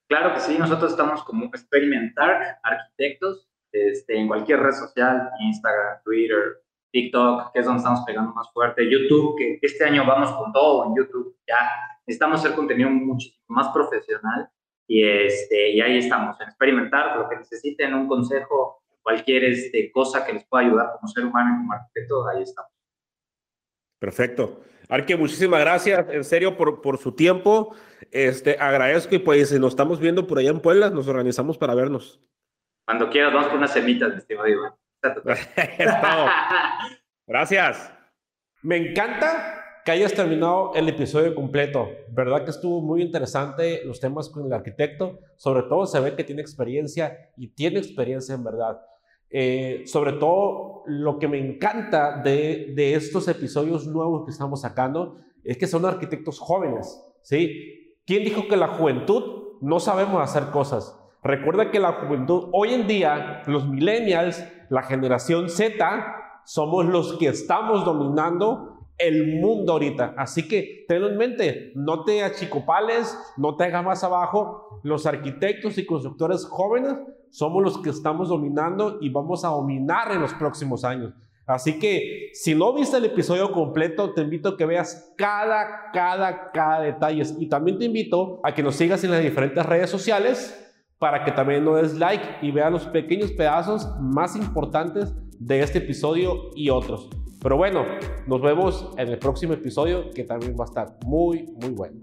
Claro 0.08 0.34
que 0.34 0.40
sí, 0.40 0.58
nosotros 0.58 0.92
estamos 0.92 1.24
como 1.24 1.46
experimentar 1.46 2.60
arquitectos 2.64 3.48
este, 3.72 4.18
en 4.18 4.28
cualquier 4.28 4.62
red 4.62 4.74
social, 4.74 5.30
Instagram, 5.42 6.02
Twitter, 6.04 6.62
TikTok, 6.92 7.52
que 7.54 7.60
es 7.60 7.66
donde 7.66 7.80
estamos 7.80 8.02
pegando 8.06 8.34
más 8.34 8.52
fuerte, 8.52 8.90
YouTube, 8.90 9.38
que 9.38 9.60
este 9.62 9.84
año 9.84 10.06
vamos 10.06 10.32
con 10.32 10.52
todo 10.52 10.86
en 10.86 10.96
YouTube, 10.96 11.36
ya 11.48 11.58
necesitamos 12.06 12.40
hacer 12.40 12.56
contenido 12.56 12.90
muchísimo 12.90 13.44
más 13.48 13.70
profesional 13.70 14.50
y, 14.88 15.04
este, 15.04 15.72
y 15.72 15.82
ahí 15.82 15.98
estamos, 15.98 16.40
en 16.40 16.48
experimentar, 16.48 17.18
lo 17.18 17.28
que 17.28 17.38
necesiten, 17.38 17.94
un 17.94 18.08
consejo, 18.08 18.84
cualquier 19.02 19.44
este, 19.46 19.92
cosa 19.92 20.26
que 20.26 20.34
les 20.34 20.46
pueda 20.46 20.66
ayudar 20.66 20.92
como 20.94 21.08
ser 21.08 21.26
humano 21.26 21.54
y 21.54 21.58
como 21.58 21.74
arquitecto, 21.74 22.28
ahí 22.28 22.44
estamos. 22.44 22.72
Perfecto. 24.00 24.62
Arque, 24.90 25.18
muchísimas 25.18 25.60
gracias, 25.60 26.08
en 26.10 26.24
serio, 26.24 26.56
por, 26.56 26.82
por 26.82 26.98
su 26.98 27.12
tiempo. 27.12 27.76
Este, 28.12 28.58
agradezco 28.58 29.16
y 29.16 29.20
pues 29.20 29.50
si 29.50 29.60
nos 29.60 29.74
estamos 29.74 30.00
viendo 30.00 30.26
por 30.26 30.40
allá 30.40 30.52
en 30.52 30.62
Puebla, 30.62 30.90
nos 30.90 31.08
organizamos 31.10 31.58
para 31.58 31.76
vernos. 31.76 32.22
Cuando 32.86 33.10
quieras, 33.10 33.34
vamos 33.34 33.50
con 33.50 33.58
unas 33.58 33.74
semitas, 33.74 34.10
mi 34.12 34.18
estimado 34.18 34.48
Iván. 34.48 34.74
Gracias. 37.28 37.94
Me 38.64 38.78
encanta 38.78 39.64
que 39.86 39.92
hayas 39.92 40.14
terminado 40.14 40.74
el 40.76 40.90
episodio 40.90 41.34
completo. 41.34 41.90
¿Verdad 42.10 42.44
que 42.44 42.52
estuvo 42.52 42.82
muy 42.82 43.02
interesante 43.02 43.82
los 43.86 44.00
temas 44.00 44.30
con 44.30 44.46
el 44.46 44.54
arquitecto? 44.54 45.20
Sobre 45.38 45.64
todo 45.64 45.86
se 45.86 46.00
ve 46.00 46.16
que 46.16 46.24
tiene 46.24 46.42
experiencia 46.42 47.32
y 47.38 47.50
tiene 47.50 47.80
experiencia 47.80 48.36
en 48.36 48.44
verdad. 48.44 48.82
Eh, 49.30 49.84
sobre 49.86 50.14
todo 50.14 50.84
lo 50.88 51.20
que 51.20 51.28
me 51.28 51.38
encanta 51.38 52.22
de, 52.22 52.74
de, 52.76 52.96
estos 52.96 53.28
episodios 53.28 53.86
nuevos 53.88 54.26
que 54.26 54.32
estamos 54.32 54.62
sacando 54.62 55.18
es 55.44 55.58
que 55.58 55.68
son 55.68 55.86
arquitectos 55.86 56.40
jóvenes, 56.40 57.04
¿sí? 57.22 57.96
¿Quién 58.06 58.24
dijo 58.24 58.48
que 58.48 58.56
la 58.56 58.70
juventud 58.70 59.58
no 59.62 59.80
sabemos 59.80 60.22
hacer 60.22 60.50
cosas? 60.52 60.98
Recuerda 61.24 61.72
que 61.72 61.80
la 61.80 61.94
juventud, 61.94 62.50
hoy 62.54 62.74
en 62.74 62.88
día, 62.88 63.42
los 63.48 63.68
millennials, 63.68 64.44
la 64.70 64.84
generación 64.84 65.50
Z, 65.50 66.16
somos 66.46 66.86
los 66.86 67.18
que 67.18 67.28
estamos 67.28 67.86
dominando 67.86 68.78
el 68.98 69.40
mundo 69.40 69.74
ahorita. 69.74 70.16
Así 70.18 70.48
que 70.48 70.86
tenlo 70.88 71.10
en 71.10 71.18
mente, 71.18 71.72
no 71.76 72.04
te 72.04 72.24
achicopales, 72.24 73.18
no 73.38 73.56
te 73.56 73.66
hagas 73.66 73.84
más 73.84 74.04
abajo. 74.04 74.80
Los 74.84 75.06
arquitectos 75.06 75.78
y 75.78 75.86
constructores 75.86 76.46
jóvenes 76.46 76.96
somos 77.30 77.64
los 77.64 77.78
que 77.80 77.90
estamos 77.90 78.30
dominando 78.30 78.98
y 79.02 79.10
vamos 79.10 79.44
a 79.46 79.50
dominar 79.50 80.12
en 80.12 80.22
los 80.22 80.34
próximos 80.34 80.84
años. 80.84 81.14
Así 81.46 81.80
que 81.80 82.30
si 82.34 82.56
no 82.56 82.74
viste 82.74 82.98
el 82.98 83.06
episodio 83.06 83.52
completo, 83.54 84.14
te 84.14 84.22
invito 84.22 84.50
a 84.50 84.58
que 84.58 84.66
veas 84.66 85.14
cada, 85.18 85.92
cada, 85.94 86.52
cada 86.52 86.82
detalle. 86.82 87.24
Y 87.40 87.48
también 87.48 87.78
te 87.78 87.86
invito 87.86 88.42
a 88.44 88.54
que 88.54 88.64
nos 88.64 88.76
sigas 88.76 89.04
en 89.04 89.12
las 89.12 89.22
diferentes 89.22 89.66
redes 89.66 89.90
sociales 89.90 90.67
para 91.00 91.24
que 91.24 91.32
también 91.32 91.64
no 91.64 91.76
des 91.76 91.96
like 91.96 92.24
y 92.42 92.52
veas 92.52 92.72
los 92.72 92.86
pequeños 92.88 93.32
pedazos 93.32 93.88
más 94.00 94.36
importantes 94.36 95.14
de 95.40 95.62
este 95.62 95.80
episodio 95.80 96.50
y 96.56 96.70
otros. 96.70 97.10
Pero 97.42 97.56
bueno, 97.56 97.86
nos 98.26 98.42
vemos 98.42 98.90
en 98.98 99.10
el 99.10 99.20
próximo 99.20 99.54
episodio 99.54 100.10
que 100.12 100.24
también 100.24 100.56
va 100.60 100.64
a 100.64 100.68
estar 100.68 100.98
muy, 101.06 101.46
muy 101.62 101.70
bueno. 101.70 101.96